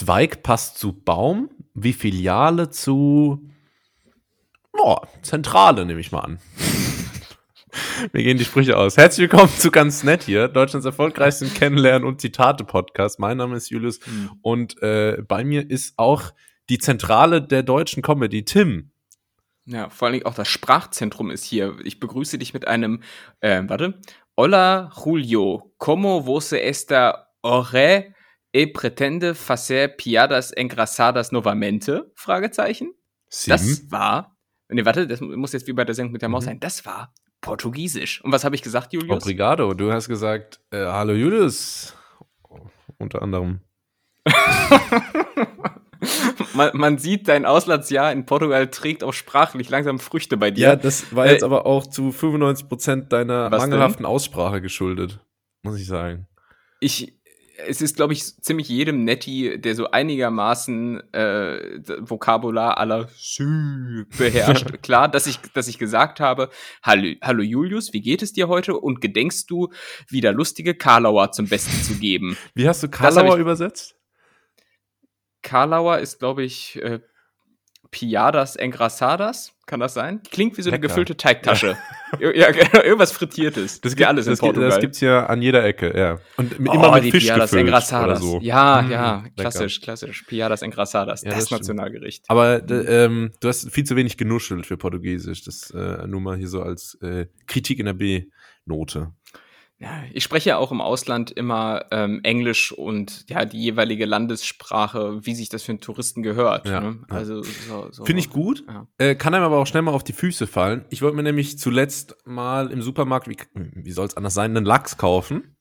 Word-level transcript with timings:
Zweig 0.00 0.42
passt 0.42 0.78
zu 0.78 0.94
Baum, 0.94 1.50
wie 1.74 1.92
Filiale 1.92 2.70
zu 2.70 3.50
oh, 4.72 4.96
Zentrale, 5.20 5.84
nehme 5.84 6.00
ich 6.00 6.10
mal 6.10 6.20
an. 6.20 6.38
Mir 8.14 8.22
gehen 8.22 8.38
die 8.38 8.46
Sprüche 8.46 8.78
aus. 8.78 8.96
Herzlich 8.96 9.30
willkommen 9.30 9.52
zu 9.58 9.70
ganz 9.70 10.02
nett 10.02 10.22
hier, 10.22 10.48
Deutschlands 10.48 10.86
erfolgreichsten 10.86 11.52
Kennenlernen 11.52 12.08
und 12.08 12.22
Zitate 12.22 12.64
Podcast. 12.64 13.18
Mein 13.18 13.36
Name 13.36 13.56
ist 13.56 13.68
Julius 13.68 14.00
mhm. 14.06 14.30
und 14.40 14.82
äh, 14.82 15.18
bei 15.28 15.44
mir 15.44 15.68
ist 15.68 15.98
auch 15.98 16.32
die 16.70 16.78
Zentrale 16.78 17.42
der 17.42 17.62
deutschen 17.62 18.02
Comedy, 18.02 18.46
Tim. 18.46 18.92
Ja, 19.66 19.90
vor 19.90 20.06
allen 20.06 20.14
Dingen 20.14 20.24
auch 20.24 20.32
das 20.32 20.48
Sprachzentrum 20.48 21.30
ist 21.30 21.44
hier. 21.44 21.76
Ich 21.84 22.00
begrüße 22.00 22.38
dich 22.38 22.54
mit 22.54 22.66
einem, 22.66 23.02
äh, 23.40 23.64
warte, 23.66 24.00
Hola 24.34 24.90
Julio, 24.96 25.74
¿cómo 25.76 26.24
vos 26.24 26.52
esta 26.52 27.26
ore 27.42 28.14
e 28.52 28.66
pretende 28.66 29.34
facer 29.34 29.88
piadas 29.88 30.52
engrasadas 30.52 31.32
novamente? 31.32 32.10
Fragezeichen. 32.14 32.94
Sim. 33.28 33.50
Das 33.50 33.90
war, 33.90 34.36
nee, 34.68 34.84
warte, 34.84 35.06
das 35.06 35.20
muss 35.20 35.52
jetzt 35.52 35.66
wie 35.66 35.72
bei 35.72 35.84
der 35.84 35.94
Sendung 35.94 36.12
mit 36.12 36.22
der 36.22 36.28
Maus 36.28 36.44
mhm. 36.44 36.50
sein. 36.50 36.60
Das 36.60 36.84
war 36.84 37.14
Portugiesisch. 37.40 38.22
Und 38.22 38.32
was 38.32 38.44
habe 38.44 38.54
ich 38.54 38.62
gesagt, 38.62 38.92
Julius? 38.92 39.22
Obrigado. 39.22 39.72
Du 39.74 39.92
hast 39.92 40.08
gesagt, 40.08 40.60
äh, 40.70 40.84
hallo 40.84 41.14
Julius. 41.14 41.94
Unter 42.98 43.22
anderem. 43.22 43.60
man, 46.54 46.70
man, 46.74 46.98
sieht, 46.98 47.28
dein 47.28 47.46
Auslandsjahr 47.46 48.12
in 48.12 48.26
Portugal 48.26 48.68
trägt 48.68 49.02
auch 49.02 49.14
sprachlich 49.14 49.70
langsam 49.70 49.98
Früchte 49.98 50.36
bei 50.36 50.50
dir. 50.50 50.68
Ja, 50.68 50.76
das 50.76 51.14
war 51.14 51.26
jetzt 51.26 51.42
äh, 51.42 51.46
aber 51.46 51.64
auch 51.64 51.86
zu 51.86 52.10
95% 52.10 53.08
deiner 53.08 53.48
mangelhaften 53.48 54.02
denn? 54.02 54.12
Aussprache 54.12 54.60
geschuldet, 54.60 55.20
muss 55.62 55.78
ich 55.80 55.86
sagen. 55.86 56.26
Ich, 56.80 57.19
es 57.66 57.82
ist, 57.82 57.96
glaube 57.96 58.12
ich, 58.12 58.24
ziemlich 58.24 58.68
jedem 58.68 59.04
Netti, 59.04 59.60
der 59.60 59.74
so 59.74 59.90
einigermaßen 59.90 61.12
äh, 61.12 61.80
Vokabular 62.00 62.78
aller 62.78 63.08
Sü 63.16 64.06
beherrscht. 64.16 64.66
Klar, 64.82 65.08
dass 65.08 65.26
ich, 65.26 65.38
dass 65.54 65.68
ich 65.68 65.78
gesagt 65.78 66.20
habe, 66.20 66.50
hallo, 66.82 67.14
hallo 67.22 67.42
Julius, 67.42 67.92
wie 67.92 68.00
geht 68.00 68.22
es 68.22 68.32
dir 68.32 68.48
heute? 68.48 68.76
Und 68.76 69.00
gedenkst 69.00 69.46
du, 69.48 69.68
wieder 70.08 70.32
lustige 70.32 70.74
Karlauer 70.74 71.32
zum 71.32 71.48
Besten 71.48 71.82
zu 71.82 71.94
geben? 71.94 72.36
Wie 72.54 72.68
hast 72.68 72.82
du 72.82 72.88
Karlauer 72.88 73.36
übersetzt? 73.36 73.96
Karlauer 75.42 75.98
ist, 75.98 76.18
glaube 76.18 76.42
ich, 76.42 76.76
äh, 76.82 77.00
Piadas 77.90 78.56
Engrasadas, 78.56 79.52
kann 79.66 79.80
das 79.80 79.94
sein? 79.94 80.20
Klingt 80.30 80.56
wie 80.56 80.62
so 80.62 80.70
eine 80.70 80.76
Lecker. 80.76 80.88
gefüllte 80.88 81.16
Teigtasche. 81.16 81.76
Ja. 82.20 82.30
ja, 82.34 82.50
genau, 82.50 82.82
irgendwas 82.82 83.12
Frittiertes. 83.12 83.80
Das 83.80 83.96
gibt 83.96 84.08
alles 84.08 84.26
in 84.26 84.32
das 84.32 84.40
Portugal. 84.40 84.68
das 84.68 84.80
gibt's 84.80 85.00
ja 85.00 85.26
an 85.26 85.42
jeder 85.42 85.64
Ecke, 85.64 85.96
ja. 85.96 86.18
Und 86.36 86.58
oh, 86.60 86.72
immer 86.72 87.00
mit 87.00 87.10
Fisch 87.10 87.24
Piadas 87.24 87.52
Engrasadas. 87.52 88.20
So. 88.20 88.40
Ja, 88.42 88.82
mmh, 88.82 88.90
ja, 88.90 89.24
klassisch, 89.36 89.76
lecker. 89.76 89.84
klassisch. 89.84 90.22
Piadas 90.22 90.62
Engrasadas, 90.62 91.22
ja, 91.22 91.30
das, 91.30 91.40
das 91.40 91.50
Nationalgericht. 91.50 92.24
Aber 92.28 92.68
ähm, 92.68 93.32
du 93.40 93.48
hast 93.48 93.70
viel 93.70 93.84
zu 93.84 93.96
wenig 93.96 94.16
genuschelt 94.16 94.66
für 94.66 94.76
Portugiesisch. 94.76 95.44
Das 95.44 95.70
äh, 95.70 96.06
nur 96.06 96.20
mal 96.20 96.36
hier 96.36 96.48
so 96.48 96.62
als 96.62 96.96
äh, 97.02 97.26
Kritik 97.46 97.78
in 97.78 97.86
der 97.86 97.94
B-Note. 97.94 99.12
Ich 100.12 100.24
spreche 100.24 100.50
ja 100.50 100.56
auch 100.58 100.72
im 100.72 100.82
Ausland 100.82 101.30
immer 101.30 101.86
ähm, 101.90 102.20
Englisch 102.22 102.70
und 102.70 103.24
ja 103.30 103.46
die 103.46 103.58
jeweilige 103.58 104.04
Landessprache, 104.04 105.24
wie 105.24 105.34
sich 105.34 105.48
das 105.48 105.62
für 105.62 105.72
einen 105.72 105.80
Touristen 105.80 106.22
gehört. 106.22 106.68
Ja, 106.68 106.80
ne? 106.80 106.98
Also 107.08 107.42
so, 107.42 107.88
so 107.90 108.04
finde 108.04 108.20
ich 108.20 108.28
gut. 108.28 108.64
Ja. 108.68 108.86
Äh, 108.98 109.14
kann 109.14 109.32
einem 109.32 109.44
aber 109.44 109.56
auch 109.56 109.66
schnell 109.66 109.82
mal 109.82 109.92
auf 109.92 110.04
die 110.04 110.12
Füße 110.12 110.46
fallen. 110.46 110.84
Ich 110.90 111.00
wollte 111.00 111.16
mir 111.16 111.22
nämlich 111.22 111.58
zuletzt 111.58 112.16
mal 112.26 112.70
im 112.70 112.82
Supermarkt, 112.82 113.26
wie, 113.28 113.38
wie 113.54 113.92
soll 113.92 114.06
es 114.06 114.18
anders 114.18 114.34
sein, 114.34 114.54
einen 114.54 114.66
Lachs 114.66 114.98
kaufen. 114.98 115.56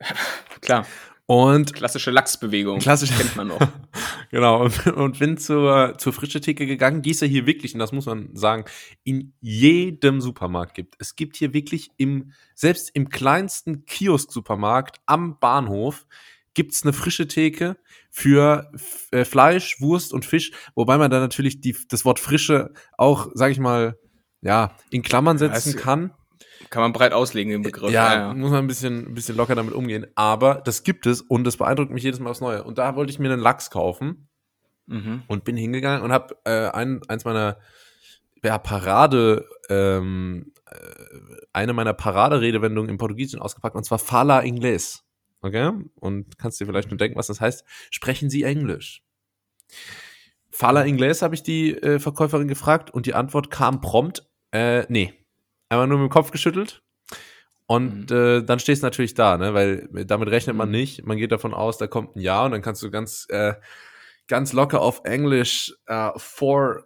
Klar. 0.60 0.86
Und 1.26 1.74
klassische 1.74 2.12
Lachsbewegung. 2.12 2.78
Klassisch 2.78 3.10
kennt 3.10 3.34
man 3.34 3.48
noch. 3.48 3.58
genau. 4.30 4.62
Und, 4.62 4.86
und, 4.86 5.18
bin 5.18 5.36
zur, 5.38 5.94
zur 5.98 6.12
frische 6.12 6.40
Theke 6.40 6.66
gegangen, 6.66 7.02
die 7.02 7.10
es 7.10 7.20
ja 7.20 7.26
hier 7.26 7.46
wirklich, 7.46 7.74
und 7.74 7.80
das 7.80 7.90
muss 7.90 8.06
man 8.06 8.30
sagen, 8.36 8.64
in 9.02 9.32
jedem 9.40 10.20
Supermarkt 10.20 10.74
gibt. 10.74 10.94
Es 11.00 11.16
gibt 11.16 11.34
hier 11.34 11.52
wirklich 11.52 11.90
im, 11.96 12.32
selbst 12.54 12.90
im 12.94 13.08
kleinsten 13.08 13.84
Kiosk-Supermarkt 13.86 15.00
am 15.06 15.38
Bahnhof 15.40 16.06
gibt's 16.54 16.84
eine 16.84 16.92
frische 16.92 17.28
Theke 17.28 17.76
für 18.10 18.70
äh, 19.10 19.24
Fleisch, 19.24 19.80
Wurst 19.80 20.12
und 20.12 20.24
Fisch, 20.24 20.52
wobei 20.74 20.96
man 20.96 21.10
da 21.10 21.20
natürlich 21.20 21.60
die, 21.60 21.76
das 21.88 22.04
Wort 22.04 22.18
frische 22.18 22.72
auch, 22.96 23.28
sag 23.34 23.50
ich 23.50 23.58
mal, 23.58 23.98
ja, 24.42 24.76
in 24.90 25.02
Klammern 25.02 25.38
setzen 25.38 25.74
ja, 25.74 25.80
kann. 25.80 26.14
Kann 26.70 26.82
man 26.82 26.92
breit 26.92 27.12
auslegen, 27.12 27.52
den 27.52 27.62
Begriff. 27.62 27.90
Ja, 27.90 28.12
ja, 28.12 28.20
ja, 28.28 28.34
muss 28.34 28.50
man 28.50 28.64
ein 28.64 28.66
bisschen, 28.66 29.06
ein 29.08 29.14
bisschen 29.14 29.36
locker 29.36 29.54
damit 29.54 29.74
umgehen. 29.74 30.06
Aber 30.14 30.56
das 30.64 30.82
gibt 30.82 31.06
es 31.06 31.20
und 31.20 31.44
das 31.44 31.56
beeindruckt 31.56 31.90
mich 31.90 32.02
jedes 32.02 32.20
Mal 32.20 32.30
aufs 32.30 32.40
Neue. 32.40 32.64
Und 32.64 32.78
da 32.78 32.96
wollte 32.96 33.10
ich 33.10 33.18
mir 33.18 33.32
einen 33.32 33.42
Lachs 33.42 33.70
kaufen 33.70 34.28
mhm. 34.86 35.22
und 35.28 35.44
bin 35.44 35.56
hingegangen 35.56 36.02
und 36.02 36.12
habe 36.12 36.36
äh, 36.44 36.68
ein, 36.70 37.00
eins 37.08 37.24
meiner 37.24 37.58
ja, 38.42 38.58
Parade, 38.58 39.44
ähm, 39.68 40.52
äh, 40.70 40.76
eine 41.52 41.72
meiner 41.72 41.94
Paraderedewendungen 41.94 42.90
im 42.90 42.98
Portugiesischen 42.98 43.40
ausgepackt 43.40 43.76
und 43.76 43.84
zwar 43.84 43.98
Fala 43.98 44.40
Inglés. 44.40 45.00
Okay? 45.42 45.72
Und 45.96 46.38
kannst 46.38 46.60
dir 46.60 46.66
vielleicht 46.66 46.90
nur 46.90 46.98
denken, 46.98 47.18
was 47.18 47.26
das 47.26 47.40
heißt. 47.40 47.64
Sprechen 47.90 48.30
Sie 48.30 48.42
Englisch? 48.42 49.02
Fala 50.50 50.82
Inglés 50.82 51.22
habe 51.22 51.34
ich 51.34 51.42
die 51.42 51.74
äh, 51.74 51.98
Verkäuferin 51.98 52.48
gefragt 52.48 52.90
und 52.90 53.06
die 53.06 53.14
Antwort 53.14 53.50
kam 53.50 53.80
prompt, 53.80 54.26
äh, 54.52 54.84
nee 54.88 55.12
einmal 55.68 55.86
nur 55.86 55.98
mit 55.98 56.08
dem 56.08 56.12
Kopf 56.12 56.30
geschüttelt. 56.30 56.82
Und 57.66 58.10
mhm. 58.10 58.16
äh, 58.16 58.42
dann 58.42 58.60
stehst 58.60 58.82
du 58.82 58.86
natürlich 58.86 59.14
da, 59.14 59.36
ne? 59.36 59.52
Weil 59.52 59.88
damit 60.06 60.28
rechnet 60.28 60.56
man 60.56 60.68
mhm. 60.68 60.74
nicht. 60.74 61.04
Man 61.04 61.16
geht 61.16 61.32
davon 61.32 61.52
aus, 61.52 61.78
da 61.78 61.86
kommt 61.86 62.16
ein 62.16 62.20
Ja 62.20 62.44
und 62.44 62.52
dann 62.52 62.62
kannst 62.62 62.82
du 62.82 62.90
ganz, 62.90 63.26
äh, 63.28 63.54
ganz 64.28 64.52
locker 64.52 64.80
auf 64.80 65.02
Englisch 65.04 65.74
äh, 65.86 66.10
four 66.16 66.84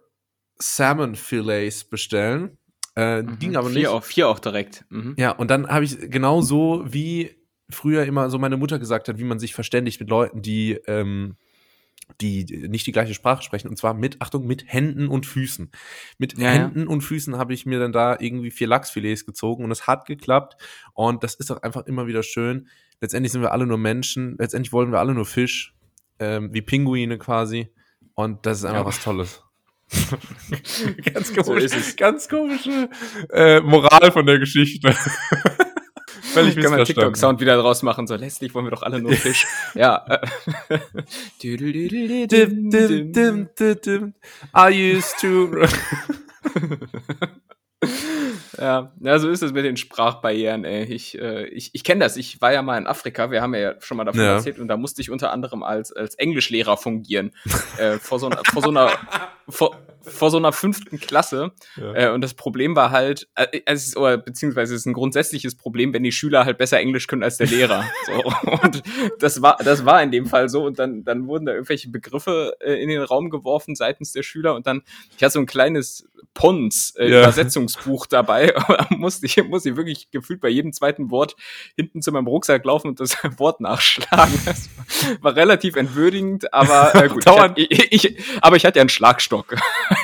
Salmon 0.57 1.15
Fillets 1.15 1.83
bestellen. 1.83 2.57
Äh, 2.95 3.21
mhm. 3.21 3.39
Ging 3.39 3.55
aber 3.55 3.69
vier 3.69 3.77
nicht. 3.77 3.87
Auch, 3.87 4.03
vier 4.03 4.27
auch 4.27 4.39
direkt. 4.39 4.85
Mhm. 4.89 5.15
Ja, 5.17 5.31
und 5.31 5.51
dann 5.51 5.67
habe 5.67 5.85
ich 5.85 5.97
genau 6.09 6.41
so, 6.41 6.83
wie 6.85 7.35
früher 7.69 8.03
immer 8.03 8.29
so 8.29 8.39
meine 8.39 8.57
Mutter 8.57 8.79
gesagt 8.79 9.07
hat, 9.07 9.17
wie 9.17 9.23
man 9.23 9.39
sich 9.39 9.53
verständigt 9.53 9.99
mit 9.99 10.09
Leuten, 10.09 10.41
die 10.41 10.73
ähm, 10.87 11.37
die 12.19 12.67
nicht 12.67 12.85
die 12.87 12.91
gleiche 12.91 13.13
Sprache 13.13 13.43
sprechen 13.43 13.69
und 13.69 13.77
zwar 13.77 13.93
mit, 13.93 14.21
Achtung, 14.21 14.45
mit 14.45 14.65
Händen 14.67 15.07
und 15.07 15.25
Füßen. 15.25 15.71
Mit 16.17 16.37
ja, 16.37 16.49
Händen 16.49 16.81
ja. 16.81 16.87
und 16.87 17.01
Füßen 17.01 17.37
habe 17.37 17.53
ich 17.53 17.65
mir 17.65 17.79
dann 17.79 17.91
da 17.91 18.17
irgendwie 18.19 18.51
vier 18.51 18.67
Lachsfilets 18.67 19.25
gezogen 19.25 19.63
und 19.63 19.71
es 19.71 19.87
hat 19.87 20.05
geklappt 20.05 20.57
und 20.93 21.23
das 21.23 21.35
ist 21.35 21.51
auch 21.51 21.61
einfach 21.61 21.85
immer 21.85 22.07
wieder 22.07 22.23
schön. 22.23 22.67
Letztendlich 22.99 23.31
sind 23.31 23.41
wir 23.41 23.51
alle 23.51 23.65
nur 23.65 23.77
Menschen, 23.77 24.35
letztendlich 24.37 24.73
wollen 24.73 24.91
wir 24.91 24.99
alle 24.99 25.13
nur 25.13 25.25
Fisch, 25.25 25.73
ähm, 26.19 26.53
wie 26.53 26.61
Pinguine 26.61 27.17
quasi 27.17 27.69
und 28.15 28.45
das 28.45 28.59
ist 28.59 28.65
einfach 28.65 28.81
ja. 28.81 28.85
was 28.85 29.03
Tolles. 29.03 29.43
ganz 31.13 31.33
komisch, 31.35 31.71
so 31.71 31.95
ganz 31.97 32.29
komische 32.29 32.89
äh, 33.31 33.59
Moral 33.59 34.11
von 34.11 34.25
der 34.25 34.39
Geschichte. 34.39 34.95
Völlig 36.31 36.55
Können 36.61 36.77
wir 36.77 36.83
TikTok-Sound 36.85 37.39
wieder 37.39 37.57
draus 37.57 37.83
machen. 37.83 38.07
So, 38.07 38.15
letztlich 38.15 38.53
wollen 38.53 38.65
wir 38.65 38.71
doch 38.71 38.83
alle 38.83 39.01
nur 39.01 39.11
Fisch. 39.17 39.45
ja. 39.75 40.05
I 44.55 44.93
used 44.95 45.19
to. 45.19 45.49
ja, 48.57 48.93
ja, 48.99 49.19
so 49.19 49.29
ist 49.29 49.41
es 49.43 49.53
mit 49.53 49.65
den 49.65 49.77
Sprachbarrieren, 49.77 50.65
ey. 50.65 50.83
Ich, 50.85 51.19
äh, 51.19 51.45
ich, 51.47 51.71
ich 51.73 51.83
kenne 51.83 52.03
das. 52.03 52.17
Ich 52.17 52.41
war 52.41 52.53
ja 52.53 52.61
mal 52.61 52.77
in 52.77 52.87
Afrika, 52.87 53.31
wir 53.31 53.41
haben 53.41 53.55
ja 53.55 53.79
schon 53.81 53.97
mal 53.97 54.05
davon 54.05 54.21
ja. 54.21 54.35
erzählt, 54.35 54.59
und 54.59 54.67
da 54.67 54.77
musste 54.77 55.01
ich 55.01 55.09
unter 55.09 55.31
anderem 55.31 55.63
als, 55.63 55.91
als 55.91 56.15
Englischlehrer 56.15 56.77
fungieren. 56.77 57.31
äh, 57.77 57.97
vor, 57.97 58.19
so, 58.19 58.29
vor 58.51 58.61
so 58.61 58.69
einer, 58.69 58.91
vor, 59.49 59.77
vor 60.03 60.31
so 60.31 60.37
einer 60.37 60.51
fünften 60.51 60.99
Klasse. 60.99 61.51
Ja. 61.75 61.93
Äh, 61.93 62.11
und 62.11 62.21
das 62.21 62.33
Problem 62.33 62.75
war 62.75 62.91
halt, 62.91 63.27
äh, 63.35 63.61
es 63.65 63.95
oder, 63.95 64.17
beziehungsweise 64.17 64.73
es 64.73 64.81
ist 64.81 64.85
ein 64.85 64.93
grundsätzliches 64.93 65.55
Problem, 65.55 65.93
wenn 65.93 66.03
die 66.03 66.11
Schüler 66.11 66.45
halt 66.45 66.57
besser 66.57 66.79
Englisch 66.79 67.07
können 67.07 67.23
als 67.23 67.37
der 67.37 67.47
Lehrer. 67.47 67.85
so. 68.05 68.51
Und 68.63 68.83
das 69.19 69.41
war, 69.41 69.57
das 69.63 69.85
war 69.85 70.01
in 70.01 70.11
dem 70.11 70.25
Fall 70.25 70.49
so. 70.49 70.65
Und 70.65 70.79
dann, 70.79 71.03
dann 71.03 71.27
wurden 71.27 71.45
da 71.45 71.53
irgendwelche 71.53 71.89
Begriffe 71.89 72.55
äh, 72.59 72.73
in 72.73 72.89
den 72.89 73.01
Raum 73.01 73.29
geworfen 73.29 73.75
seitens 73.75 74.11
der 74.11 74.23
Schüler. 74.23 74.55
Und 74.55 74.67
dann, 74.67 74.81
ich 75.15 75.23
hatte 75.23 75.33
so 75.33 75.39
ein 75.39 75.45
kleines 75.45 76.07
Pons 76.33 76.93
äh, 76.97 77.09
ja. 77.09 77.19
Übersetzungsbuch 77.19 78.05
dabei. 78.07 78.53
musste 78.89 79.25
ich, 79.25 79.43
musste 79.43 79.69
ich 79.69 79.75
wirklich 79.75 80.11
gefühlt 80.11 80.41
bei 80.41 80.49
jedem 80.49 80.73
zweiten 80.73 81.11
Wort 81.11 81.35
hinten 81.75 82.01
zu 82.01 82.11
meinem 82.11 82.27
Rucksack 82.27 82.63
laufen 82.65 82.89
und 82.89 82.99
das 82.99 83.17
Wort 83.37 83.61
nachschlagen. 83.61 84.39
Das 84.51 84.69
war 85.21 85.35
relativ 85.35 85.75
entwürdigend, 85.75 86.53
aber 86.53 86.93
äh, 86.95 87.07
gut. 87.07 87.25
ich, 87.55 87.71
ich, 87.71 87.91
ich, 87.91 88.23
aber 88.41 88.55
ich 88.55 88.65
hatte 88.65 88.79
ja 88.79 88.81
einen 88.81 88.89
Schlagstock. 88.89 89.55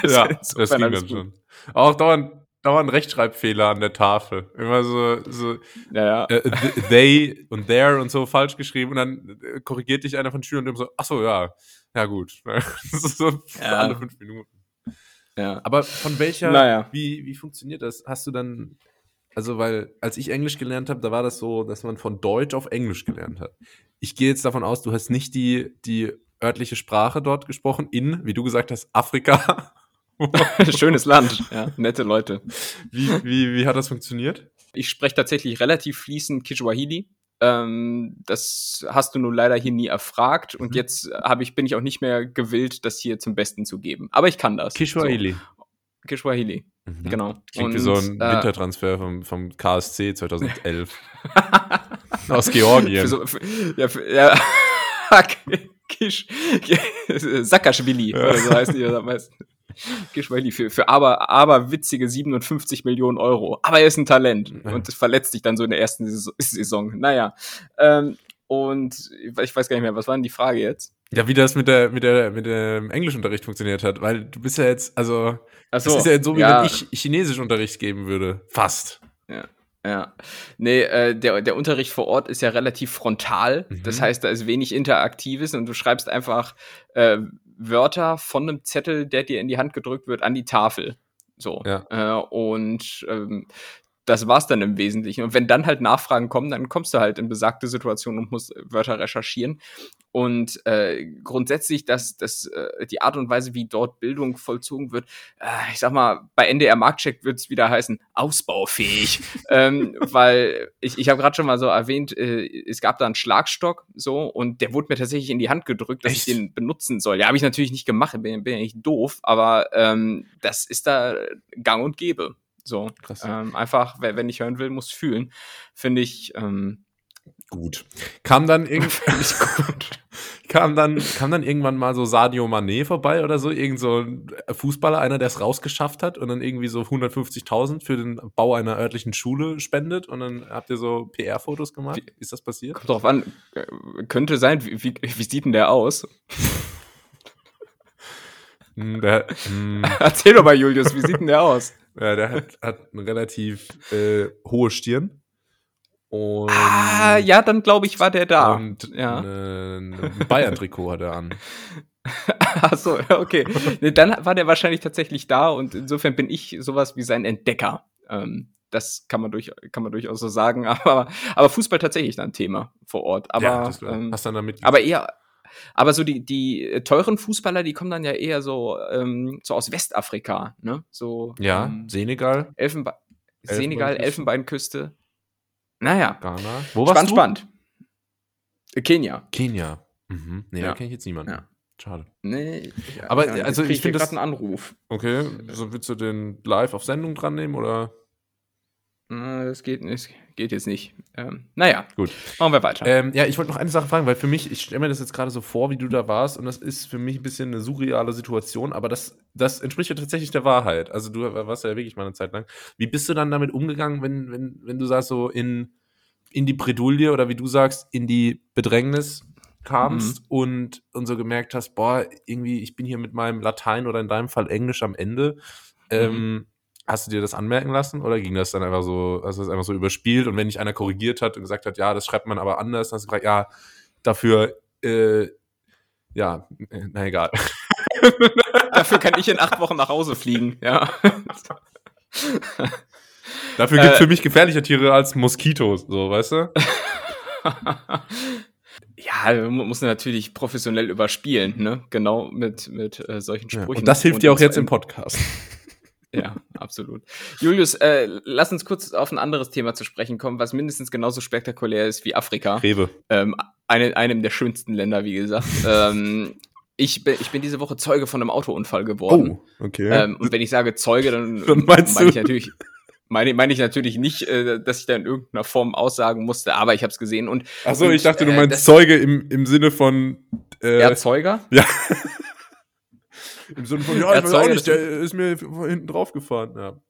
ja, 0.04 0.28
das 0.28 0.54
ging 0.54 0.80
dann 0.80 1.08
schon. 1.08 1.34
Auch 1.74 1.96
dauernd, 1.96 2.32
dauernd 2.62 2.92
Rechtschreibfehler 2.92 3.70
an 3.70 3.80
der 3.80 3.94
Tafel. 3.94 4.52
Immer 4.58 4.84
so, 4.84 5.20
so 5.30 5.58
ja, 5.92 6.06
ja. 6.06 6.26
Äh, 6.26 6.50
they 6.90 7.46
und 7.50 7.68
there 7.68 8.00
und 8.00 8.12
so 8.12 8.26
falsch 8.26 8.58
geschrieben 8.58 8.92
und 8.92 8.98
dann 8.98 9.40
äh, 9.42 9.60
korrigiert 9.62 10.04
dich 10.04 10.18
einer 10.18 10.32
von 10.32 10.44
Schülern 10.44 10.68
und 10.68 10.76
immer 10.76 10.86
so, 10.86 10.90
ach 10.98 11.06
so, 11.06 11.24
ja, 11.24 11.54
ja 11.96 12.06
gut. 12.06 12.34
das 12.46 13.04
ist 13.04 13.18
so 13.18 13.44
ja. 13.60 13.80
alle 13.80 13.96
fünf 13.96 14.18
Minuten. 14.20 14.57
Ja. 15.38 15.62
Aber 15.64 15.84
von 15.84 16.18
welcher, 16.20 16.52
naja. 16.52 16.90
wie, 16.92 17.26
wie 17.26 17.36
funktioniert 17.36 17.84
das? 17.84 18.04
Hast 18.06 18.26
du 18.26 18.32
dann, 18.32 18.78
also 19.36 19.58
weil, 19.60 19.94
als 20.02 20.18
ich 20.18 20.30
Englisch 20.30 20.58
gelernt 20.58 20.90
habe, 20.90 21.00
da 21.00 21.12
war 21.12 21.24
das 21.24 21.38
so, 21.38 21.64
dass 21.64 21.84
man 21.84 21.98
von 21.98 22.20
Deutsch 22.20 22.56
auf 22.56 22.66
Englisch 22.66 23.06
gelernt 23.06 23.40
hat. 23.40 23.56
Ich 24.00 24.16
gehe 24.16 24.30
jetzt 24.30 24.44
davon 24.44 24.64
aus, 24.64 24.82
du 24.82 24.92
hast 24.92 25.10
nicht 25.10 25.36
die, 25.36 25.76
die 25.86 26.12
örtliche 26.44 26.76
Sprache 26.76 27.22
dort 27.22 27.46
gesprochen, 27.46 27.88
in, 27.92 28.26
wie 28.26 28.34
du 28.34 28.44
gesagt 28.44 28.72
hast, 28.72 28.90
Afrika. 28.94 29.74
Schönes 30.76 31.06
Land, 31.06 31.44
ja, 31.52 31.72
nette 31.78 32.02
Leute. 32.02 32.42
Wie, 32.92 33.08
wie, 33.24 33.54
wie 33.54 33.68
hat 33.68 33.76
das 33.76 33.88
funktioniert? 33.88 34.50
Ich 34.74 34.90
spreche 34.90 35.16
tatsächlich 35.16 35.60
relativ 35.60 36.00
fließend 36.00 36.44
Kiswahili. 36.44 37.08
Ähm, 37.40 38.16
das 38.26 38.86
hast 38.90 39.14
du 39.14 39.20
nun 39.20 39.34
leider 39.34 39.56
hier 39.56 39.72
nie 39.72 39.88
erfragt 39.88 40.56
und 40.56 40.72
mhm. 40.72 40.76
jetzt 40.76 41.12
habe 41.24 41.44
ich, 41.44 41.54
bin 41.54 41.66
ich 41.66 41.76
auch 41.76 41.82
nicht 41.82 42.02
mehr 42.02 42.26
gewillt, 42.26 42.84
das 42.84 43.00
hier 43.00 43.20
zum 43.20 43.36
Besten 43.36 43.66
zu 43.66 43.80
geben. 43.80 44.10
Aber 44.12 44.28
ich 44.28 44.38
kann 44.38 44.58
das. 44.58 44.74
Kiswahili. 44.74 45.34
So. 45.34 45.38
Kiswahili, 46.08 46.66
mhm. 46.86 47.10
genau. 47.10 47.36
Klingt 47.52 47.68
und, 47.68 47.74
wie 47.76 47.80
so 47.80 47.94
ein 47.94 48.20
äh, 48.20 48.32
Wintertransfer 48.32 48.98
vom, 48.98 49.24
vom 49.24 49.56
KSC 49.56 50.16
2011. 50.16 50.92
Aus 52.30 52.50
Georgien. 52.50 53.02
Für 53.02 53.08
so, 53.08 53.26
für, 53.26 53.40
ja, 53.78 53.88
für, 53.88 54.12
ja. 54.12 54.40
Kisch, 55.90 56.28
Saakashvili, 57.08 58.12
ja. 58.12 58.18
oder 58.18 58.38
so 58.38 58.52
heißt 58.52 58.74
die 58.74 58.84
am 58.84 59.06
meisten. 59.06 59.36
Geschweili 60.14 60.52
für, 60.52 60.70
für 60.70 60.90
aber, 60.90 61.30
aber 61.30 61.72
witzige 61.72 62.10
57 62.10 62.86
Millionen 62.86 63.18
Euro. 63.18 63.60
Aber 63.64 63.80
er 63.80 63.88
ist 63.88 63.98
ein 63.98 64.06
Talent 64.06 64.54
und 64.64 64.88
das 64.88 64.96
verletzt 64.96 65.32
sich 65.32 65.42
dann 65.42 65.58
so 65.58 65.64
in 65.64 65.70
der 65.70 65.80
ersten 65.80 66.08
Saison. 66.38 66.98
Naja. 66.98 67.36
Ähm, 67.78 68.18
und 68.48 69.10
ich 69.20 69.56
weiß 69.56 69.68
gar 69.68 69.76
nicht 69.76 69.84
mehr, 69.84 69.96
was 69.96 70.08
war 70.08 70.16
denn 70.16 70.24
die 70.24 70.30
Frage 70.30 70.60
jetzt? 70.60 70.94
Ja, 71.12 71.28
wie 71.28 71.34
das 71.34 71.56
mit 71.56 71.68
der, 71.68 71.90
mit 71.90 72.04
der, 72.04 72.32
mit 72.32 72.46
dem 72.46 72.92
Englischunterricht 72.92 73.46
funktioniert 73.46 73.84
hat, 73.84 74.02
weil 74.02 74.26
du 74.26 74.42
bist 74.42 74.58
ja 74.58 74.66
jetzt, 74.66 74.98
also, 74.98 75.38
Ach 75.72 75.80
so, 75.80 75.92
das 75.92 76.00
ist 76.00 76.06
ja 76.06 76.14
jetzt 76.14 76.26
so, 76.26 76.36
wie 76.36 76.42
ja. 76.42 76.60
wenn 76.60 76.66
ich 76.66 76.88
Chinesischunterricht 76.92 77.80
geben 77.80 78.08
würde. 78.08 78.46
Fast. 78.50 79.02
Ja. 79.30 79.48
Ja, 79.86 80.14
nee, 80.58 80.82
äh, 80.82 81.16
der, 81.16 81.42
der 81.42 81.56
Unterricht 81.56 81.94
vor 81.94 82.08
Ort 82.08 82.28
ist 82.28 82.42
ja 82.42 82.50
relativ 82.50 82.92
frontal. 82.92 83.68
Mhm. 83.70 83.84
Das 83.84 84.02
heißt, 84.02 84.22
da 84.22 84.28
ist 84.28 84.46
wenig 84.46 84.76
Interaktives 84.76 85.54
und 85.54 85.66
du 85.66 85.74
schreibst 85.74 86.10
einfach 86.10 86.56
äh, 86.94 87.20
Wörter 87.58 88.18
von 88.18 88.44
einem 88.44 88.64
Zettel, 88.64 89.06
der 89.06 89.24
dir 89.24 89.42
in 89.42 89.48
die 89.48 89.58
Hand 89.58 89.74
gedrückt 89.74 90.08
wird, 90.08 90.24
an 90.24 90.34
die 90.34 90.46
Tafel. 90.46 90.98
So. 91.38 91.62
Ja. 91.66 91.86
Äh, 91.90 92.24
und 92.30 93.06
ähm, 93.10 93.48
das 94.08 94.26
war's 94.26 94.48
dann 94.48 94.62
im 94.62 94.78
Wesentlichen. 94.78 95.22
Und 95.22 95.34
wenn 95.34 95.48
dann 95.48 95.66
halt 95.66 95.82
Nachfragen 95.82 96.30
kommen, 96.30 96.50
dann 96.50 96.70
kommst 96.70 96.94
du 96.94 97.00
halt 97.00 97.20
in 97.20 97.28
besagte 97.28 97.68
Situationen 97.68 98.24
und 98.24 98.32
musst 98.32 98.54
Wörter 98.64 98.98
recherchieren. 98.98 99.62
Und 100.14 100.66
äh, 100.66 101.06
grundsätzlich, 101.24 101.84
dass, 101.84 102.16
dass 102.16 102.46
äh, 102.46 102.88
die 102.88 103.02
Art 103.02 103.18
und 103.18 103.30
Weise, 103.30 103.54
wie 103.54 103.66
dort 103.66 104.00
Bildung 104.00 104.38
vollzogen 104.38 104.94
wird, 104.94 105.10
äh, 105.40 105.46
ich 105.74 105.80
sag 105.80 105.92
mal, 105.92 106.30
bei 106.36 106.48
NDR 106.48 106.78
Marktcheck 106.78 107.26
wird 107.26 107.38
es 107.38 107.50
wieder 107.50 107.70
heißen, 107.70 108.00
ausbaufähig. 108.14 109.20
ähm, 109.50 109.98
weil 110.00 110.72
ich, 110.80 110.98
ich 110.98 111.10
habe 111.10 111.22
gerade 111.22 111.36
schon 111.36 111.46
mal 111.46 111.60
so 111.60 111.66
erwähnt, 111.66 112.18
äh, 112.18 112.48
es 112.66 112.80
gab 112.80 113.00
da 113.00 113.06
einen 113.06 113.16
Schlagstock 113.16 113.86
so 113.94 114.24
und 114.24 114.62
der 114.62 114.74
wurde 114.74 114.88
mir 114.90 114.96
tatsächlich 114.96 115.32
in 115.32 115.40
die 115.40 115.50
Hand 115.50 115.66
gedrückt, 115.66 116.06
dass 116.06 116.14
Echt? 116.14 116.30
ich 116.30 116.34
den 116.34 116.54
benutzen 116.54 117.02
soll. 117.02 117.20
Ja, 117.20 117.28
habe 117.28 117.36
ich 117.36 117.44
natürlich 117.44 117.72
nicht 117.72 117.86
gemacht, 117.86 118.14
bin, 118.22 118.44
bin 118.46 118.54
ja 118.54 118.60
nicht 118.60 118.78
doof, 118.82 119.20
aber 119.22 119.68
ähm, 119.74 120.28
das 120.40 120.64
ist 120.64 120.88
da 120.88 121.16
gang 121.62 121.84
und 121.84 121.98
gäbe. 121.98 122.38
So, 122.68 122.90
ähm, 123.24 123.56
einfach, 123.56 123.96
wenn 124.00 124.30
ich 124.30 124.42
hören 124.42 124.60
will, 124.60 124.70
muss 124.70 124.92
fühlen. 124.92 125.32
Finde 125.74 126.02
ich 126.02 126.34
ähm, 126.36 126.86
gut. 127.50 127.86
Kam 128.24 128.48
dann 128.48 128.66
irgendwann 128.68 129.24
gut. 129.66 129.90
kam 130.48 130.76
dann 130.76 131.02
kam 131.18 131.32
dann 131.32 131.44
irgendwann 131.44 131.78
mal 131.78 131.94
so 131.96 132.06
Sadio 132.06 132.46
Mané 132.46 132.86
vorbei 132.86 133.24
oder 133.24 133.40
so, 133.40 133.52
irgend 133.52 133.80
so 133.80 134.00
ein 134.00 134.28
Fußballer, 134.52 135.00
einer, 135.00 135.18
der 135.18 135.28
es 135.28 135.40
rausgeschafft 135.40 136.04
hat 136.04 136.18
und 136.18 136.28
dann 136.28 136.42
irgendwie 136.42 136.68
so 136.68 136.82
150.000 136.82 137.84
für 137.84 137.98
den 137.98 138.20
Bau 138.36 138.54
einer 138.54 138.78
örtlichen 138.78 139.14
Schule 139.14 139.60
spendet 139.60 140.08
und 140.08 140.20
dann 140.20 140.46
habt 140.50 140.70
ihr 140.70 140.78
so 140.78 141.06
PR-Fotos 141.06 141.74
gemacht. 141.74 142.02
Wie, 142.06 142.22
ist 142.22 142.32
das 142.32 142.42
passiert? 142.42 142.76
Kommt 142.76 142.90
drauf 142.90 143.06
an. 143.06 143.24
Könnte 144.08 144.38
sein. 144.38 144.64
Wie, 144.66 144.84
wie, 144.84 144.94
wie 145.02 145.24
sieht 145.24 145.46
denn 145.46 145.54
der 145.54 145.72
aus? 145.72 146.08
Hm, 148.78 149.02
der, 149.02 149.28
hm. 149.46 149.84
Erzähl 150.00 150.36
doch 150.36 150.44
mal, 150.44 150.56
Julius, 150.56 150.96
wie 150.96 151.02
sieht 151.02 151.20
denn 151.20 151.28
der 151.28 151.42
aus? 151.42 151.74
Ja, 152.00 152.16
der 152.16 152.30
hat, 152.30 152.60
hat 152.62 152.94
eine 152.94 153.08
relativ 153.08 153.70
äh, 153.92 154.28
hohe 154.48 154.70
Stirn. 154.70 155.20
Und 156.10 156.52
ah, 156.52 157.18
ja, 157.18 157.42
dann 157.42 157.64
glaube 157.64 157.88
ich, 157.88 158.00
war 158.00 158.12
der 158.12 158.28
da. 158.28 158.54
Und 158.54 158.92
ja. 158.94 159.18
ein 159.18 159.98
Bayern-Trikot 160.30 160.92
hat 160.92 161.02
er 161.02 161.14
an. 161.14 161.34
Achso, 162.62 163.00
okay. 163.10 163.48
Nee, 163.82 163.90
dann 163.90 164.16
war 164.24 164.36
der 164.36 164.46
wahrscheinlich 164.46 164.82
tatsächlich 164.82 165.26
da 165.26 165.50
und 165.50 165.74
insofern 165.74 166.16
bin 166.16 166.30
ich 166.30 166.56
sowas 166.60 166.96
wie 166.96 167.02
sein 167.02 167.26
Entdecker. 167.26 167.86
Ähm, 168.12 168.54
das 168.70 169.08
kann 169.08 169.22
man, 169.22 169.32
durch, 169.32 169.52
kann 169.72 169.82
man 169.82 169.92
durchaus 169.92 170.20
so 170.20 170.28
sagen. 170.28 170.68
Aber, 170.68 171.08
aber 171.36 171.50
Fußball 171.50 171.80
tatsächlich 171.80 172.16
dann 172.16 172.32
Thema 172.32 172.74
vor 172.86 173.02
Ort. 173.04 173.34
Aber, 173.34 173.44
ja, 173.44 173.72
ähm, 173.90 174.12
hast 174.12 174.26
dann 174.26 174.36
damit 174.36 174.64
aber 174.64 174.82
eher, 174.82 175.14
aber 175.74 175.94
so 175.94 176.04
die, 176.04 176.26
die 176.26 176.64
äh, 176.64 176.82
teuren 176.82 177.18
Fußballer, 177.18 177.64
die 177.64 177.74
kommen 177.74 177.92
dann 177.92 178.04
ja 178.04 178.12
eher 178.12 178.42
so, 178.42 178.80
ähm, 178.92 179.40
so 179.44 179.56
aus 179.56 179.72
Westafrika, 179.72 180.56
ne? 180.62 180.84
So, 180.92 181.36
ja, 181.40 181.66
ähm, 181.66 181.88
Senegal. 181.90 182.52
Elfenbe 182.56 182.94
Senegal, 183.44 183.98
Elfenbeinküste. 183.98 184.96
Naja. 185.80 186.18
Ghana. 186.22 186.66
Wo 186.74 186.86
warst 186.86 187.08
spannend, 187.08 187.10
du? 187.10 187.16
Spannend. 187.16 187.48
Äh, 188.76 188.82
Kenia. 188.82 189.28
Kenia. 189.32 189.86
Mhm. 190.10 190.46
Nee, 190.52 190.62
ja. 190.62 190.68
da 190.68 190.74
kenne 190.74 190.88
ich 190.88 190.94
jetzt 190.94 191.06
niemanden. 191.06 191.32
Ja. 191.32 191.48
Schade. 191.80 192.08
Nee, 192.24 192.74
aber 193.08 193.38
ja, 193.38 193.44
also 193.46 193.64
ich 193.64 193.82
finde 193.82 194.00
das 194.00 194.10
einen 194.10 194.18
Anruf. 194.18 194.76
Okay, 194.90 195.30
so 195.50 195.72
willst 195.72 195.88
du 195.90 195.94
den 195.94 196.42
live 196.44 196.74
auf 196.74 196.84
Sendung 196.84 197.14
dran 197.14 197.36
nehmen 197.36 197.54
oder? 197.54 197.94
Das 199.10 199.64
geht, 199.64 199.82
geht 200.36 200.52
jetzt 200.52 200.68
nicht. 200.68 200.94
Ähm, 201.16 201.46
naja, 201.56 201.88
gut. 201.96 202.12
Machen 202.40 202.52
wir 202.52 202.62
weiter. 202.62 202.86
Ähm, 202.86 203.14
ja, 203.14 203.26
ich 203.26 203.38
wollte 203.38 203.52
noch 203.52 203.58
eine 203.58 203.70
Sache 203.70 203.88
fragen, 203.88 204.06
weil 204.06 204.16
für 204.16 204.28
mich, 204.28 204.52
ich 204.52 204.62
stelle 204.62 204.80
mir 204.80 204.90
das 204.90 205.00
jetzt 205.00 205.14
gerade 205.14 205.32
so 205.32 205.40
vor, 205.40 205.70
wie 205.70 205.78
du 205.78 205.88
da 205.88 206.10
warst, 206.10 206.38
und 206.38 206.44
das 206.44 206.58
ist 206.58 206.88
für 206.88 206.98
mich 206.98 207.18
ein 207.18 207.24
bisschen 207.24 207.50
eine 207.50 207.62
surreale 207.62 208.12
Situation, 208.12 208.74
aber 208.74 208.90
das, 208.90 209.18
das 209.34 209.62
entspricht 209.62 209.90
ja 209.90 209.96
tatsächlich 209.96 210.32
der 210.32 210.44
Wahrheit. 210.44 210.92
Also 210.92 211.10
du 211.10 211.22
warst 211.22 211.64
ja 211.64 211.76
wirklich 211.78 211.96
mal 211.96 212.04
eine 212.04 212.14
Zeit 212.14 212.34
lang. 212.34 212.46
Wie 212.78 212.88
bist 212.88 213.08
du 213.08 213.14
dann 213.14 213.32
damit 213.32 213.52
umgegangen, 213.52 214.02
wenn, 214.02 214.30
wenn, 214.30 214.60
wenn 214.64 214.78
du 214.78 214.86
sagst, 214.86 215.08
so 215.08 215.30
in, 215.30 215.72
in 216.30 216.46
die 216.46 216.54
Bredouille 216.54 217.14
oder 217.14 217.30
wie 217.30 217.36
du 217.36 217.48
sagst, 217.48 217.88
in 217.92 218.08
die 218.08 218.44
Bedrängnis 218.56 219.26
kamst 219.64 220.22
mhm. 220.22 220.26
und, 220.28 220.84
und 220.94 221.06
so 221.06 221.16
gemerkt 221.16 221.54
hast, 221.54 221.76
boah, 221.76 222.06
irgendwie, 222.26 222.62
ich 222.62 222.76
bin 222.76 222.86
hier 222.86 222.98
mit 222.98 223.14
meinem 223.14 223.40
Latein 223.40 223.88
oder 223.88 224.02
in 224.02 224.10
deinem 224.10 224.28
Fall 224.28 224.50
Englisch 224.50 224.84
am 224.84 224.96
Ende. 224.96 225.36
Mhm. 225.90 225.98
Ähm, 225.98 226.46
Hast 226.88 227.08
du 227.08 227.12
dir 227.12 227.22
das 227.22 227.34
anmerken 227.34 227.70
lassen 227.70 228.02
oder 228.02 228.20
ging 228.20 228.34
das 228.34 228.52
dann 228.52 228.64
einfach 228.64 228.82
so, 228.82 229.22
hast 229.26 229.38
du 229.38 229.42
das 229.44 229.52
einfach 229.52 229.66
so 229.66 229.74
überspielt 229.74 230.28
und 230.28 230.38
wenn 230.38 230.48
dich 230.48 230.60
einer 230.60 230.74
korrigiert 230.74 231.22
hat 231.22 231.36
und 231.36 231.44
gesagt 231.44 231.66
hat, 231.66 231.78
ja, 231.78 231.94
das 231.94 232.06
schreibt 232.06 232.28
man 232.28 232.40
aber 232.40 232.60
anders, 232.60 232.90
dann 232.90 232.98
hast 232.98 233.04
du 233.04 233.08
gesagt, 233.08 233.26
ja, 233.26 233.48
dafür, 234.04 234.58
äh, 234.82 235.28
ja, 236.14 236.48
na 236.94 237.06
egal. 237.06 237.30
dafür 238.72 239.00
kann 239.00 239.20
ich 239.20 239.28
in 239.28 239.40
acht 239.40 239.60
Wochen 239.60 239.76
nach 239.76 239.90
Hause 239.90 240.16
fliegen, 240.16 240.58
ja. 240.62 240.90
Dafür 243.58 243.80
gibt 243.80 243.94
es 243.94 243.96
äh, 243.96 244.04
für 244.04 244.08
mich 244.08 244.22
gefährliche 244.22 244.62
Tiere 244.62 244.94
als 244.94 245.16
Moskitos, 245.16 245.86
so, 245.88 246.10
weißt 246.10 246.32
du? 246.32 246.54
ja, 248.96 249.50
muss 249.50 249.82
natürlich 249.82 250.34
professionell 250.34 250.90
überspielen, 250.90 251.56
ne? 251.58 251.84
Genau 251.90 252.30
mit, 252.32 252.70
mit 252.70 253.08
äh, 253.10 253.20
solchen 253.20 253.50
Sprüchen. 253.50 253.74
Ja, 253.74 253.80
und 253.80 253.88
das 253.88 254.02
hilft 254.02 254.24
dir 254.24 254.32
auch 254.32 254.40
jetzt 254.40 254.58
im 254.58 254.66
Podcast. 254.66 255.18
Ja, 256.18 256.36
absolut. 256.58 257.04
Julius, 257.40 257.76
äh, 257.76 258.08
lass 258.26 258.52
uns 258.52 258.66
kurz 258.66 258.94
auf 258.94 259.12
ein 259.12 259.18
anderes 259.18 259.50
Thema 259.50 259.74
zu 259.74 259.84
sprechen 259.84 260.18
kommen, 260.18 260.40
was 260.40 260.54
mindestens 260.54 260.92
genauso 260.92 261.22
spektakulär 261.22 261.88
ist 261.88 262.06
wie 262.06 262.16
Afrika. 262.16 262.58
Rewe. 262.58 262.90
Ähm, 263.10 263.36
eine, 263.68 263.96
einem 263.98 264.22
der 264.22 264.30
schönsten 264.30 264.74
Länder, 264.74 265.04
wie 265.04 265.14
gesagt. 265.14 265.48
ähm, 265.68 266.36
ich 266.76 267.04
bin, 267.04 267.16
ich 267.20 267.32
bin 267.32 267.42
diese 267.42 267.60
Woche 267.60 267.76
Zeuge 267.76 268.08
von 268.08 268.22
einem 268.22 268.30
Autounfall 268.30 268.86
geworden. 268.86 269.40
Oh, 269.60 269.66
okay. 269.66 269.90
Ähm, 269.90 270.18
und 270.18 270.32
wenn 270.32 270.42
ich 270.42 270.50
sage 270.50 270.76
Zeuge, 270.76 271.12
dann, 271.12 271.46
dann 271.48 271.66
meine 271.66 272.10
ich 272.10 272.16
natürlich 272.16 272.52
meine, 273.10 273.34
meine 273.34 273.54
ich 273.54 273.60
natürlich 273.60 273.98
nicht, 273.98 274.24
äh, 274.24 274.60
dass 274.62 274.82
ich 274.82 274.86
da 274.86 274.96
in 274.96 275.06
irgendeiner 275.06 275.44
Form 275.44 275.76
aussagen 275.76 276.26
musste, 276.26 276.56
aber 276.56 276.74
ich 276.74 276.84
habe 276.84 276.92
es 276.92 277.00
gesehen 277.00 277.28
und. 277.28 277.44
Achso, 277.64 277.90
ich 277.90 278.04
dachte, 278.04 278.26
du 278.26 278.32
äh, 278.32 278.36
meinst 278.36 278.66
Zeuge 278.66 278.98
im, 278.98 279.28
im 279.30 279.46
Sinne 279.46 279.72
von. 279.72 280.18
Äh, 280.62 280.80
Erzeuger? 280.80 281.40
Ja. 281.52 281.66
Im 283.56 283.66
Sinne 283.66 283.84
von, 283.84 284.00
ja, 284.00 284.16
ich 284.18 284.24
weiß 284.24 284.34
auch 284.34 284.48
nicht, 284.48 284.68
der 284.68 284.78
ist 284.78 285.14
mir 285.14 285.38
hinten 285.38 285.88
drauf 285.88 286.12
gefahren. 286.12 286.54
Ja. 286.56 286.82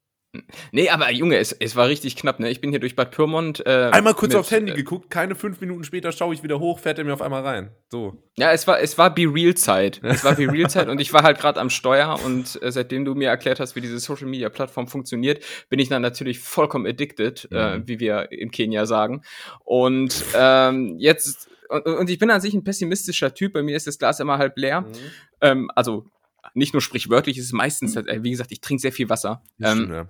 Nee, 0.72 0.90
aber 0.90 1.12
Junge, 1.12 1.38
es, 1.38 1.52
es 1.54 1.76
war 1.76 1.88
richtig 1.88 2.16
knapp, 2.16 2.40
ne? 2.40 2.50
Ich 2.50 2.62
bin 2.62 2.70
hier 2.70 2.80
durch 2.80 2.96
Bad 2.96 3.12
Pyrmont. 3.12 3.66
Äh, 3.66 3.90
einmal 3.92 4.14
kurz 4.14 4.34
mit, 4.34 4.40
aufs 4.40 4.52
Handy 4.52 4.72
äh, 4.72 4.76
geguckt, 4.76 5.10
keine 5.10 5.36
fünf 5.36 5.62
Minuten 5.62 5.84
später 5.84 6.12
schaue 6.12 6.34
ich 6.34 6.44
wieder 6.44 6.60
hoch, 6.60 6.80
fährt 6.80 7.00
er 7.00 7.06
mir 7.06 7.14
auf 7.14 7.22
einmal 7.22 7.44
rein. 7.44 7.72
So. 7.90 8.22
Ja, 8.38 8.52
es 8.52 8.68
war, 8.68 8.80
es 8.80 8.98
war 8.98 9.14
Be 9.14 9.24
Real 9.24 9.56
Zeit. 9.56 10.02
Es 10.08 10.24
war 10.24 10.36
Be 10.36 10.52
Real 10.52 10.70
Zeit 10.70 10.90
und 10.90 11.00
ich 11.00 11.14
war 11.14 11.24
halt 11.24 11.40
gerade 11.40 11.60
am 11.60 11.70
Steuer 11.70 12.20
und 12.26 12.62
äh, 12.62 12.72
seitdem 12.72 13.06
du 13.06 13.16
mir 13.16 13.30
erklärt 13.30 13.60
hast, 13.60 13.76
wie 13.76 13.82
diese 13.82 14.00
Social 14.00 14.28
Media 14.28 14.50
Plattform 14.50 14.88
funktioniert, 14.88 15.44
bin 15.70 15.80
ich 15.80 15.90
dann 15.90 16.02
natürlich 16.02 16.40
vollkommen 16.40 16.86
addicted, 16.86 17.48
äh, 17.52 17.78
mhm. 17.78 17.84
äh, 17.84 17.88
wie 17.88 18.00
wir 18.00 18.32
in 18.32 18.52
Kenia 18.52 18.86
sagen. 18.86 19.22
Und 19.64 20.24
ähm, 20.36 20.96
jetzt 20.98 21.50
und, 21.70 21.86
und, 21.86 22.10
ich 22.10 22.18
bin 22.18 22.32
an 22.32 22.40
sich 22.40 22.54
ein 22.54 22.64
pessimistischer 22.64 23.34
Typ. 23.34 23.54
Bei 23.54 23.62
mir 23.62 23.76
ist 23.76 23.88
das 23.88 24.00
Glas 24.00 24.22
immer 24.22 24.38
halb 24.38 24.58
leer. 24.58 24.82
Mhm. 24.82 24.96
Ähm, 25.42 25.72
also 25.76 26.06
nicht 26.54 26.74
nur 26.74 26.82
sprichwörtlich, 26.82 27.38
es 27.38 27.46
ist 27.46 27.54
meistens, 27.54 27.96
halt, 27.96 28.08
wie 28.24 28.32
gesagt, 28.32 28.52
ich 28.52 28.62
trinke 28.62 28.82
sehr 28.82 28.92
viel 28.92 29.10
Wasser. 29.10 29.42
Ähm, 29.62 29.78
stimmt, 29.78 29.94
ja. 29.94 30.08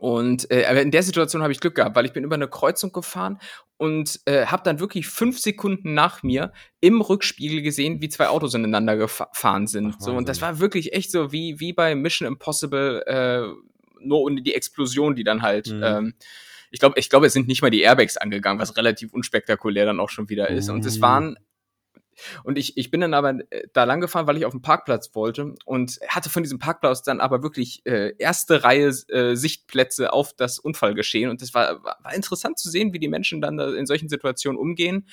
Und 0.00 0.50
äh, 0.50 0.66
aber 0.66 0.82
in 0.82 0.90
der 0.90 1.02
Situation 1.02 1.42
habe 1.42 1.52
ich 1.52 1.60
Glück 1.60 1.76
gehabt, 1.76 1.94
weil 1.94 2.04
ich 2.04 2.12
bin 2.12 2.24
über 2.24 2.34
eine 2.34 2.48
Kreuzung 2.48 2.92
gefahren 2.92 3.38
und 3.76 4.20
äh, 4.24 4.46
habe 4.46 4.62
dann 4.64 4.80
wirklich 4.80 5.06
fünf 5.06 5.38
Sekunden 5.38 5.94
nach 5.94 6.22
mir 6.22 6.52
im 6.80 7.00
Rückspiegel 7.00 7.62
gesehen, 7.62 8.00
wie 8.00 8.08
zwei 8.08 8.28
Autos 8.28 8.54
ineinander 8.54 8.96
gefahren 8.96 9.66
sind. 9.66 9.94
Ach, 9.94 10.00
so 10.00 10.12
und 10.12 10.28
das 10.28 10.42
war 10.42 10.58
wirklich 10.58 10.94
echt 10.94 11.12
so 11.12 11.32
wie 11.32 11.60
wie 11.60 11.72
bei 11.72 11.94
Mission 11.94 12.26
Impossible, 12.26 13.02
äh, 13.06 13.42
nur 14.00 14.20
ohne 14.20 14.42
die 14.42 14.54
Explosion, 14.54 15.14
die 15.14 15.24
dann 15.24 15.42
halt. 15.42 15.68
Mhm. 15.68 15.82
Ähm, 15.82 16.14
ich 16.70 16.80
glaube, 16.80 16.98
ich 16.98 17.08
glaube, 17.08 17.26
es 17.26 17.32
sind 17.32 17.46
nicht 17.46 17.62
mal 17.62 17.70
die 17.70 17.82
Airbags 17.82 18.16
angegangen, 18.16 18.60
was 18.60 18.76
relativ 18.76 19.12
unspektakulär 19.12 19.86
dann 19.86 20.00
auch 20.00 20.10
schon 20.10 20.28
wieder 20.28 20.48
ist. 20.48 20.68
Und 20.70 20.84
es 20.84 21.00
waren 21.00 21.38
und 22.44 22.58
ich, 22.58 22.76
ich 22.76 22.90
bin 22.90 23.00
dann 23.00 23.14
aber 23.14 23.40
äh, 23.50 23.66
da 23.72 23.84
lang 23.84 24.00
gefahren, 24.00 24.26
weil 24.26 24.36
ich 24.36 24.44
auf 24.44 24.52
den 24.52 24.62
Parkplatz 24.62 25.14
wollte 25.14 25.54
und 25.64 25.98
hatte 26.08 26.30
von 26.30 26.42
diesem 26.42 26.58
Parkplatz 26.58 27.02
dann 27.02 27.20
aber 27.20 27.42
wirklich 27.42 27.84
äh, 27.86 28.14
erste 28.18 28.64
Reihe 28.64 28.88
äh, 29.08 29.34
Sichtplätze 29.34 30.12
auf 30.12 30.32
das 30.34 30.58
Unfallgeschehen. 30.58 31.30
Und 31.30 31.42
das 31.42 31.54
war, 31.54 31.82
war 31.82 32.14
interessant 32.14 32.58
zu 32.58 32.70
sehen, 32.70 32.92
wie 32.92 32.98
die 32.98 33.08
Menschen 33.08 33.40
dann 33.40 33.58
in 33.58 33.86
solchen 33.86 34.08
Situationen 34.08 34.58
umgehen, 34.58 35.06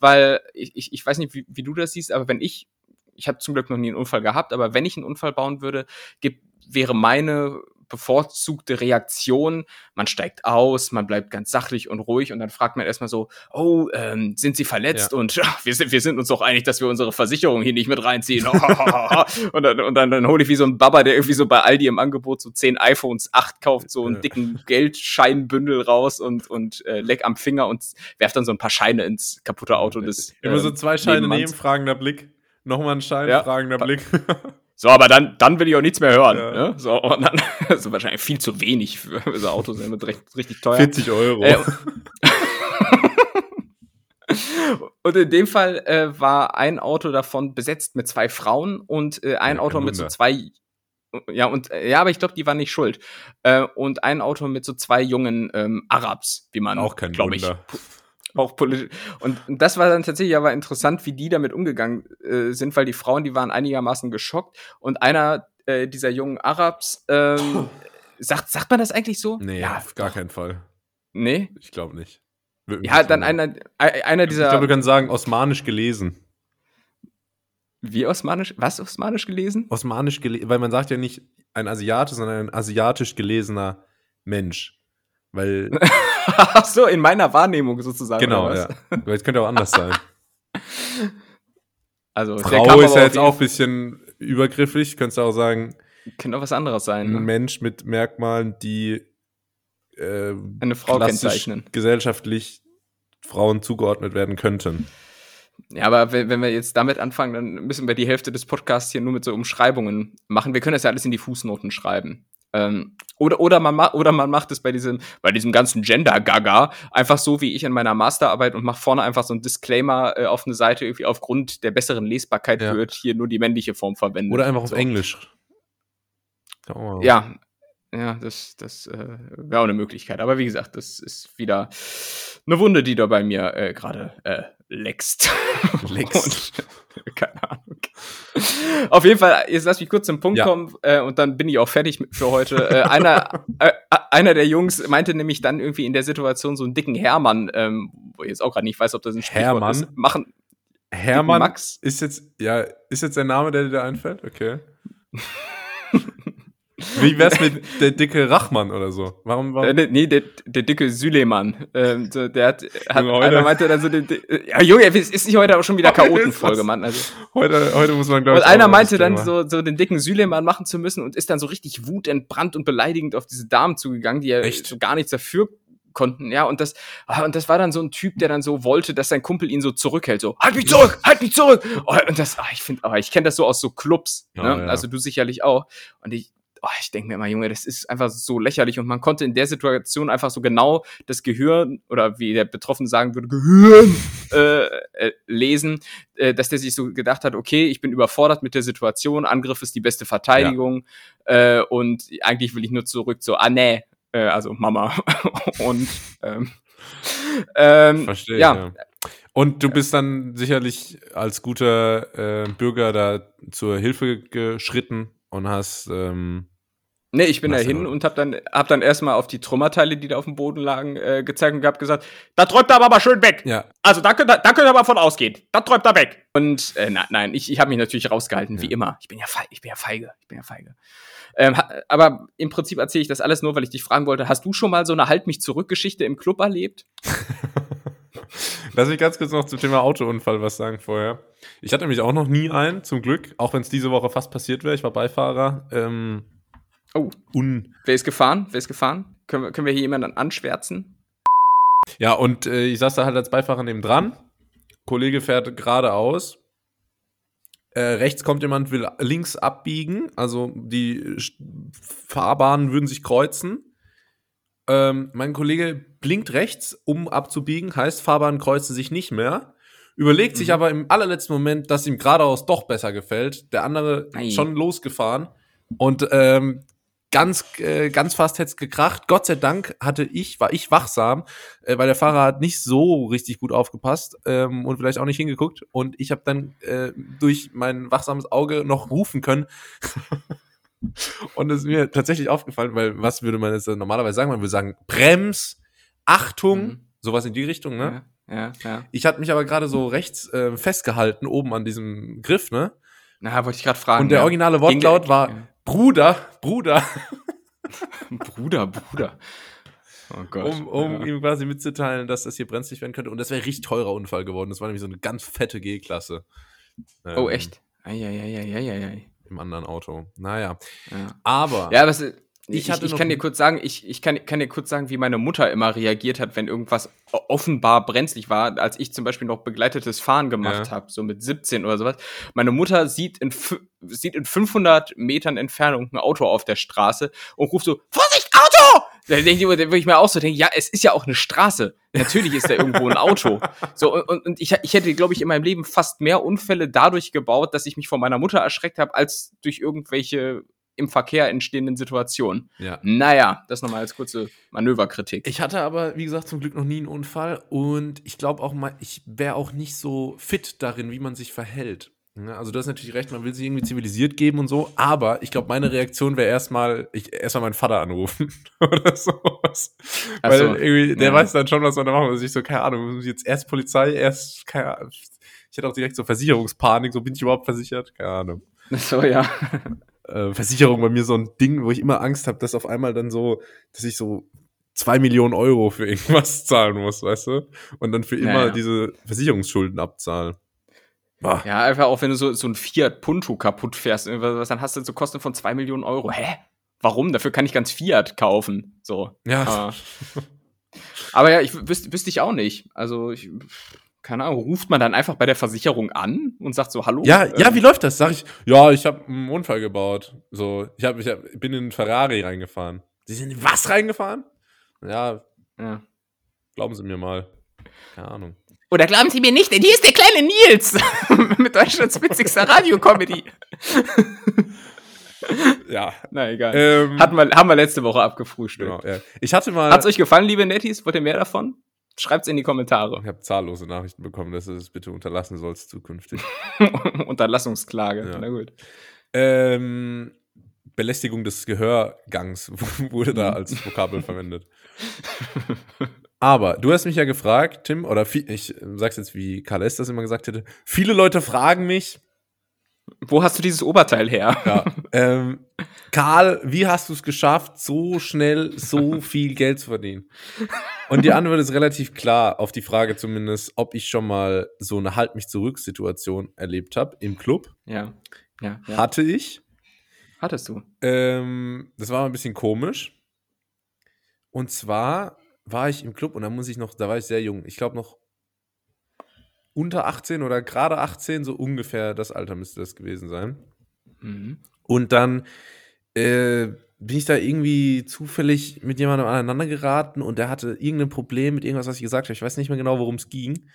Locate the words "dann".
12.38-12.50, 19.62-19.80, 19.94-20.10, 20.10-20.26, 28.36-28.44, 35.08-35.36, 35.38-35.60, 37.22-37.40, 59.88-60.02, 73.02-73.22, 107.34-107.66, 141.18-141.36, 145.40-145.60, 163.68-163.80, 168.98-169.16, 171.30-171.38, 177.56-177.72, 178.28-178.42, 209.92-210.36, 218.16-218.36, 218.66-218.82, 286.24-286.56, 371.32-371.48, 382.94-383.10, 387.92-388.04, 394.48-394.60, 404.78-404.94, 484.92-485.24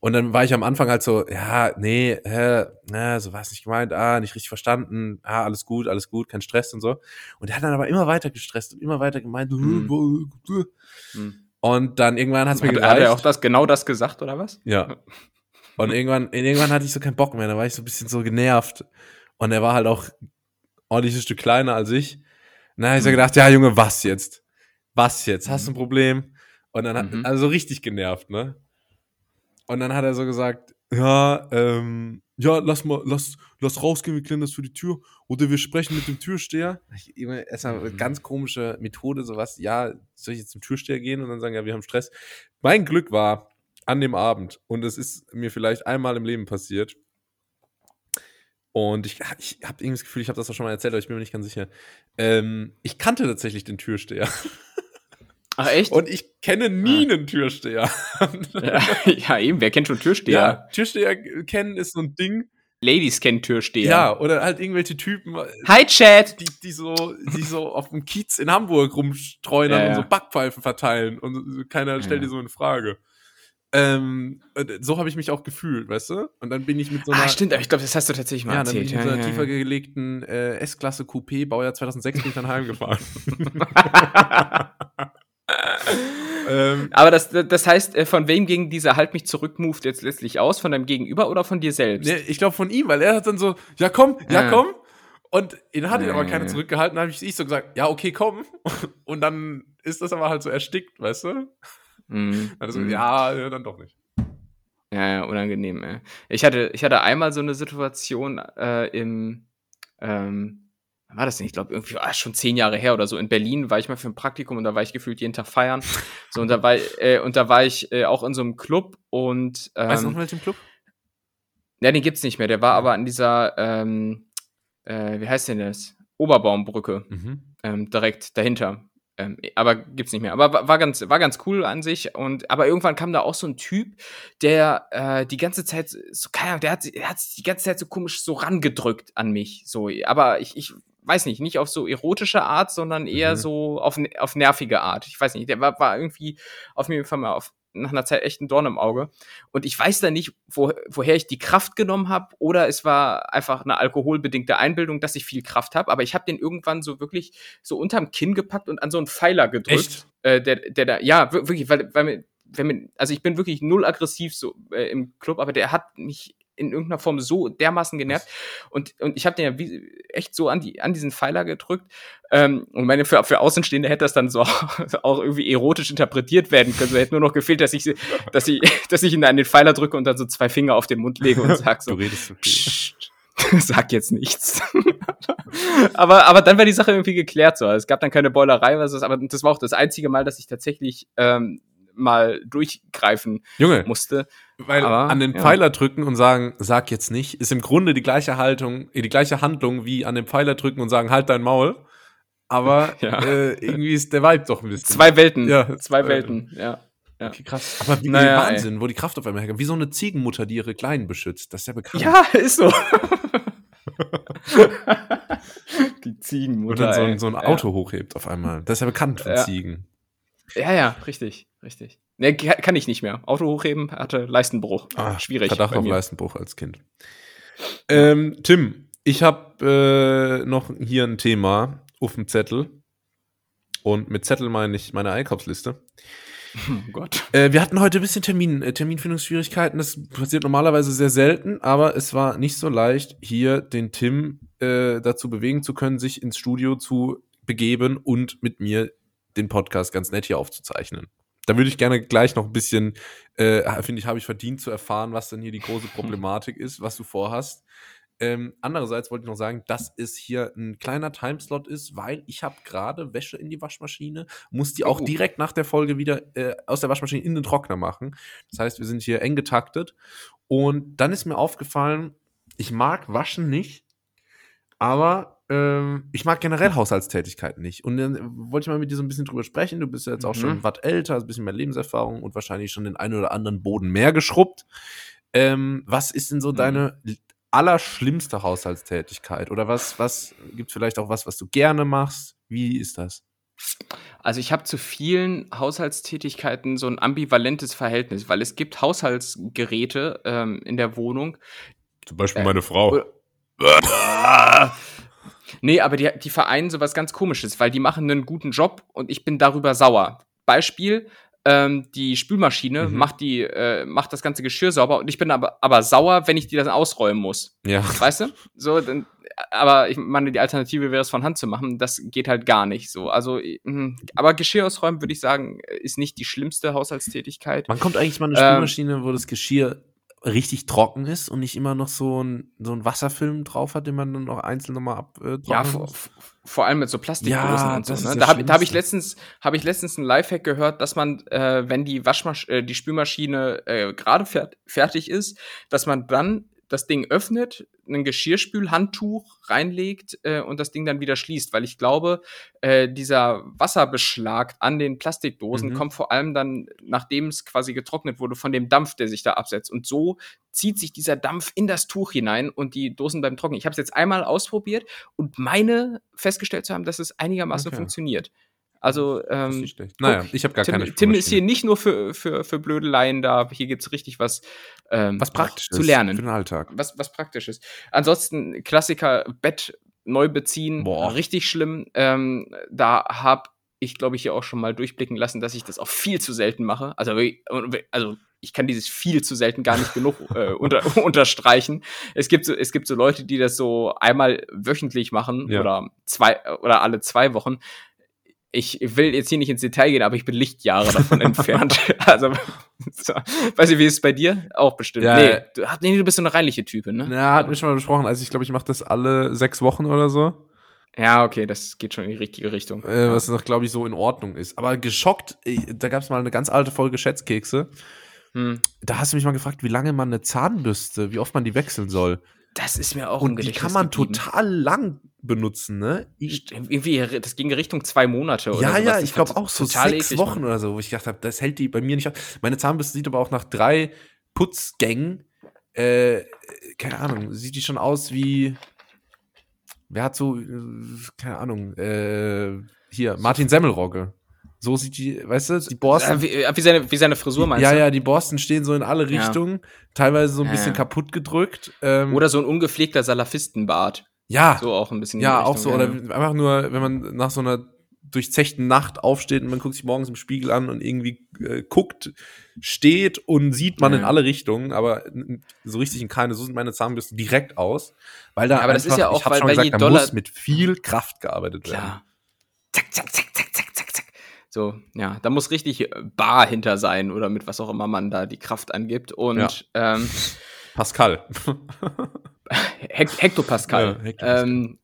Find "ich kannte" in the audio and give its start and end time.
52.82-53.24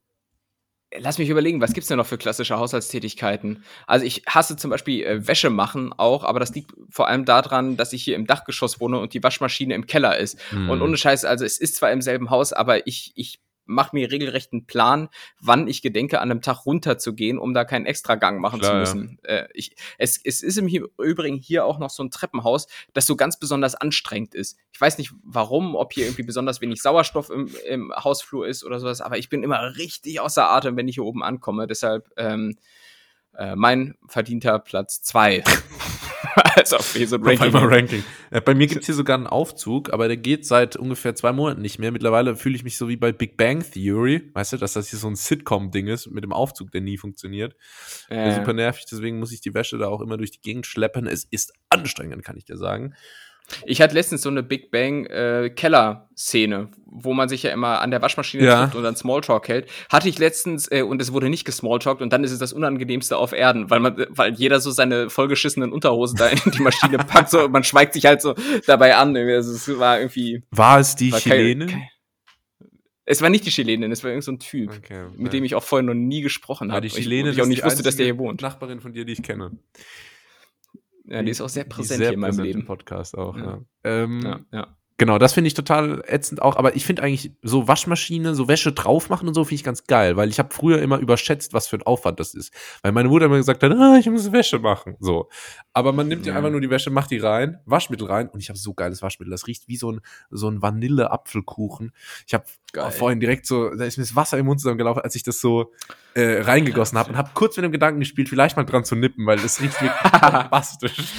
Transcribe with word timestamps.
lass 0.98 1.18
mich 1.18 1.28
überlegen, 1.28 1.60
was 1.60 1.72
gibt's 1.72 1.88
denn 1.88 1.98
noch 1.98 2.06
für 2.06 2.18
klassische 2.18 2.56
Haushaltstätigkeiten? 2.56 3.64
Also 3.86 4.04
ich 4.04 4.22
hasse 4.26 4.56
zum 4.56 4.70
Beispiel 4.70 5.04
äh, 5.04 5.26
Wäsche 5.26 5.50
machen 5.50 5.92
auch, 5.92 6.24
aber 6.24 6.40
das 6.40 6.54
liegt 6.54 6.72
vor 6.90 7.08
allem 7.08 7.24
daran, 7.24 7.76
dass 7.76 7.92
ich 7.92 8.02
hier 8.04 8.16
im 8.16 8.26
Dachgeschoss 8.26 8.80
wohne 8.80 8.98
und 8.98 9.14
die 9.14 9.22
Waschmaschine 9.22 9.74
im 9.74 9.86
Keller 9.86 10.18
ist. 10.18 10.38
Mhm. 10.52 10.70
Und 10.70 10.82
ohne 10.82 10.96
Scheiß, 10.96 11.24
also 11.24 11.44
es 11.44 11.58
ist 11.58 11.76
zwar 11.76 11.92
im 11.92 12.02
selben 12.02 12.30
Haus, 12.30 12.52
aber 12.52 12.86
ich, 12.86 13.12
ich 13.14 13.40
mache 13.66 13.96
mir 13.96 14.10
regelrecht 14.10 14.52
einen 14.52 14.66
Plan, 14.66 15.08
wann 15.40 15.68
ich 15.68 15.82
gedenke, 15.82 16.20
an 16.20 16.30
einem 16.30 16.42
Tag 16.42 16.66
runterzugehen, 16.66 17.38
um 17.38 17.54
da 17.54 17.64
keinen 17.64 17.86
Extragang 17.86 18.40
machen 18.40 18.60
Klar, 18.60 18.84
zu 18.84 18.96
müssen. 18.96 19.18
Ja. 19.24 19.30
Äh, 19.30 19.48
ich, 19.54 19.76
es, 19.98 20.20
es 20.22 20.42
ist 20.42 20.58
im 20.58 20.68
Übrigen 20.68 21.36
hier 21.36 21.64
auch 21.64 21.78
noch 21.78 21.90
so 21.90 22.02
ein 22.02 22.10
Treppenhaus, 22.10 22.66
das 22.92 23.06
so 23.06 23.16
ganz 23.16 23.38
besonders 23.38 23.74
anstrengend 23.74 24.34
ist. 24.34 24.58
Ich 24.72 24.80
weiß 24.80 24.98
nicht 24.98 25.12
warum, 25.22 25.74
ob 25.74 25.92
hier 25.92 26.06
irgendwie 26.06 26.22
besonders 26.24 26.60
wenig 26.60 26.82
Sauerstoff 26.82 27.30
im, 27.30 27.50
im 27.66 27.92
Hausflur 27.94 28.46
ist 28.46 28.64
oder 28.64 28.80
sowas, 28.80 29.00
aber 29.00 29.18
ich 29.18 29.28
bin 29.28 29.42
immer 29.42 29.76
richtig 29.76 30.20
außer 30.20 30.50
Atem, 30.50 30.76
wenn 30.76 30.88
ich 30.88 30.96
hier 30.96 31.04
oben 31.04 31.22
ankomme. 31.22 31.66
Deshalb 31.66 32.10
ähm, 32.16 32.56
äh, 33.36 33.56
mein 33.56 33.96
verdienter 34.06 34.58
Platz 34.58 35.02
zwei 35.02 35.42
also 36.56 36.76
auf 36.76 36.96
so 37.06 37.16
ein 37.16 37.22
Ranking. 37.22 37.54
Ranking. 37.54 38.04
Ja, 38.32 38.40
bei 38.40 38.54
mir 38.54 38.66
gibt 38.66 38.80
es 38.80 38.86
hier 38.86 38.94
sogar 38.94 39.16
einen 39.16 39.26
Aufzug, 39.26 39.92
aber 39.92 40.08
der 40.08 40.16
geht 40.16 40.46
seit 40.46 40.76
ungefähr 40.76 41.14
zwei 41.14 41.32
Monaten 41.32 41.62
nicht 41.62 41.78
mehr. 41.78 41.92
Mittlerweile 41.92 42.36
fühle 42.36 42.56
ich 42.56 42.64
mich 42.64 42.76
so 42.76 42.88
wie 42.88 42.96
bei 42.96 43.12
Big 43.12 43.36
Bang 43.36 43.64
Theory, 43.68 44.30
weißt 44.34 44.54
du, 44.54 44.56
dass 44.56 44.72
das 44.72 44.90
hier 44.90 44.98
so 44.98 45.08
ein 45.08 45.16
Sitcom-Ding 45.16 45.86
ist 45.86 46.10
mit 46.10 46.24
dem 46.24 46.32
Aufzug, 46.32 46.70
der 46.72 46.80
nie 46.80 46.98
funktioniert. 46.98 47.56
Äh. 48.08 48.34
Super 48.34 48.52
nervig, 48.52 48.86
deswegen 48.90 49.18
muss 49.18 49.32
ich 49.32 49.40
die 49.40 49.54
Wäsche 49.54 49.78
da 49.78 49.88
auch 49.88 50.00
immer 50.00 50.16
durch 50.16 50.32
die 50.32 50.40
Gegend 50.40 50.66
schleppen. 50.66 51.06
Es 51.06 51.24
ist 51.24 51.52
anstrengend, 51.70 52.24
kann 52.24 52.36
ich 52.36 52.44
dir 52.44 52.56
sagen. 52.56 52.94
Ich 53.66 53.80
hatte 53.82 53.94
letztens 53.94 54.22
so 54.22 54.30
eine 54.30 54.42
Big 54.42 54.70
Bang 54.70 55.06
äh, 55.06 55.50
Keller-Szene, 55.54 56.68
wo 56.86 57.12
man 57.12 57.28
sich 57.28 57.42
ja 57.42 57.50
immer 57.50 57.80
an 57.80 57.90
der 57.90 58.00
Waschmaschine 58.00 58.44
ja. 58.44 58.62
trifft 58.62 58.76
und 58.76 58.82
dann 58.82 58.96
Smalltalk 58.96 59.48
hält. 59.48 59.68
Hatte 59.90 60.08
ich 60.08 60.18
letztens 60.18 60.70
äh, 60.70 60.82
und 60.82 61.00
es 61.02 61.12
wurde 61.12 61.28
nicht 61.28 61.44
gesmalltalkt 61.44 62.00
und 62.00 62.12
dann 62.12 62.24
ist 62.24 62.32
es 62.32 62.38
das 62.38 62.52
Unangenehmste 62.52 63.16
auf 63.16 63.32
Erden, 63.32 63.68
weil 63.70 63.80
man, 63.80 64.06
weil 64.08 64.34
jeder 64.34 64.60
so 64.60 64.70
seine 64.70 65.10
vollgeschissenen 65.10 65.72
Unterhosen 65.72 66.16
da 66.16 66.28
in 66.28 66.38
die 66.52 66.62
Maschine 66.62 66.98
packt, 66.98 67.30
so 67.30 67.48
man 67.48 67.64
schweigt 67.64 67.92
sich 67.92 68.06
halt 68.06 68.22
so 68.22 68.34
dabei 68.66 68.96
an. 68.96 69.16
Also 69.16 69.52
es 69.52 69.78
war 69.78 69.98
irgendwie. 69.98 70.42
War 70.50 70.80
es 70.80 70.96
die 70.96 71.12
war 71.12 71.20
Chilene? 71.20 71.66
Kein, 71.66 71.78
kein, 71.78 71.88
es 73.06 73.20
war 73.20 73.28
nicht 73.28 73.44
die 73.44 73.50
Chilenin, 73.50 73.92
es 73.92 74.02
war 74.02 74.10
irgendein 74.10 74.24
so 74.24 74.32
ein 74.32 74.38
Typ, 74.38 74.70
okay, 74.70 75.06
mit 75.16 75.32
dem 75.34 75.44
ich 75.44 75.54
auch 75.54 75.62
vorher 75.62 75.84
noch 75.84 75.94
nie 75.94 76.22
gesprochen 76.22 76.72
habe. 76.72 76.80
Die 76.80 76.88
Chilene, 76.88 77.30
ich, 77.30 77.36
ich 77.36 77.42
auch 77.42 77.46
nicht 77.46 77.64
wusste, 77.64 77.82
dass 77.82 77.96
der 77.96 78.06
hier 78.06 78.18
wohnt. 78.18 78.40
Nachbarin 78.40 78.80
von 78.80 78.94
dir, 78.94 79.04
die 79.04 79.12
ich 79.12 79.22
kenne. 79.22 79.50
Ja, 81.04 81.22
die 81.22 81.30
ist 81.30 81.40
auch 81.40 81.48
sehr 81.48 81.64
präsent 81.64 81.98
sehr 81.98 82.08
hier 82.08 82.14
in 82.14 82.20
meinem 82.20 82.40
Leben. 82.40 82.64
Podcast 82.64 83.16
auch, 83.16 83.36
ja. 83.36 83.44
ja. 83.44 83.60
Ähm, 83.84 84.22
ja, 84.22 84.40
ja. 84.52 84.76
Genau, 84.96 85.18
das 85.18 85.32
finde 85.32 85.48
ich 85.48 85.54
total 85.54 86.04
ätzend 86.06 86.40
auch, 86.40 86.54
aber 86.54 86.76
ich 86.76 86.86
finde 86.86 87.02
eigentlich 87.02 87.32
so 87.42 87.66
Waschmaschine, 87.66 88.36
so 88.36 88.46
Wäsche 88.46 88.72
drauf 88.72 89.10
machen 89.10 89.26
und 89.26 89.34
so 89.34 89.42
finde 89.42 89.56
ich 89.56 89.64
ganz 89.64 89.88
geil, 89.88 90.16
weil 90.16 90.28
ich 90.28 90.38
habe 90.38 90.54
früher 90.54 90.80
immer 90.80 90.98
überschätzt, 90.98 91.52
was 91.52 91.66
für 91.66 91.76
ein 91.76 91.82
Aufwand 91.82 92.20
das 92.20 92.32
ist. 92.32 92.54
Weil 92.82 92.92
meine 92.92 93.08
Mutter 93.08 93.26
immer 93.26 93.36
gesagt 93.36 93.64
hat, 93.64 93.72
ah, 93.72 93.96
ich 93.98 94.08
muss 94.08 94.30
Wäsche 94.30 94.60
machen, 94.60 94.96
so. 95.00 95.28
Aber 95.72 95.92
man 95.92 96.06
nimmt 96.06 96.26
ja 96.26 96.36
einfach 96.36 96.50
nur 96.50 96.60
die 96.60 96.70
Wäsche, 96.70 96.90
macht 96.90 97.10
die 97.10 97.18
rein, 97.18 97.58
Waschmittel 97.66 98.06
rein 98.06 98.28
und 98.28 98.38
ich 98.38 98.48
habe 98.50 98.58
so 98.58 98.72
geiles 98.72 99.02
Waschmittel, 99.02 99.32
das 99.32 99.48
riecht 99.48 99.66
wie 99.66 99.76
so 99.76 99.90
ein 99.90 100.00
so 100.30 100.48
ein 100.48 100.62
Vanille 100.62 101.10
Apfelkuchen. 101.10 101.92
Ich 102.28 102.34
habe 102.34 102.44
vorhin 102.92 103.18
direkt 103.18 103.46
so, 103.46 103.74
da 103.74 103.84
ist 103.84 103.98
mir 103.98 104.04
das 104.04 104.14
Wasser 104.14 104.38
im 104.38 104.46
Mund 104.46 104.60
zusammengelaufen, 104.60 105.02
als 105.02 105.16
ich 105.16 105.24
das 105.24 105.40
so 105.40 105.72
äh, 106.14 106.40
reingegossen 106.42 106.98
habe 106.98 107.10
und 107.10 107.16
habe 107.16 107.30
kurz 107.34 107.56
mit 107.56 107.64
dem 107.64 107.72
Gedanken 107.72 107.98
gespielt, 107.98 108.28
vielleicht 108.28 108.56
mal 108.56 108.64
dran 108.64 108.84
zu 108.84 108.94
nippen, 108.94 109.26
weil 109.26 109.38
das 109.38 109.60
riecht 109.60 109.80
wirklich 109.82 110.12
bombastisch. 110.20 111.12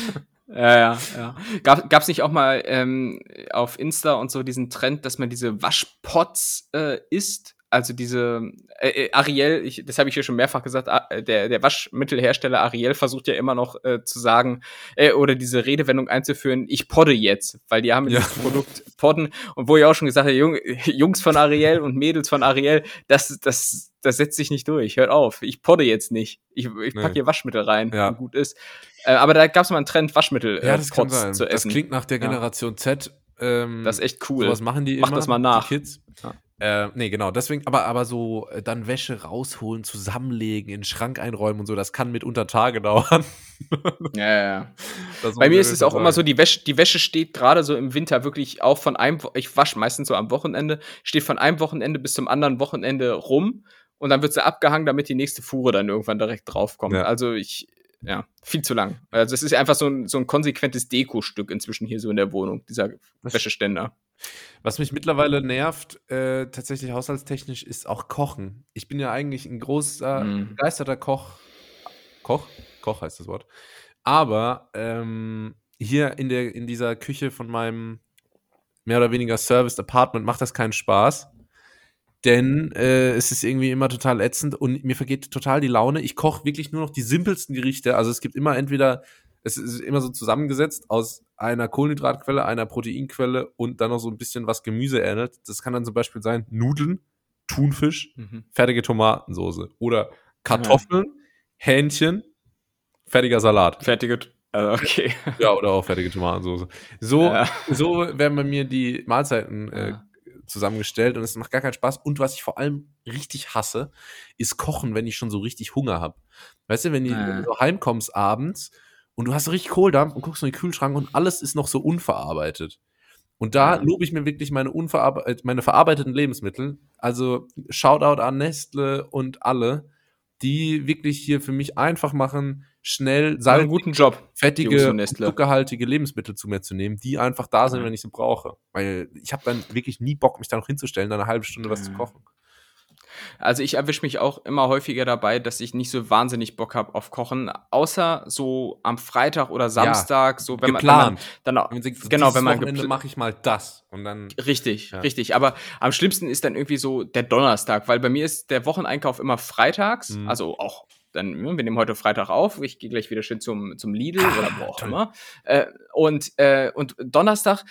Ja, 0.47 0.77
ja, 0.77 0.97
ja. 1.17 1.35
Gab, 1.63 1.89
gab's 1.89 2.07
nicht 2.07 2.21
auch 2.21 2.31
mal 2.31 2.61
ähm, 2.65 3.19
auf 3.51 3.79
Insta 3.79 4.13
und 4.13 4.29
so 4.29 4.43
diesen 4.43 4.69
Trend, 4.69 5.03
dass 5.05 5.17
man 5.17 5.29
diese 5.29 5.61
Waschpots 5.61 6.69
äh, 6.73 6.99
isst? 7.09 7.54
Also 7.75 7.91
diese 7.91 8.53
äh, 8.79 8.87
äh 8.87 9.11
Ariel, 9.11 9.61
ich, 9.65 9.83
das 9.85 9.99
habe 9.99 10.07
ich 10.07 10.13
hier 10.13 10.23
schon 10.23 10.37
mehrfach 10.37 10.63
gesagt, 10.63 10.87
äh, 11.09 11.21
der, 11.21 11.49
der 11.49 11.61
Waschmittelhersteller 11.61 12.61
Ariel 12.61 12.93
versucht 12.93 13.27
ja 13.27 13.33
immer 13.33 13.53
noch 13.53 13.83
äh, 13.83 14.01
zu 14.01 14.17
sagen, 14.17 14.61
äh, 14.95 15.11
oder 15.11 15.35
diese 15.35 15.65
Redewendung 15.65 16.07
einzuführen, 16.07 16.67
ich 16.69 16.87
podde 16.87 17.11
jetzt, 17.11 17.59
weil 17.67 17.81
die 17.81 17.91
haben 17.91 18.07
ja. 18.07 18.19
das 18.19 18.29
Produkt 18.29 18.83
podden 18.95 19.33
und 19.55 19.67
wo 19.67 19.75
ich 19.75 19.83
auch 19.83 19.93
schon 19.93 20.05
gesagt 20.05 20.25
habe, 20.25 20.37
Jung, 20.37 20.57
Jungs 20.85 21.21
von 21.21 21.35
Ariel 21.35 21.81
und 21.81 21.97
Mädels 21.97 22.29
von 22.29 22.43
Ariel, 22.43 22.83
das, 23.09 23.37
das, 23.41 23.91
das 24.01 24.15
setzt 24.15 24.37
sich 24.37 24.51
nicht 24.51 24.69
durch, 24.69 24.95
hört 24.95 25.09
auf, 25.09 25.41
ich 25.41 25.61
podde 25.61 25.83
jetzt 25.83 26.13
nicht, 26.13 26.39
ich, 26.53 26.67
ich 26.67 26.95
packe 26.95 27.07
nee. 27.09 27.13
hier 27.15 27.25
Waschmittel 27.25 27.63
rein 27.63 27.91
ja. 27.93 28.07
und 28.07 28.17
gut 28.17 28.35
ist. 28.35 28.55
Äh, 29.03 29.15
aber 29.15 29.33
da 29.33 29.47
gab 29.47 29.65
es 29.65 29.69
mal 29.69 29.77
einen 29.77 29.85
Trend, 29.85 30.15
Waschmittel 30.15 30.61
ja, 30.63 30.77
das 30.77 30.91
kann 30.91 31.09
sein. 31.09 31.33
zu 31.33 31.43
essen. 31.45 31.67
Das 31.67 31.73
klingt 31.73 31.91
nach 31.91 32.05
der 32.05 32.19
Generation 32.19 32.71
ja. 32.71 32.77
Z. 32.77 33.11
Ähm, 33.37 33.83
das 33.83 33.97
ist 33.97 34.05
echt 34.05 34.29
cool. 34.29 34.47
Was 34.47 34.61
machen 34.61 34.85
die 34.85 34.95
Mach 34.95 35.09
immer, 35.09 35.17
das 35.17 35.27
mal 35.27 35.39
nach. 35.39 35.67
Kids. 35.67 35.99
Ja. 36.23 36.35
Äh, 36.57 36.87
nee, 36.95 37.09
genau, 37.09 37.31
deswegen, 37.31 37.67
aber, 37.67 37.85
aber 37.85 38.05
so 38.05 38.47
äh, 38.49 38.61
dann 38.61 38.87
Wäsche 38.87 39.23
rausholen, 39.23 39.83
zusammenlegen, 39.83 40.69
in 40.69 40.79
den 40.79 40.83
Schrank 40.85 41.19
einräumen 41.19 41.59
und 41.59 41.65
so, 41.65 41.75
das 41.75 41.91
kann 41.91 42.13
mitunter 42.13 42.47
Tage 42.47 42.79
dauern. 42.81 43.25
ja, 44.15 44.25
ja, 44.25 44.43
ja. 44.43 45.31
Bei 45.37 45.49
mir 45.49 45.59
ist 45.59 45.71
es 45.71 45.83
auch 45.83 45.95
immer 45.95 46.13
so, 46.13 46.23
die 46.23 46.37
Wäsche, 46.37 46.63
die 46.63 46.77
Wäsche 46.77 46.99
steht 46.99 47.33
gerade 47.33 47.63
so 47.63 47.75
im 47.75 47.93
Winter 47.93 48.23
wirklich 48.23 48.61
auch 48.61 48.77
von 48.77 48.95
einem, 48.95 49.19
ich 49.33 49.55
wasche 49.57 49.77
meistens 49.77 50.07
so 50.07 50.15
am 50.15 50.31
Wochenende, 50.31 50.79
steht 51.03 51.23
von 51.23 51.37
einem 51.37 51.59
Wochenende 51.59 51.99
bis 51.99 52.13
zum 52.13 52.29
anderen 52.29 52.59
Wochenende 52.61 53.11
rum 53.11 53.65
und 53.97 54.09
dann 54.09 54.21
wird 54.21 54.31
sie 54.31 54.43
abgehangen, 54.43 54.85
damit 54.85 55.09
die 55.09 55.15
nächste 55.15 55.41
Fuhre 55.41 55.73
dann 55.73 55.89
irgendwann 55.89 56.19
direkt 56.19 56.53
draufkommt. 56.53 56.93
Ja. 56.93 57.03
Also 57.03 57.33
ich, 57.33 57.67
ja, 58.01 58.25
viel 58.43 58.61
zu 58.61 58.73
lang. 58.73 58.99
Also 59.11 59.33
es 59.33 59.43
ist 59.43 59.53
einfach 59.53 59.75
so 59.75 59.87
ein, 59.87 60.07
so 60.07 60.17
ein 60.17 60.27
konsequentes 60.27 60.87
Dekostück 60.87 61.51
inzwischen 61.51 61.85
hier 61.85 61.99
so 61.99 62.09
in 62.09 62.15
der 62.15 62.31
Wohnung, 62.31 62.65
dieser 62.65 62.91
Wäscheständer. 63.23 63.93
Was 64.63 64.79
mich 64.79 64.91
mittlerweile 64.91 65.41
nervt, 65.41 65.99
äh, 66.09 66.47
tatsächlich 66.47 66.91
haushaltstechnisch, 66.91 67.63
ist 67.63 67.87
auch 67.87 68.07
Kochen. 68.07 68.65
Ich 68.73 68.87
bin 68.87 68.99
ja 68.99 69.11
eigentlich 69.11 69.45
ein 69.45 69.59
großer, 69.59 70.23
mm. 70.23 70.49
begeisterter 70.49 70.97
Koch. 70.97 71.39
Koch? 72.23 72.47
Koch 72.81 73.01
heißt 73.01 73.19
das 73.19 73.27
Wort. 73.27 73.45
Aber 74.03 74.69
ähm, 74.73 75.55
hier 75.79 76.17
in, 76.17 76.29
der, 76.29 76.55
in 76.55 76.67
dieser 76.67 76.95
Küche 76.95 77.31
von 77.31 77.47
meinem 77.47 77.99
mehr 78.85 78.97
oder 78.97 79.11
weniger 79.11 79.37
Service 79.37 79.79
Apartment 79.79 80.25
macht 80.25 80.41
das 80.41 80.53
keinen 80.53 80.73
Spaß 80.73 81.27
denn 82.25 82.71
äh, 82.71 83.11
es 83.11 83.31
ist 83.31 83.43
irgendwie 83.43 83.69
immer 83.69 83.87
total 83.87 84.19
ätzend 84.19 84.55
und 84.55 84.83
mir 84.83 84.95
vergeht 84.95 85.31
total 85.31 85.61
die 85.61 85.67
Laune. 85.67 86.01
Ich 86.01 86.15
koche 86.15 86.43
wirklich 86.43 86.71
nur 86.71 86.81
noch 86.81 86.89
die 86.89 87.03
simpelsten 87.03 87.53
Gerichte. 87.53 87.95
Also 87.95 88.09
es 88.09 88.19
gibt 88.19 88.35
immer 88.35 88.57
entweder, 88.57 89.03
es 89.43 89.57
ist 89.57 89.79
immer 89.79 90.01
so 90.01 90.09
zusammengesetzt 90.09 90.89
aus 90.89 91.23
einer 91.37 91.67
Kohlenhydratquelle, 91.67 92.45
einer 92.45 92.65
Proteinquelle 92.65 93.51
und 93.55 93.81
dann 93.81 93.91
noch 93.91 93.99
so 93.99 94.09
ein 94.09 94.17
bisschen 94.17 94.47
was 94.47 94.63
Gemüse 94.63 94.99
ähnelt. 94.99 95.39
Das 95.47 95.61
kann 95.61 95.73
dann 95.73 95.85
zum 95.85 95.93
Beispiel 95.93 96.21
sein 96.21 96.45
Nudeln, 96.49 96.99
Thunfisch, 97.47 98.13
mhm. 98.15 98.45
fertige 98.51 98.81
Tomatensoße 98.81 99.69
oder 99.79 100.09
Kartoffeln, 100.43 101.05
ja. 101.05 101.11
Hähnchen, 101.57 102.23
fertiger 103.07 103.39
Salat. 103.39 103.83
Fertige 103.83 104.19
also 104.51 104.71
okay. 104.71 105.13
Ja, 105.39 105.51
oder 105.53 105.71
auch 105.71 105.83
fertige 105.83 106.09
Tomatensoße. 106.09 106.67
So, 107.01 107.23
ja. 107.23 107.47
so 107.69 107.99
werden 108.17 108.35
bei 108.35 108.43
mir 108.43 108.63
die 108.63 109.03
Mahlzeiten 109.05 109.71
äh, 109.71 109.89
ja 109.89 110.05
zusammengestellt 110.47 111.17
und 111.17 111.23
es 111.23 111.35
macht 111.35 111.51
gar 111.51 111.61
keinen 111.61 111.73
Spaß. 111.73 111.97
Und 111.97 112.19
was 112.19 112.35
ich 112.35 112.43
vor 112.43 112.57
allem 112.57 112.93
richtig 113.05 113.53
hasse, 113.53 113.91
ist 114.37 114.57
Kochen, 114.57 114.95
wenn 114.95 115.07
ich 115.07 115.17
schon 115.17 115.29
so 115.29 115.39
richtig 115.39 115.75
Hunger 115.75 115.99
habe. 115.99 116.15
Weißt 116.67 116.85
du, 116.85 116.91
wenn, 116.91 117.03
die, 117.03 117.11
wenn, 117.11 117.37
du 117.37 117.43
so 117.43 117.59
heimkommst 117.59 118.15
abends 118.15 118.71
und 119.15 119.25
du 119.25 119.33
hast 119.33 119.49
richtig 119.51 119.71
Kohldampf 119.71 120.13
und 120.13 120.21
guckst 120.21 120.43
in 120.43 120.49
den 120.49 120.55
Kühlschrank 120.55 120.95
und 120.95 121.09
alles 121.13 121.41
ist 121.41 121.55
noch 121.55 121.67
so 121.67 121.79
unverarbeitet. 121.79 122.79
Und 123.37 123.55
da 123.55 123.75
lobe 123.75 124.03
ich 124.03 124.13
mir 124.13 124.25
wirklich 124.25 124.51
meine, 124.51 124.71
unverarbe 124.71 125.35
meine 125.43 125.61
verarbeiteten 125.61 126.13
Lebensmittel. 126.13 126.77
Also 126.97 127.47
Shoutout 127.69 128.21
an 128.21 128.37
Nestle 128.37 129.07
und 129.09 129.43
alle, 129.43 129.89
die 130.41 130.87
wirklich 130.87 131.19
hier 131.19 131.41
für 131.41 131.51
mich 131.51 131.77
einfach 131.77 132.13
machen, 132.13 132.65
schnell 132.81 133.41
salzige, 133.41 133.61
einen 133.61 133.69
guten 133.69 133.91
Job, 133.93 134.29
fettige, 134.35 134.95
zuckerhaltige 135.05 135.85
Lebensmittel 135.85 136.35
zu 136.35 136.47
mir 136.47 136.61
zu 136.61 136.75
nehmen, 136.75 136.97
die 136.97 137.17
einfach 137.17 137.47
da 137.47 137.67
sind, 137.67 137.83
wenn 137.83 137.93
ich 137.93 138.01
sie 138.01 138.09
brauche. 138.09 138.57
Weil 138.73 139.09
ich 139.21 139.33
habe 139.33 139.43
dann 139.43 139.63
wirklich 139.71 139.99
nie 139.99 140.15
Bock, 140.15 140.39
mich 140.39 140.47
da 140.47 140.57
noch 140.57 140.67
hinzustellen, 140.67 141.09
da 141.09 141.15
eine 141.15 141.25
halbe 141.25 141.45
Stunde 141.45 141.69
was 141.69 141.83
zu 141.83 141.91
kochen. 141.93 142.21
Also 143.39 143.63
ich 143.63 143.75
erwische 143.75 144.01
mich 144.01 144.19
auch 144.19 144.45
immer 144.45 144.67
häufiger 144.67 145.05
dabei, 145.05 145.39
dass 145.39 145.59
ich 145.59 145.73
nicht 145.73 145.91
so 145.91 146.09
wahnsinnig 146.09 146.55
Bock 146.55 146.75
habe 146.75 146.95
auf 146.95 147.11
Kochen, 147.11 147.51
außer 147.71 148.23
so 148.27 148.79
am 148.83 148.97
Freitag 148.97 149.49
oder 149.49 149.69
Samstag, 149.69 150.39
ja, 150.39 150.45
so 150.45 150.61
wenn 150.61 150.73
geplant. 150.73 151.15
man, 151.15 151.19
wenn 151.43 151.53
man 151.53 151.69
dann 151.71 151.83
auch, 151.83 152.09
genau, 152.09 152.35
wenn 152.35 152.43
man 152.43 152.57
Wochenende 152.57 152.87
mache 152.87 153.07
ich 153.07 153.17
mal 153.17 153.33
das 153.33 153.85
und 153.91 154.03
dann 154.03 154.29
richtig, 154.45 154.91
ja. 154.91 154.99
richtig. 154.99 155.35
Aber 155.35 155.55
am 155.79 155.91
schlimmsten 155.91 156.27
ist 156.29 156.43
dann 156.43 156.55
irgendwie 156.55 156.77
so 156.77 157.03
der 157.03 157.23
Donnerstag, 157.23 157.87
weil 157.87 157.99
bei 157.99 158.09
mir 158.09 158.25
ist 158.25 158.51
der 158.51 158.65
Wocheneinkauf 158.65 159.19
immer 159.19 159.37
freitags, 159.37 160.11
mhm. 160.11 160.29
also 160.29 160.57
auch 160.57 160.85
dann, 161.15 161.41
wir 161.41 161.63
nehmen 161.63 161.77
heute 161.77 161.95
Freitag 161.95 162.29
auf, 162.29 162.61
ich 162.61 162.77
gehe 162.77 162.89
gleich 162.89 163.09
wieder 163.09 163.23
schön 163.23 163.39
zum, 163.39 163.77
zum 163.77 163.93
Lidl 163.93 164.21
ah, 164.21 164.37
oder 164.37 164.49
wo 164.59 164.63
auch 164.65 164.79
toll. 164.79 164.89
immer. 164.89 165.13
Äh, 165.43 165.67
und, 165.93 166.31
äh, 166.37 166.71
und 166.73 166.95
Donnerstag 166.99 167.63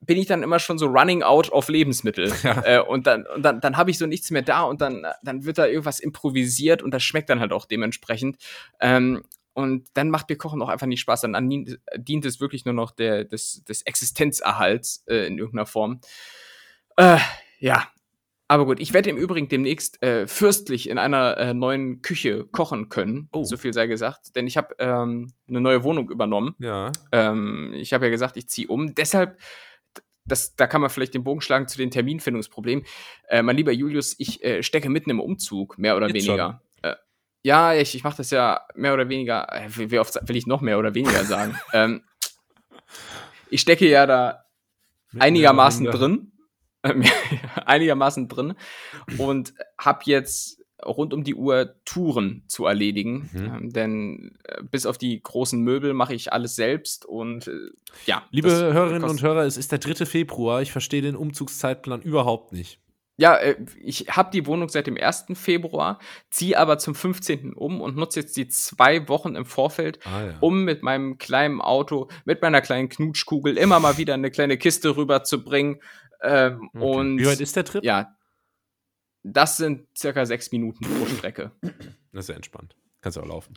bin 0.00 0.16
ich 0.18 0.26
dann 0.26 0.42
immer 0.42 0.58
schon 0.58 0.78
so 0.78 0.86
running 0.86 1.22
out 1.22 1.50
of 1.50 1.68
Lebensmittel. 1.68 2.32
Ja. 2.42 2.62
Äh, 2.64 2.80
und 2.80 3.06
dann, 3.06 3.26
und 3.26 3.42
dann, 3.42 3.60
dann 3.60 3.76
habe 3.76 3.90
ich 3.90 3.98
so 3.98 4.06
nichts 4.06 4.30
mehr 4.30 4.42
da 4.42 4.62
und 4.62 4.80
dann, 4.80 5.04
dann 5.22 5.44
wird 5.44 5.58
da 5.58 5.66
irgendwas 5.66 5.98
improvisiert 5.98 6.82
und 6.82 6.92
das 6.92 7.02
schmeckt 7.02 7.28
dann 7.30 7.40
halt 7.40 7.52
auch 7.52 7.66
dementsprechend. 7.66 8.38
Ähm, 8.80 9.22
und 9.54 9.88
dann 9.94 10.10
macht 10.10 10.28
mir 10.28 10.36
Kochen 10.36 10.62
auch 10.62 10.68
einfach 10.68 10.86
nicht 10.86 11.00
Spaß. 11.00 11.22
Dann 11.22 11.50
dient 11.96 12.24
es 12.24 12.40
wirklich 12.40 12.64
nur 12.64 12.74
noch 12.74 12.92
der, 12.92 13.24
des, 13.24 13.64
des 13.64 13.82
Existenzerhalts 13.82 15.04
äh, 15.08 15.26
in 15.26 15.36
irgendeiner 15.36 15.66
Form. 15.66 16.00
Äh, 16.96 17.18
ja, 17.58 17.88
aber 18.50 18.64
gut, 18.64 18.80
ich 18.80 18.94
werde 18.94 19.10
im 19.10 19.18
Übrigen 19.18 19.48
demnächst 19.48 20.02
äh, 20.02 20.26
fürstlich 20.26 20.88
in 20.88 20.96
einer 20.96 21.36
äh, 21.36 21.52
neuen 21.52 22.00
Küche 22.00 22.46
kochen 22.46 22.88
können. 22.88 23.28
Oh. 23.32 23.44
So 23.44 23.58
viel 23.58 23.74
sei 23.74 23.86
gesagt. 23.86 24.34
Denn 24.36 24.46
ich 24.46 24.56
habe 24.56 24.74
ähm, 24.78 25.32
eine 25.46 25.60
neue 25.60 25.84
Wohnung 25.84 26.10
übernommen. 26.10 26.54
Ja. 26.58 26.90
Ähm, 27.12 27.74
ich 27.74 27.92
habe 27.92 28.06
ja 28.06 28.10
gesagt, 28.10 28.38
ich 28.38 28.48
ziehe 28.48 28.68
um. 28.68 28.94
Deshalb, 28.94 29.38
das, 30.28 30.54
da 30.56 30.66
kann 30.66 30.80
man 30.80 30.90
vielleicht 30.90 31.14
den 31.14 31.24
Bogen 31.24 31.40
schlagen 31.40 31.68
zu 31.68 31.78
den 31.78 31.90
Terminfindungsproblemen. 31.90 32.84
Äh, 33.28 33.42
mein 33.42 33.56
lieber 33.56 33.72
Julius, 33.72 34.14
ich 34.18 34.42
äh, 34.44 34.62
stecke 34.62 34.88
mitten 34.88 35.10
im 35.10 35.20
Umzug, 35.20 35.78
mehr 35.78 35.96
oder 35.96 36.08
Jetzt 36.08 36.26
weniger. 36.26 36.62
Äh, 36.82 36.94
ja, 37.42 37.74
ich, 37.74 37.94
ich 37.94 38.04
mache 38.04 38.18
das 38.18 38.30
ja 38.30 38.60
mehr 38.74 38.94
oder 38.94 39.08
weniger. 39.08 39.52
Äh, 39.52 39.68
wie 39.90 39.98
oft 39.98 40.16
will 40.28 40.36
ich 40.36 40.46
noch 40.46 40.60
mehr 40.60 40.78
oder 40.78 40.94
weniger 40.94 41.24
sagen? 41.24 41.58
ähm, 41.72 42.02
ich 43.50 43.60
stecke 43.60 43.88
ja 43.88 44.06
da 44.06 44.44
einigermaßen 45.18 45.86
drin 45.86 46.32
einigermaßen 47.64 48.28
drin 48.28 48.54
und 49.18 49.54
habe 49.78 50.00
jetzt 50.04 50.57
rund 50.84 51.12
um 51.12 51.24
die 51.24 51.34
Uhr 51.34 51.74
Touren 51.84 52.42
zu 52.46 52.66
erledigen. 52.66 53.30
Mhm. 53.32 53.44
Ähm, 53.44 53.70
denn 53.70 54.38
äh, 54.44 54.62
bis 54.62 54.86
auf 54.86 54.98
die 54.98 55.20
großen 55.22 55.60
Möbel 55.60 55.94
mache 55.94 56.14
ich 56.14 56.32
alles 56.32 56.56
selbst 56.56 57.04
und 57.04 57.48
äh, 57.48 57.52
ja. 58.06 58.24
Liebe 58.30 58.50
Hörerinnen 58.50 59.08
und 59.08 59.22
Hörer, 59.22 59.44
es 59.44 59.56
ist 59.56 59.72
der 59.72 59.78
3. 59.78 60.06
Februar. 60.06 60.62
Ich 60.62 60.72
verstehe 60.72 61.02
den 61.02 61.16
Umzugszeitplan 61.16 62.02
überhaupt 62.02 62.52
nicht. 62.52 62.80
Ja, 63.20 63.34
äh, 63.34 63.56
ich 63.82 64.06
habe 64.08 64.30
die 64.30 64.46
Wohnung 64.46 64.68
seit 64.68 64.86
dem 64.86 64.96
1. 64.96 65.26
Februar, 65.34 65.98
ziehe 66.30 66.56
aber 66.56 66.78
zum 66.78 66.94
15. 66.94 67.52
um 67.52 67.80
und 67.80 67.96
nutze 67.96 68.20
jetzt 68.20 68.36
die 68.36 68.46
zwei 68.46 69.08
Wochen 69.08 69.34
im 69.34 69.44
Vorfeld, 69.44 69.98
ah, 70.06 70.24
ja. 70.24 70.34
um 70.40 70.64
mit 70.64 70.84
meinem 70.84 71.18
kleinen 71.18 71.60
Auto, 71.60 72.08
mit 72.24 72.40
meiner 72.42 72.60
kleinen 72.60 72.88
Knutschkugel 72.88 73.58
immer 73.58 73.80
mal 73.80 73.98
wieder 73.98 74.14
eine 74.14 74.30
kleine 74.30 74.56
Kiste 74.56 74.96
rüberzubringen 74.96 75.80
ähm, 76.22 76.70
okay. 76.74 76.84
und 76.84 77.18
Wie 77.18 77.26
weit 77.26 77.40
ist 77.40 77.56
der 77.56 77.64
Trip? 77.64 77.84
Ja, 77.84 78.16
das 79.32 79.56
sind 79.56 79.86
circa 79.96 80.26
sechs 80.26 80.50
Minuten 80.52 80.84
pro 80.84 81.06
Strecke. 81.16 81.52
Das 82.12 82.24
ist 82.24 82.28
ja 82.28 82.36
entspannt. 82.36 82.76
Kannst 83.00 83.16
du 83.16 83.22
auch 83.22 83.26
laufen. 83.26 83.54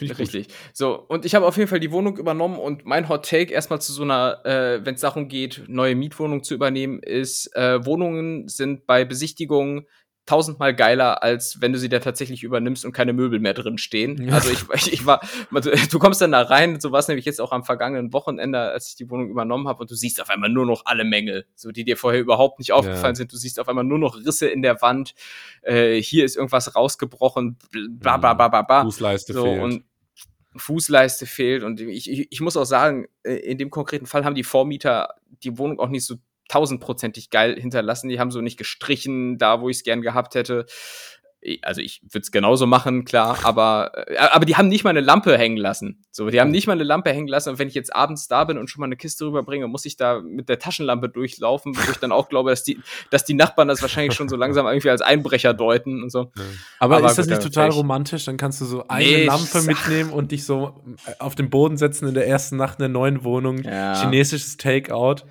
Richtig. 0.00 0.48
Gut. 0.48 0.56
So, 0.72 0.94
und 0.94 1.24
ich 1.24 1.34
habe 1.34 1.46
auf 1.46 1.56
jeden 1.56 1.68
Fall 1.68 1.80
die 1.80 1.92
Wohnung 1.92 2.16
übernommen 2.16 2.58
und 2.58 2.86
mein 2.86 3.08
Hot 3.08 3.28
Take 3.28 3.52
erstmal 3.52 3.80
zu 3.80 3.92
so 3.92 4.02
einer, 4.02 4.40
äh, 4.44 4.84
wenn 4.84 4.94
es 4.94 5.02
darum 5.02 5.28
geht, 5.28 5.64
neue 5.68 5.94
Mietwohnungen 5.94 6.42
zu 6.42 6.54
übernehmen, 6.54 7.02
ist, 7.02 7.54
äh, 7.54 7.84
Wohnungen 7.84 8.48
sind 8.48 8.86
bei 8.86 9.04
Besichtigungen 9.04 9.86
tausendmal 10.26 10.74
geiler, 10.74 11.22
als 11.22 11.60
wenn 11.60 11.72
du 11.72 11.78
sie 11.78 11.88
da 11.88 11.98
tatsächlich 11.98 12.42
übernimmst 12.42 12.84
und 12.84 12.92
keine 12.92 13.12
Möbel 13.12 13.40
mehr 13.40 13.54
drin 13.54 13.78
stehen. 13.78 14.28
Ja. 14.28 14.34
Also 14.34 14.50
ich, 14.50 14.62
ich, 14.74 14.92
ich 14.92 15.06
war, 15.06 15.20
du 15.90 15.98
kommst 15.98 16.20
dann 16.20 16.32
da 16.32 16.42
rein, 16.42 16.80
so 16.80 16.92
war 16.92 17.00
es 17.00 17.08
nämlich 17.08 17.24
jetzt 17.24 17.40
auch 17.40 17.52
am 17.52 17.64
vergangenen 17.64 18.12
Wochenende, 18.12 18.60
als 18.60 18.88
ich 18.90 18.96
die 18.96 19.10
Wohnung 19.10 19.28
übernommen 19.28 19.66
habe 19.66 19.80
und 19.80 19.90
du 19.90 19.94
siehst 19.94 20.20
auf 20.20 20.30
einmal 20.30 20.50
nur 20.50 20.66
noch 20.66 20.82
alle 20.86 21.04
Mängel, 21.04 21.46
so 21.56 21.72
die 21.72 21.84
dir 21.84 21.96
vorher 21.96 22.20
überhaupt 22.20 22.58
nicht 22.58 22.72
aufgefallen 22.72 23.14
ja. 23.14 23.16
sind. 23.16 23.32
Du 23.32 23.36
siehst 23.36 23.58
auf 23.58 23.68
einmal 23.68 23.84
nur 23.84 23.98
noch 23.98 24.16
Risse 24.16 24.46
in 24.46 24.62
der 24.62 24.80
Wand, 24.82 25.14
äh, 25.62 26.00
hier 26.00 26.24
ist 26.24 26.36
irgendwas 26.36 26.74
rausgebrochen, 26.76 27.58
bla 27.72 28.16
bla 28.16 28.34
bla 28.34 28.48
bla 28.48 28.62
bla. 28.62 28.82
Fußleiste 28.82 29.32
so, 29.32 29.42
fehlt. 29.42 29.62
Und 29.62 29.84
Fußleiste 30.56 31.26
fehlt 31.26 31.62
und 31.62 31.80
ich, 31.80 32.10
ich, 32.10 32.26
ich 32.30 32.40
muss 32.40 32.56
auch 32.56 32.64
sagen, 32.64 33.06
äh, 33.22 33.34
in 33.34 33.58
dem 33.58 33.70
konkreten 33.70 34.06
Fall 34.06 34.24
haben 34.24 34.34
die 34.34 34.44
Vormieter 34.44 35.14
die 35.42 35.58
Wohnung 35.58 35.78
auch 35.78 35.88
nicht 35.88 36.04
so 36.04 36.16
tausendprozentig 36.50 37.30
geil 37.30 37.58
hinterlassen. 37.58 38.08
Die 38.08 38.18
haben 38.18 38.30
so 38.30 38.40
nicht 38.40 38.58
gestrichen, 38.58 39.38
da 39.38 39.60
wo 39.60 39.68
ich 39.68 39.78
es 39.78 39.84
gern 39.84 40.02
gehabt 40.02 40.34
hätte. 40.34 40.66
Also 41.62 41.80
ich 41.80 42.02
würde 42.02 42.20
es 42.20 42.32
genauso 42.32 42.66
machen, 42.66 43.06
klar, 43.06 43.38
aber, 43.44 43.92
äh, 44.08 44.18
aber 44.18 44.44
die 44.44 44.56
haben 44.56 44.68
nicht 44.68 44.84
mal 44.84 44.90
eine 44.90 45.00
Lampe 45.00 45.38
hängen 45.38 45.56
lassen. 45.56 46.04
So, 46.10 46.28
die 46.28 46.38
haben 46.38 46.50
nicht 46.50 46.66
mal 46.66 46.74
eine 46.74 46.84
Lampe 46.84 47.12
hängen 47.12 47.28
lassen. 47.28 47.48
Und 47.48 47.58
wenn 47.58 47.68
ich 47.68 47.72
jetzt 47.72 47.96
abends 47.96 48.28
da 48.28 48.44
bin 48.44 48.58
und 48.58 48.68
schon 48.68 48.80
mal 48.80 48.86
eine 48.86 48.96
Kiste 48.96 49.24
rüberbringe, 49.24 49.66
muss 49.66 49.86
ich 49.86 49.96
da 49.96 50.20
mit 50.20 50.50
der 50.50 50.58
Taschenlampe 50.58 51.08
durchlaufen, 51.08 51.74
wo 51.74 51.90
ich 51.90 51.96
dann 51.96 52.12
auch 52.12 52.28
glaube, 52.28 52.50
dass 52.50 52.62
die, 52.62 52.78
dass 53.08 53.24
die 53.24 53.32
Nachbarn 53.32 53.68
das 53.68 53.80
wahrscheinlich 53.80 54.12
schon 54.12 54.28
so 54.28 54.36
langsam 54.36 54.66
irgendwie 54.66 54.90
als 54.90 55.00
Einbrecher 55.00 55.54
deuten 55.54 56.02
und 56.02 56.10
so. 56.10 56.30
Aber, 56.78 56.98
aber 56.98 57.06
ist 57.06 57.16
das 57.16 57.26
nicht 57.26 57.40
total 57.40 57.70
romantisch? 57.70 58.26
Dann 58.26 58.36
kannst 58.36 58.60
du 58.60 58.66
so 58.66 58.86
eine 58.88 59.02
nee, 59.02 59.24
Lampe 59.24 59.62
mitnehmen 59.62 60.10
und 60.10 60.32
dich 60.32 60.44
so 60.44 60.82
äh, 61.06 61.12
auf 61.20 61.36
den 61.36 61.48
Boden 61.48 61.78
setzen 61.78 62.06
in 62.06 62.12
der 62.12 62.26
ersten 62.26 62.58
Nacht 62.58 62.80
in 62.80 62.82
der 62.82 62.88
neuen 62.90 63.24
Wohnung. 63.24 63.62
Ja. 63.62 63.98
Chinesisches 63.98 64.58
Takeout. 64.58 65.24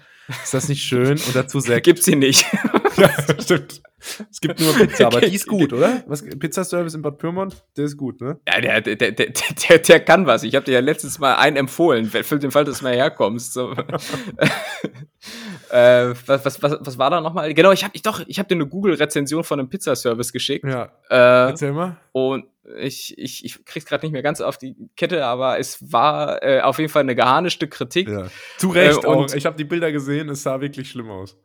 Ist 0.44 0.54
das 0.54 0.70
nicht 0.70 0.84
schön? 0.84 1.12
Und 1.12 1.36
dazu 1.36 1.60
Sekt. 1.60 1.86
Gibt 1.86 2.04
sie 2.04 2.16
nicht. 2.16 2.46
ja, 2.98 3.10
stimmt. 3.42 3.82
es 4.32 4.40
gibt 4.40 4.60
nur 4.60 4.74
Pizza, 4.74 5.08
aber 5.08 5.22
die 5.22 5.36
ist 5.36 5.48
gut, 5.48 5.74
oder? 5.74 6.04
Was, 6.08 6.24
Pizzaservice 6.24 6.96
in 6.96 7.02
Bad 7.02 7.18
Pyrmont, 7.18 7.64
der 7.76 7.86
ist 7.86 7.98
gut, 7.98 8.22
ne? 8.22 8.40
Ja, 8.48 8.62
der, 8.62 8.82
der, 8.82 8.96
der, 8.96 9.12
der, 9.12 9.80
der 9.80 10.00
kann 10.00 10.26
was. 10.26 10.44
Ich 10.44 10.56
habe 10.56 10.66
dir 10.66 10.74
ja 10.74 10.80
letztes 10.80 11.20
Mal 11.20 11.36
einen 11.36 11.58
empfohlen, 11.58 12.06
für 12.06 12.40
den 12.40 12.52
Fall, 12.52 12.66
dass 12.66 12.80
du 12.80 12.86
mal 12.86 12.96
herkommst. 12.96 13.54
So. 13.54 13.72
äh, 15.70 16.14
was, 16.26 16.46
was, 16.46 16.64
was, 16.64 16.78
was 16.80 16.98
war 16.98 17.10
da 17.10 17.22
nochmal? 17.22 17.54
Genau, 17.54 17.72
ich 17.72 17.84
habe 17.84 17.92
ich 17.96 18.02
doch, 18.02 18.22
ich 18.26 18.40
habe 18.40 18.48
dir 18.48 18.56
eine 18.56 18.68
Google-Rezension 18.68 19.44
von 19.44 19.60
einem 19.60 19.70
Pizzaservice 19.70 20.32
geschickt. 20.32 20.66
Ja. 20.66 20.92
Äh, 21.10 21.50
Erzähl 21.50 21.74
mal. 21.74 21.98
Und 22.12 22.46
ich, 22.78 23.18
ich, 23.18 23.44
ich 23.46 23.66
krieg's 23.66 23.86
gerade 23.86 24.06
nicht 24.06 24.14
mehr 24.14 24.22
ganz 24.22 24.42
auf 24.42 24.58
die 24.58 24.76
Kette, 24.96 25.26
aber 25.26 25.60
es 25.60 25.92
war 25.92 26.44
äh, 26.44 26.62
auf 26.62 26.78
jeden 26.78 26.92
Fall 26.92 27.02
eine 27.02 27.16
geharnischte 27.16 27.68
Kritik. 27.68 28.08
Ja. 28.08 28.28
Zu 28.58 28.70
Recht 28.70 29.04
äh, 29.04 29.08
auch. 29.08 29.34
Ich 29.34 29.46
habe 29.46 29.58
die 29.58 29.64
Bilder 29.64 29.92
gesehen, 29.92 30.30
es 30.30 30.44
sah 30.44 30.62
wirklich 30.62 30.90
schlimm 30.90 31.10
aus. 31.10 31.38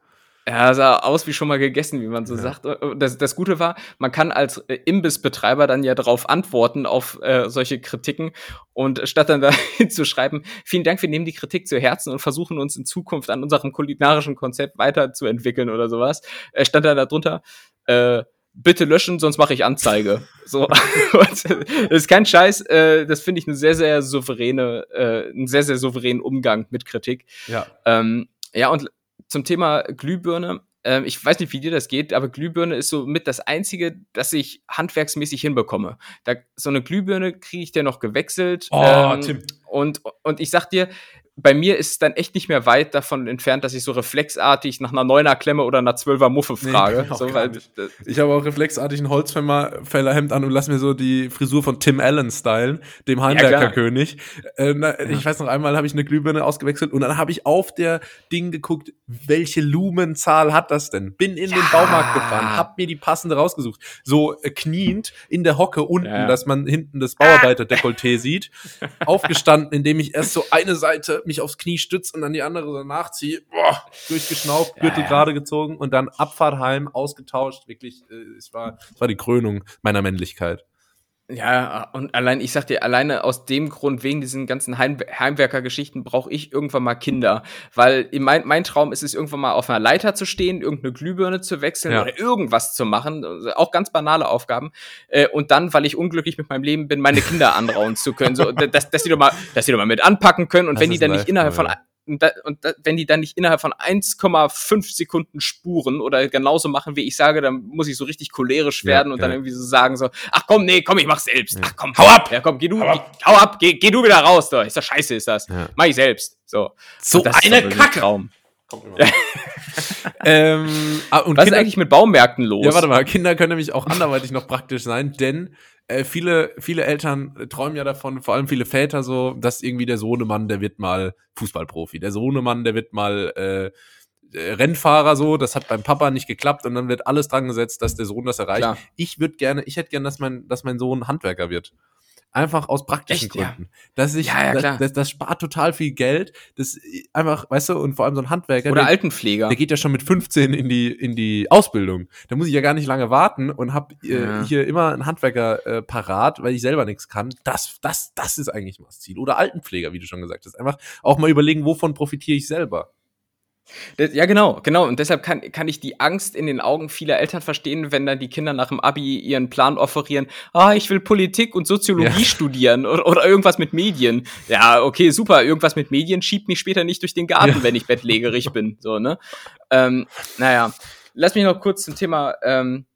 Ja, 0.47 0.75
sah 0.75 0.97
aus 0.99 1.27
wie 1.27 1.33
schon 1.33 1.49
mal 1.49 1.59
gegessen, 1.59 2.03
wie 2.03 2.07
man 2.07 2.27
so 2.27 2.35
ja. 2.35 2.43
sagt. 2.43 2.67
Das, 2.97 3.17
das 3.17 3.35
Gute 3.35 3.59
war, 3.59 3.77
man 3.99 4.13
kann 4.13 4.31
als 4.31 4.59
äh, 4.69 4.79
Imbissbetreiber 4.85 5.67
dann 5.67 5.83
ja 5.83 5.95
darauf 5.95 6.29
antworten 6.29 6.85
auf 6.85 7.19
äh, 7.23 7.49
solche 7.49 7.81
Kritiken 7.81 8.33
und 8.75 9.09
statt 9.09 9.31
dann 9.31 9.41
da 9.41 9.51
hinzuschreiben, 9.77 10.45
vielen 10.65 10.85
Dank, 10.85 11.01
wir 11.01 11.09
nehmen 11.09 11.25
die 11.25 11.33
Kritik 11.33 11.67
zu 11.67 11.81
Herzen 11.81 12.13
und 12.13 12.19
versuchen 12.19 12.59
uns 12.59 12.77
in 12.77 12.85
Zukunft 12.85 13.31
an 13.31 13.43
unserem 13.43 13.73
kulinarischen 13.73 14.37
Konzept 14.37 14.77
weiterzuentwickeln 14.77 15.71
oder 15.71 15.89
sowas, 15.89 16.21
äh, 16.53 16.67
stand 16.67 16.85
dann 16.85 16.99
darunter, 16.99 17.43
äh, 17.87 18.25
bitte 18.53 18.85
löschen, 18.85 19.19
sonst 19.19 19.39
mache 19.39 19.55
ich 19.55 19.65
Anzeige. 19.65 20.23
So, 20.47 20.69
das 21.13 21.45
ist 21.91 22.07
kein 22.07 22.27
Scheiß. 22.27 22.61
Äh, 22.67 23.07
das 23.07 23.23
finde 23.23 23.39
ich 23.39 23.49
eine 23.49 23.57
sehr, 23.57 23.75
sehr 23.75 24.03
souveräne, 24.03 24.85
äh, 24.93 25.31
einen 25.31 25.47
sehr, 25.47 25.63
sehr 25.63 25.79
souveränen 25.79 26.21
Umgang 26.21 26.67
mit 26.69 26.85
Kritik. 26.85 27.25
Ja. 27.47 27.67
Ähm, 27.87 28.29
ja, 28.53 28.69
und 28.69 28.91
zum 29.29 29.45
Thema 29.45 29.83
Glühbirne. 29.83 30.61
Äh, 30.83 31.03
ich 31.03 31.23
weiß 31.25 31.41
nicht, 31.41 31.53
wie 31.53 31.61
dir 31.61 31.71
das 31.71 31.89
geht, 31.89 32.13
aber 32.13 32.29
Glühbirne 32.29 32.77
ist 32.77 32.89
so 32.89 33.07
mit 33.07 33.27
das 33.27 33.41
einzige, 33.41 34.01
das 34.13 34.33
ich 34.33 34.63
handwerksmäßig 34.69 35.41
hinbekomme. 35.41 35.99
Da, 36.25 36.35
so 36.57 36.71
eine 36.71 36.83
Glühbirne 36.83 37.39
kriege 37.39 37.63
ich 37.63 37.73
dir 37.73 37.83
noch 37.83 38.01
gewechselt. 38.01 38.69
Oh, 38.71 38.83
ähm, 38.85 39.21
Tim. 39.21 39.43
Und, 39.67 40.01
und 40.23 40.41
ich 40.41 40.51
sag 40.51 40.71
dir, 40.71 40.89
bei 41.37 41.53
mir 41.53 41.77
ist 41.79 41.91
es 41.91 41.99
dann 41.99 42.13
echt 42.13 42.35
nicht 42.37 42.49
mehr 42.49 42.65
weit 42.65 42.95
davon 42.95 43.27
entfernt, 43.27 43.65
dass 43.65 43.75
ich 43.75 43.83
so 43.83 43.91
reflexartig 43.91 44.81
nach 44.81 44.93
einer 44.93 45.03
neuner 45.03 45.35
Klemme 45.35 45.65
oder 45.65 45.79
einer 45.79 45.97
zwölfer 45.97 46.29
Muffe 46.29 46.57
frage. 46.57 47.07
Nee, 47.15 47.17
so, 47.17 47.35
weil, 47.35 47.51
ich 48.07 48.19
habe 48.19 48.33
auch 48.33 48.45
reflexartig 48.45 49.01
ein 49.01 49.09
Holzfällerhemd 49.09 50.33
an 50.33 50.45
und 50.45 50.51
lass 50.51 50.69
mir 50.69 50.79
so 50.79 50.95
die 50.95 51.29
Frisur 51.31 51.63
von 51.63 51.81
Tim 51.81 52.01
Allen 52.01 52.31
stylen, 52.31 52.81
dem 53.09 53.23
Heimwerkerkönig. 53.23 54.17
Ja, 54.59 54.65
äh, 54.65 54.81
ja. 54.81 55.11
Ich 55.11 55.25
weiß 55.25 55.39
noch 55.41 55.49
einmal 55.49 55.77
habe 55.77 55.87
ich 55.87 55.93
eine 55.93 56.05
Glühbirne 56.05 56.45
ausgewechselt 56.45 56.93
und 56.93 57.01
dann 57.01 57.17
habe 57.17 57.31
ich 57.31 57.47
auf 57.47 57.75
der 57.75 58.01
Ding 58.33 58.51
geguckt, 58.51 58.93
welche 59.07 59.61
Lumenzahl 59.61 60.53
hat 60.53 60.71
das 60.71 60.91
denn? 60.91 61.17
Bin 61.17 61.37
in 61.37 61.51
ja. 61.51 61.57
den 61.57 61.65
Baumarkt 61.71 62.15
gefahren, 62.15 62.57
hab 62.57 62.79
mir 62.79 62.87
die 62.87 62.97
passende 62.97 63.37
rausgesucht. 63.37 63.81
So 64.05 64.41
äh, 64.43 64.51
kniend 64.51 65.13
in 65.29 65.45
der 65.45 65.59
Hocke 65.59 65.83
unten, 65.83 66.29
dass 66.29 66.47
man 66.47 66.67
hinten 66.67 67.01
das 67.01 67.17
Bauarbeiterdekolleté 67.17 68.19
sieht. 68.19 68.51
Aufgestanden, 69.05 69.73
indem 69.73 70.01
ich 70.01 70.15
erst 70.15 70.33
so 70.33 70.45
eine 70.51 70.75
Seite 70.75 71.24
mich 71.27 71.41
aufs 71.41 71.59
Knie 71.59 71.79
stütze 71.79 72.15
und 72.15 72.23
dann 72.23 72.33
die 72.33 72.43
andere 72.43 72.67
so 72.67 72.83
nachziehe, 72.85 73.43
boah, 73.51 73.83
durchgeschnaubt, 74.09 74.77
Gürtel 74.81 75.03
ja. 75.03 75.09
gerade 75.09 75.35
gezogen 75.35 75.77
und 75.77 75.93
dann 75.93 76.09
Abfahrt 76.09 76.59
heim, 76.59 76.89
ausgetauscht. 76.89 77.69
Wirklich, 77.69 78.03
äh, 78.11 78.37
es 78.37 78.53
war, 78.53 78.79
es 78.93 79.01
war 79.01 79.09
die 79.09 79.17
Krönung 79.17 79.65
meiner 79.83 80.03
Männlichkeit. 80.03 80.65
Ja, 81.31 81.89
und 81.95 82.15
allein, 82.15 82.43
ich 82.43 82.53
sag 82.53 82.67
dir, 82.67 82.83
alleine 82.83 83.25
aus 83.25 83.47
dem 83.47 83.71
Grund, 83.71 84.03
wegen 84.03 84.21
diesen 84.21 84.47
ganzen 84.47 84.77
Heim 84.77 84.99
Heimwerker-Geschichten, 85.19 86.05
brauche 86.05 86.31
ich 86.31 86.53
irgendwann 86.53 86.83
mal 86.83 86.97
Kinder. 86.97 87.43
Weil 87.75 88.11
mein, 88.13 88.47
mein 88.47 88.63
Traum 88.63 88.93
ist 88.93 89.03
es, 89.03 89.15
irgendwann 89.15 89.41
mal 89.41 89.53
auf 89.53 89.71
einer 89.71 89.79
Leiter 89.79 90.15
zu 90.15 90.27
stehen, 90.27 90.61
irgendeine 90.61 90.93
Glühbirne 90.93 91.41
zu 91.41 91.63
wechseln 91.63 91.93
ja. 91.95 92.03
oder 92.03 92.19
irgendwas 92.19 92.75
zu 92.75 92.85
machen. 92.85 93.25
Auch 93.55 93.71
ganz 93.71 93.91
banale 93.91 94.29
Aufgaben. 94.29 94.73
Äh, 95.09 95.27
und 95.29 95.51
dann, 95.51 95.73
weil 95.73 95.87
ich 95.87 95.97
unglücklich 95.97 96.37
mit 96.37 96.51
meinem 96.51 96.63
Leben 96.63 96.89
bin, 96.89 97.01
meine 97.01 97.23
Kinder 97.23 97.57
anrauen 97.57 97.97
zu 97.97 98.13
können. 98.13 98.37
So, 98.37 98.53
dass, 98.53 98.91
dass, 98.91 99.03
die 99.03 99.09
doch 99.09 99.17
mal, 99.17 99.33
dass 99.55 99.65
die 99.65 99.73
doch 99.73 99.79
mal 99.79 99.87
mit 99.87 100.05
anpacken 100.05 100.49
können. 100.49 100.69
Und 100.69 100.75
das 100.75 100.83
wenn 100.83 100.91
die 100.91 100.99
dann 100.99 101.13
nicht 101.13 101.27
innerhalb 101.27 101.55
von 101.55 101.69
und, 102.07 102.23
da, 102.23 102.31
und 102.45 102.65
da, 102.65 102.73
wenn 102.83 102.97
die 102.97 103.07
dann 103.07 103.21
nicht 103.21 103.37
innerhalb 103.37 103.61
von 103.61 103.73
1,5 103.73 104.95
Sekunden 104.95 105.41
spuren 105.41 106.01
oder 106.01 106.29
genauso 106.29 106.69
machen, 106.69 106.97
wie 106.97 107.07
ich 107.07 107.17
sage, 107.17 107.41
dann 107.41 107.63
muss 107.67 107.89
ich 107.89 107.97
so 107.97 108.05
richtig 108.05 108.31
cholerisch 108.31 108.85
werden 108.85 109.09
ja, 109.09 109.15
und 109.15 109.23
dann 109.23 109.31
irgendwie 109.31 109.51
so 109.51 109.63
sagen 109.63 109.97
so, 109.97 110.11
ach 110.31 110.47
komm, 110.47 110.65
nee, 110.65 110.83
komm, 110.83 110.99
ich 110.99 111.07
mach's 111.07 111.25
selbst. 111.25 111.59
Ach 111.63 111.75
komm, 111.77 111.95
hau 111.97 112.07
ab! 112.07 112.31
Ja, 112.31 112.41
komm, 112.41 112.59
geh 112.59 112.69
du, 112.69 112.81
hau 112.81 112.89
ab, 112.89 113.13
geh, 113.19 113.25
hau 113.25 113.37
ab, 113.37 113.59
geh, 113.59 113.75
geh, 113.75 113.91
du 113.91 114.03
wieder 114.03 114.19
raus, 114.19 114.51
da. 114.51 114.63
Ist 114.63 114.77
das 114.77 114.85
scheiße, 114.85 115.15
ist 115.15 115.29
das. 115.29 115.49
Ja. 115.49 115.69
Mach 115.75 115.87
ich 115.87 115.95
selbst. 115.95 116.39
So. 116.45 116.73
So 117.01 117.25
eine 117.25 117.69
Kacke. 117.69 118.01
Traum. 118.01 118.31
ähm, 120.25 121.01
ah, 121.11 121.19
und 121.19 121.37
Was 121.37 121.45
Kinder, 121.45 121.57
ist 121.57 121.61
eigentlich 121.61 121.77
mit 121.77 121.89
Baumärkten 121.89 122.45
los? 122.45 122.65
Ja, 122.65 122.75
warte 122.75 122.89
mal, 122.89 123.05
Kinder 123.05 123.35
können 123.37 123.51
nämlich 123.51 123.73
auch 123.73 123.87
anderweitig 123.87 124.33
noch 124.33 124.47
praktisch 124.47 124.83
sein, 124.83 125.13
denn 125.13 125.55
äh, 125.89 126.05
viele, 126.05 126.55
viele 126.59 126.85
Eltern 126.85 127.49
träumen 127.51 127.77
ja 127.77 127.85
davon, 127.85 128.23
vor 128.23 128.35
allem 128.35 128.49
viele 128.49 128.65
Väter 128.65 129.03
so, 129.03 129.35
dass 129.35 129.63
irgendwie 129.63 129.87
der 129.87 129.99
Sohnemann, 129.99 130.49
der 130.49 130.61
wird 130.61 130.79
mal 130.79 131.15
Fußballprofi. 131.37 131.99
Der 132.01 132.13
Sohnemann, 132.13 132.65
der 132.65 132.75
wird 132.75 132.93
mal 132.93 133.33
äh, 133.37 133.71
äh, 134.35 134.53
Rennfahrer 134.55 135.17
so, 135.17 135.37
das 135.37 135.55
hat 135.55 135.69
beim 135.69 135.83
Papa 135.83 136.11
nicht 136.11 136.27
geklappt 136.27 136.67
und 136.67 136.75
dann 136.75 136.89
wird 136.89 137.07
alles 137.07 137.29
dran 137.29 137.47
gesetzt, 137.47 137.83
dass 137.83 137.95
der 137.95 138.07
Sohn 138.07 138.25
das 138.25 138.39
erreicht. 138.39 138.63
Klar. 138.63 138.79
Ich 138.97 139.21
würde 139.21 139.37
gerne, 139.37 139.63
ich 139.65 139.77
hätte 139.77 139.91
gerne, 139.91 140.05
dass 140.05 140.19
mein, 140.19 140.49
dass 140.49 140.65
mein 140.65 140.79
Sohn 140.79 141.07
Handwerker 141.07 141.51
wird. 141.51 141.73
Einfach 142.37 142.69
aus 142.69 142.85
praktischen 142.85 143.27
Echt, 143.27 143.33
Gründen. 143.33 143.63
Ja. 143.63 143.79
Dass 143.95 144.17
ich, 144.17 144.27
ja, 144.27 144.47
ja, 144.47 144.59
klar. 144.59 144.77
Das, 144.77 144.93
das, 144.93 145.09
spart 145.09 145.41
total 145.41 145.73
viel 145.73 145.93
Geld. 145.93 146.33
Das 146.57 146.77
einfach, 147.13 147.49
weißt 147.49 147.69
du, 147.69 147.79
und 147.79 147.95
vor 147.95 148.07
allem 148.07 148.17
so 148.17 148.23
ein 148.23 148.29
Handwerker. 148.29 148.73
Oder 148.73 148.81
der, 148.81 148.89
Altenpfleger. 148.89 149.47
Der 149.47 149.57
geht 149.57 149.71
ja 149.71 149.77
schon 149.77 149.93
mit 149.93 150.03
15 150.03 150.53
in 150.53 150.69
die, 150.69 150.91
in 150.91 151.15
die 151.15 151.49
Ausbildung. 151.53 152.09
Da 152.27 152.35
muss 152.35 152.49
ich 152.49 152.53
ja 152.53 152.61
gar 152.61 152.75
nicht 152.75 152.87
lange 152.87 153.09
warten 153.09 153.51
und 153.51 153.73
habe 153.73 153.95
äh, 154.03 154.45
hier 154.45 154.67
immer 154.67 154.93
einen 154.93 155.07
Handwerker 155.07 155.65
äh, 155.65 155.83
parat, 155.83 156.43
weil 156.43 156.55
ich 156.55 156.61
selber 156.61 156.85
nichts 156.85 157.09
kann. 157.09 157.31
Das, 157.45 157.79
das, 157.83 158.15
das 158.17 158.37
ist 158.37 158.49
eigentlich 158.49 158.81
mal 158.81 158.87
das 158.87 158.99
Ziel. 158.99 159.17
Oder 159.21 159.39
Altenpfleger, 159.39 159.93
wie 159.93 160.01
du 160.01 160.07
schon 160.07 160.21
gesagt 160.21 160.45
hast. 160.45 160.59
Einfach 160.59 160.77
auch 161.05 161.19
mal 161.19 161.31
überlegen, 161.31 161.65
wovon 161.65 161.95
profitiere 161.95 162.37
ich 162.37 162.49
selber. 162.49 162.94
Ja, 163.99 164.27
genau, 164.27 164.61
genau. 164.63 164.87
Und 164.87 164.99
deshalb 164.99 165.23
kann, 165.23 165.41
kann 165.53 165.69
ich 165.69 165.81
die 165.81 165.99
Angst 166.01 166.37
in 166.37 166.47
den 166.47 166.61
Augen 166.61 166.89
vieler 166.89 167.19
Eltern 167.19 167.41
verstehen, 167.43 167.93
wenn 167.93 168.07
dann 168.07 168.19
die 168.19 168.29
Kinder 168.29 168.53
nach 168.53 168.69
dem 168.69 168.81
Abi 168.81 169.19
ihren 169.19 169.51
Plan 169.51 169.79
offerieren, 169.79 170.27
ah, 170.53 170.75
ich 170.75 170.91
will 170.91 171.01
Politik 171.01 171.55
und 171.55 171.67
Soziologie 171.67 172.21
ja. 172.21 172.25
studieren 172.25 172.87
oder, 172.87 173.07
oder, 173.07 173.25
irgendwas 173.25 173.59
mit 173.59 173.73
Medien. 173.73 174.27
Ja, 174.49 174.83
okay, 174.83 175.11
super, 175.11 175.43
irgendwas 175.43 175.77
mit 175.77 175.91
Medien 175.91 176.23
schiebt 176.23 176.49
mich 176.49 176.59
später 176.59 176.85
nicht 176.85 177.03
durch 177.03 177.15
den 177.15 177.27
Garten, 177.27 177.57
ja. 177.57 177.63
wenn 177.63 177.75
ich 177.75 177.87
bettlägerig 177.87 178.53
bin. 178.53 178.77
So, 178.81 178.99
ne? 178.99 179.19
Ähm, 179.71 180.07
naja. 180.39 180.73
Lass 181.17 181.35
mich 181.35 181.45
noch 181.45 181.61
kurz 181.61 181.85
zum 181.85 181.95
Thema 181.95 182.35
ähm, 182.43 182.87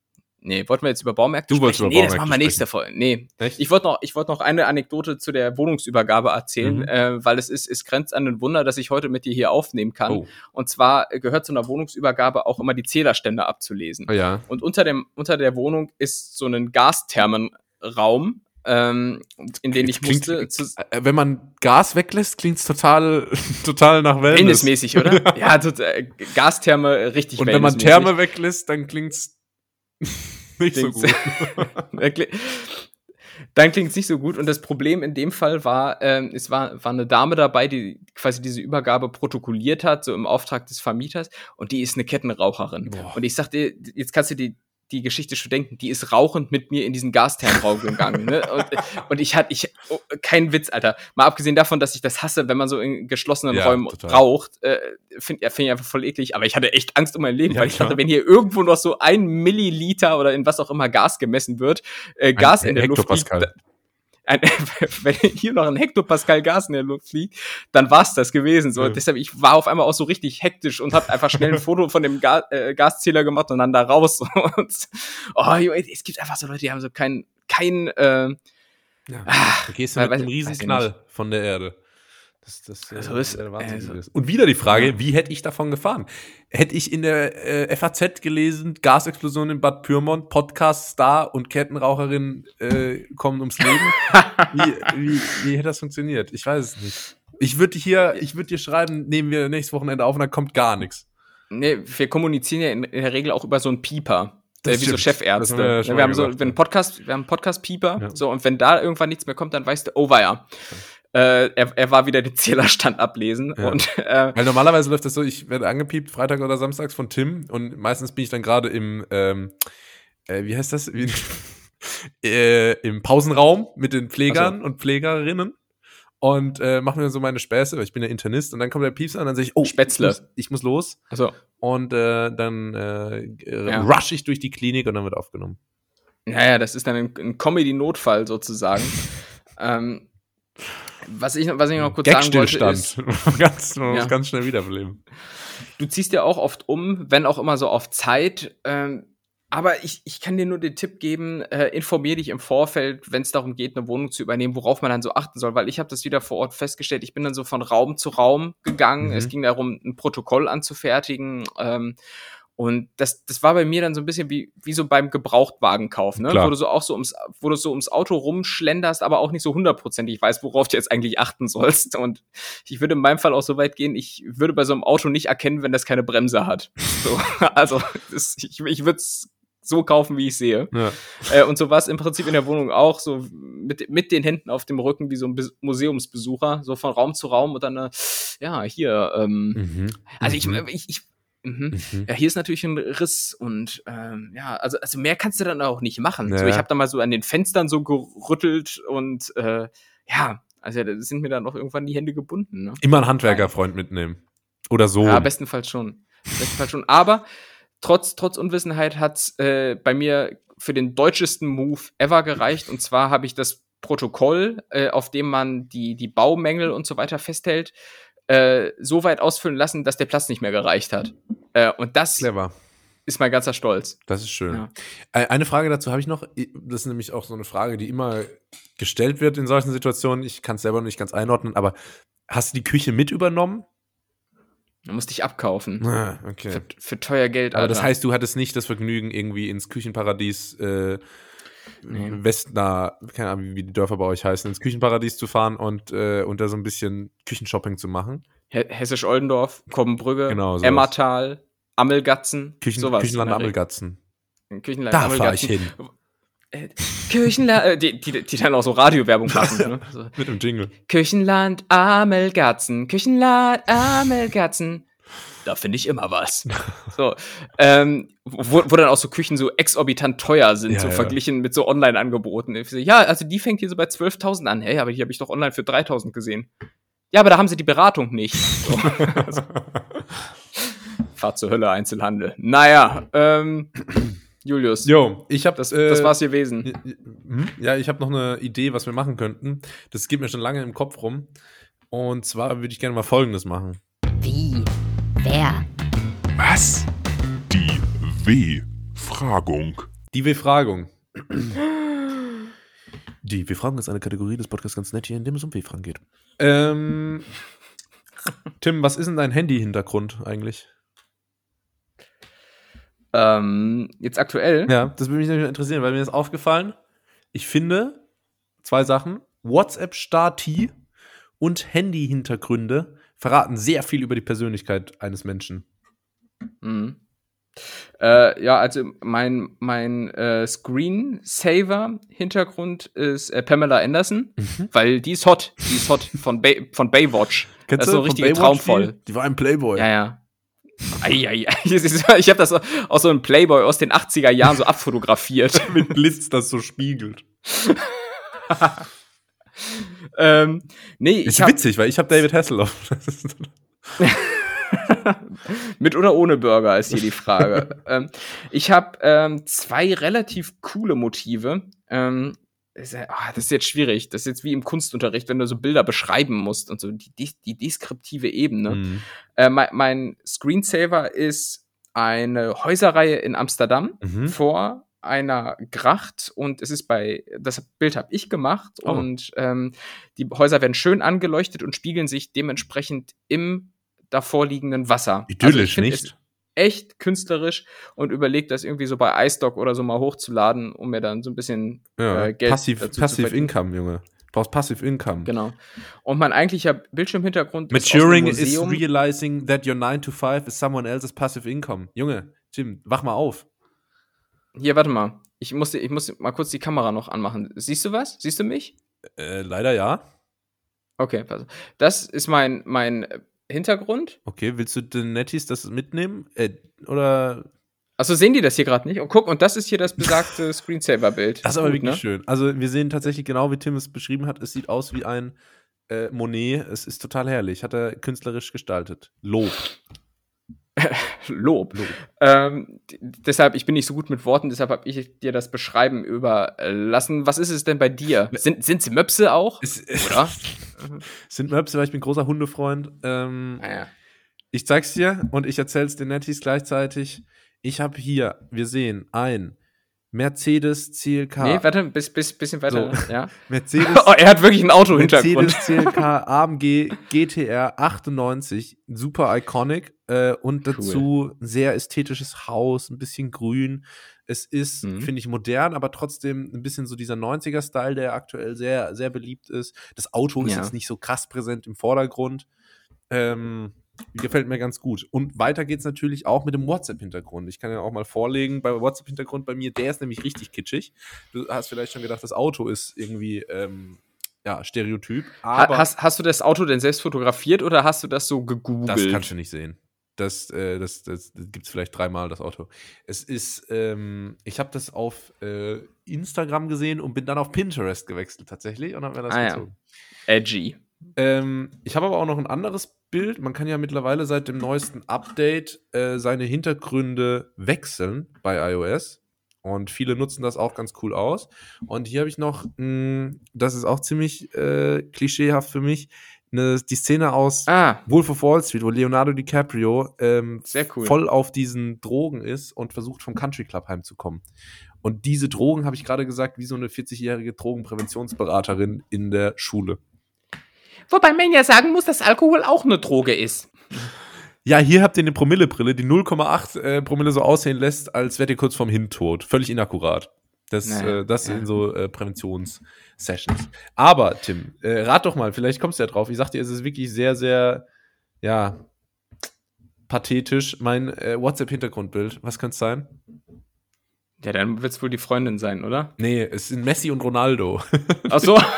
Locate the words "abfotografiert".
344.65-345.61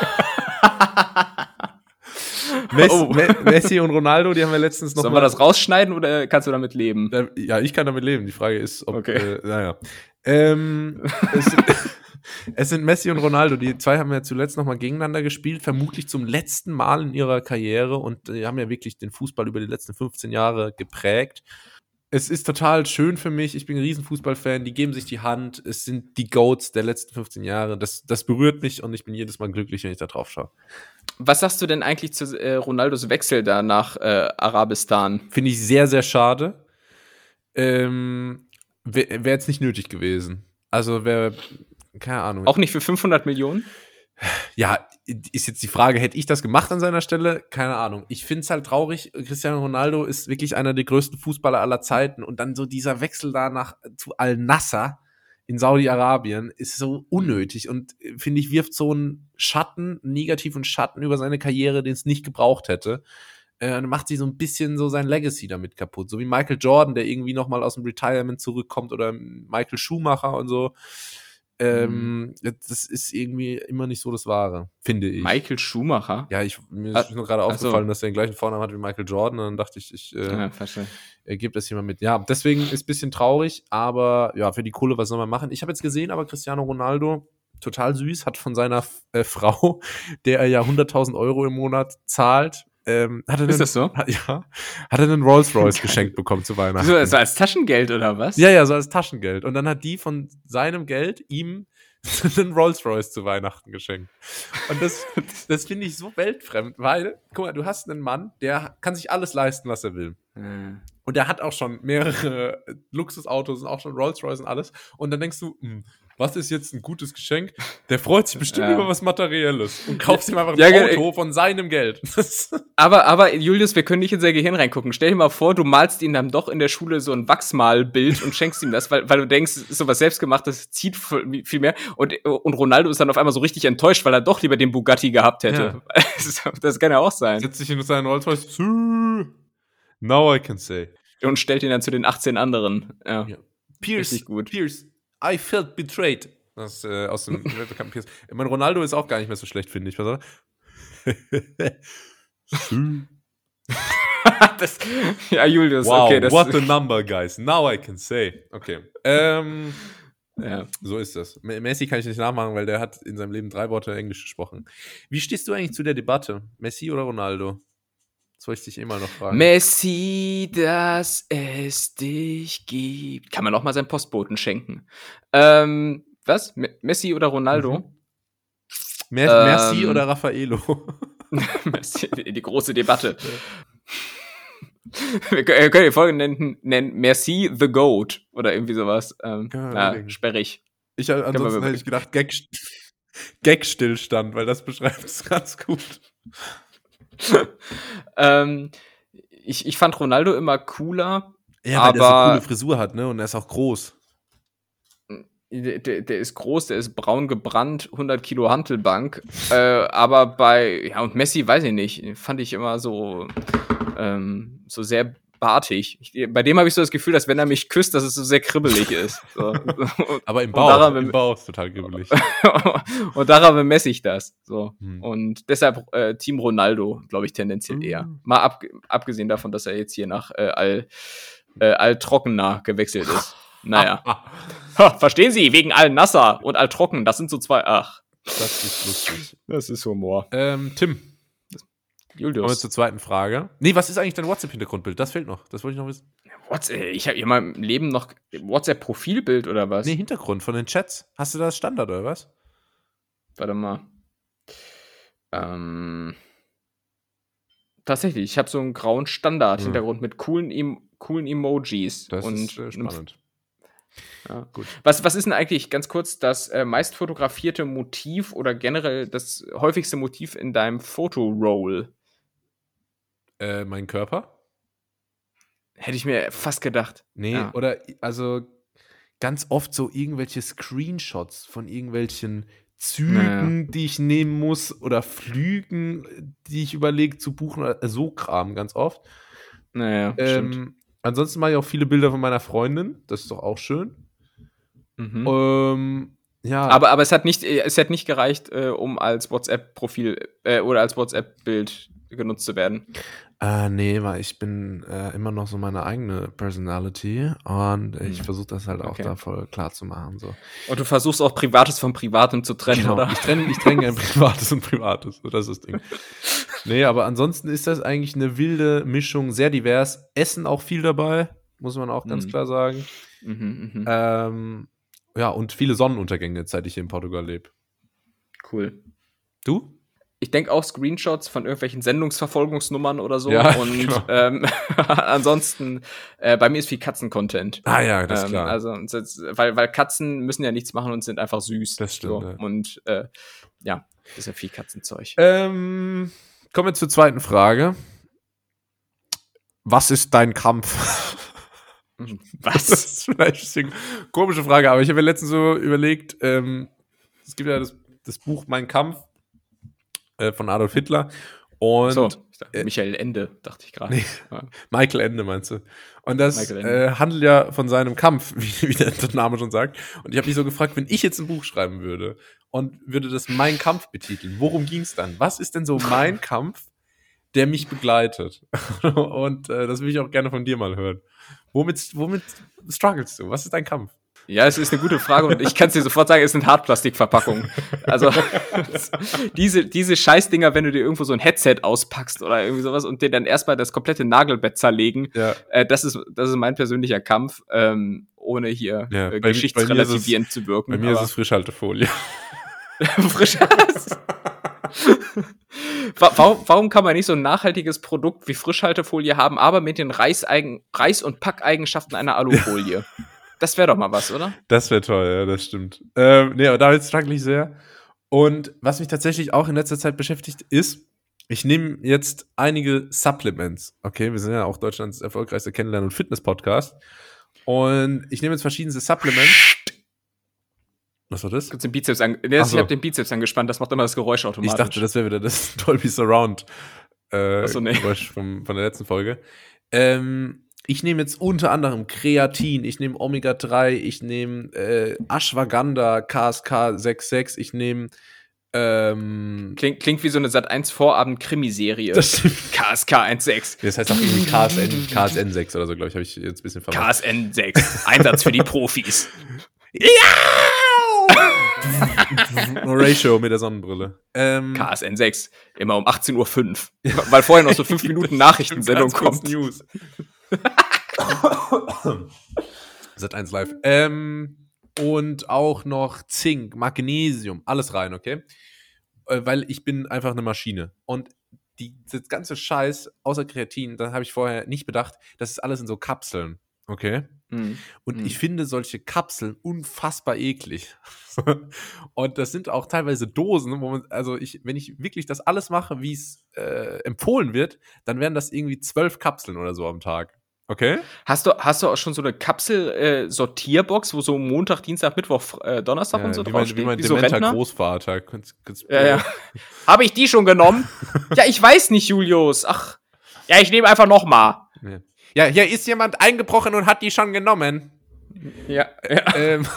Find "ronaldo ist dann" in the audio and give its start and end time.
132.55-133.09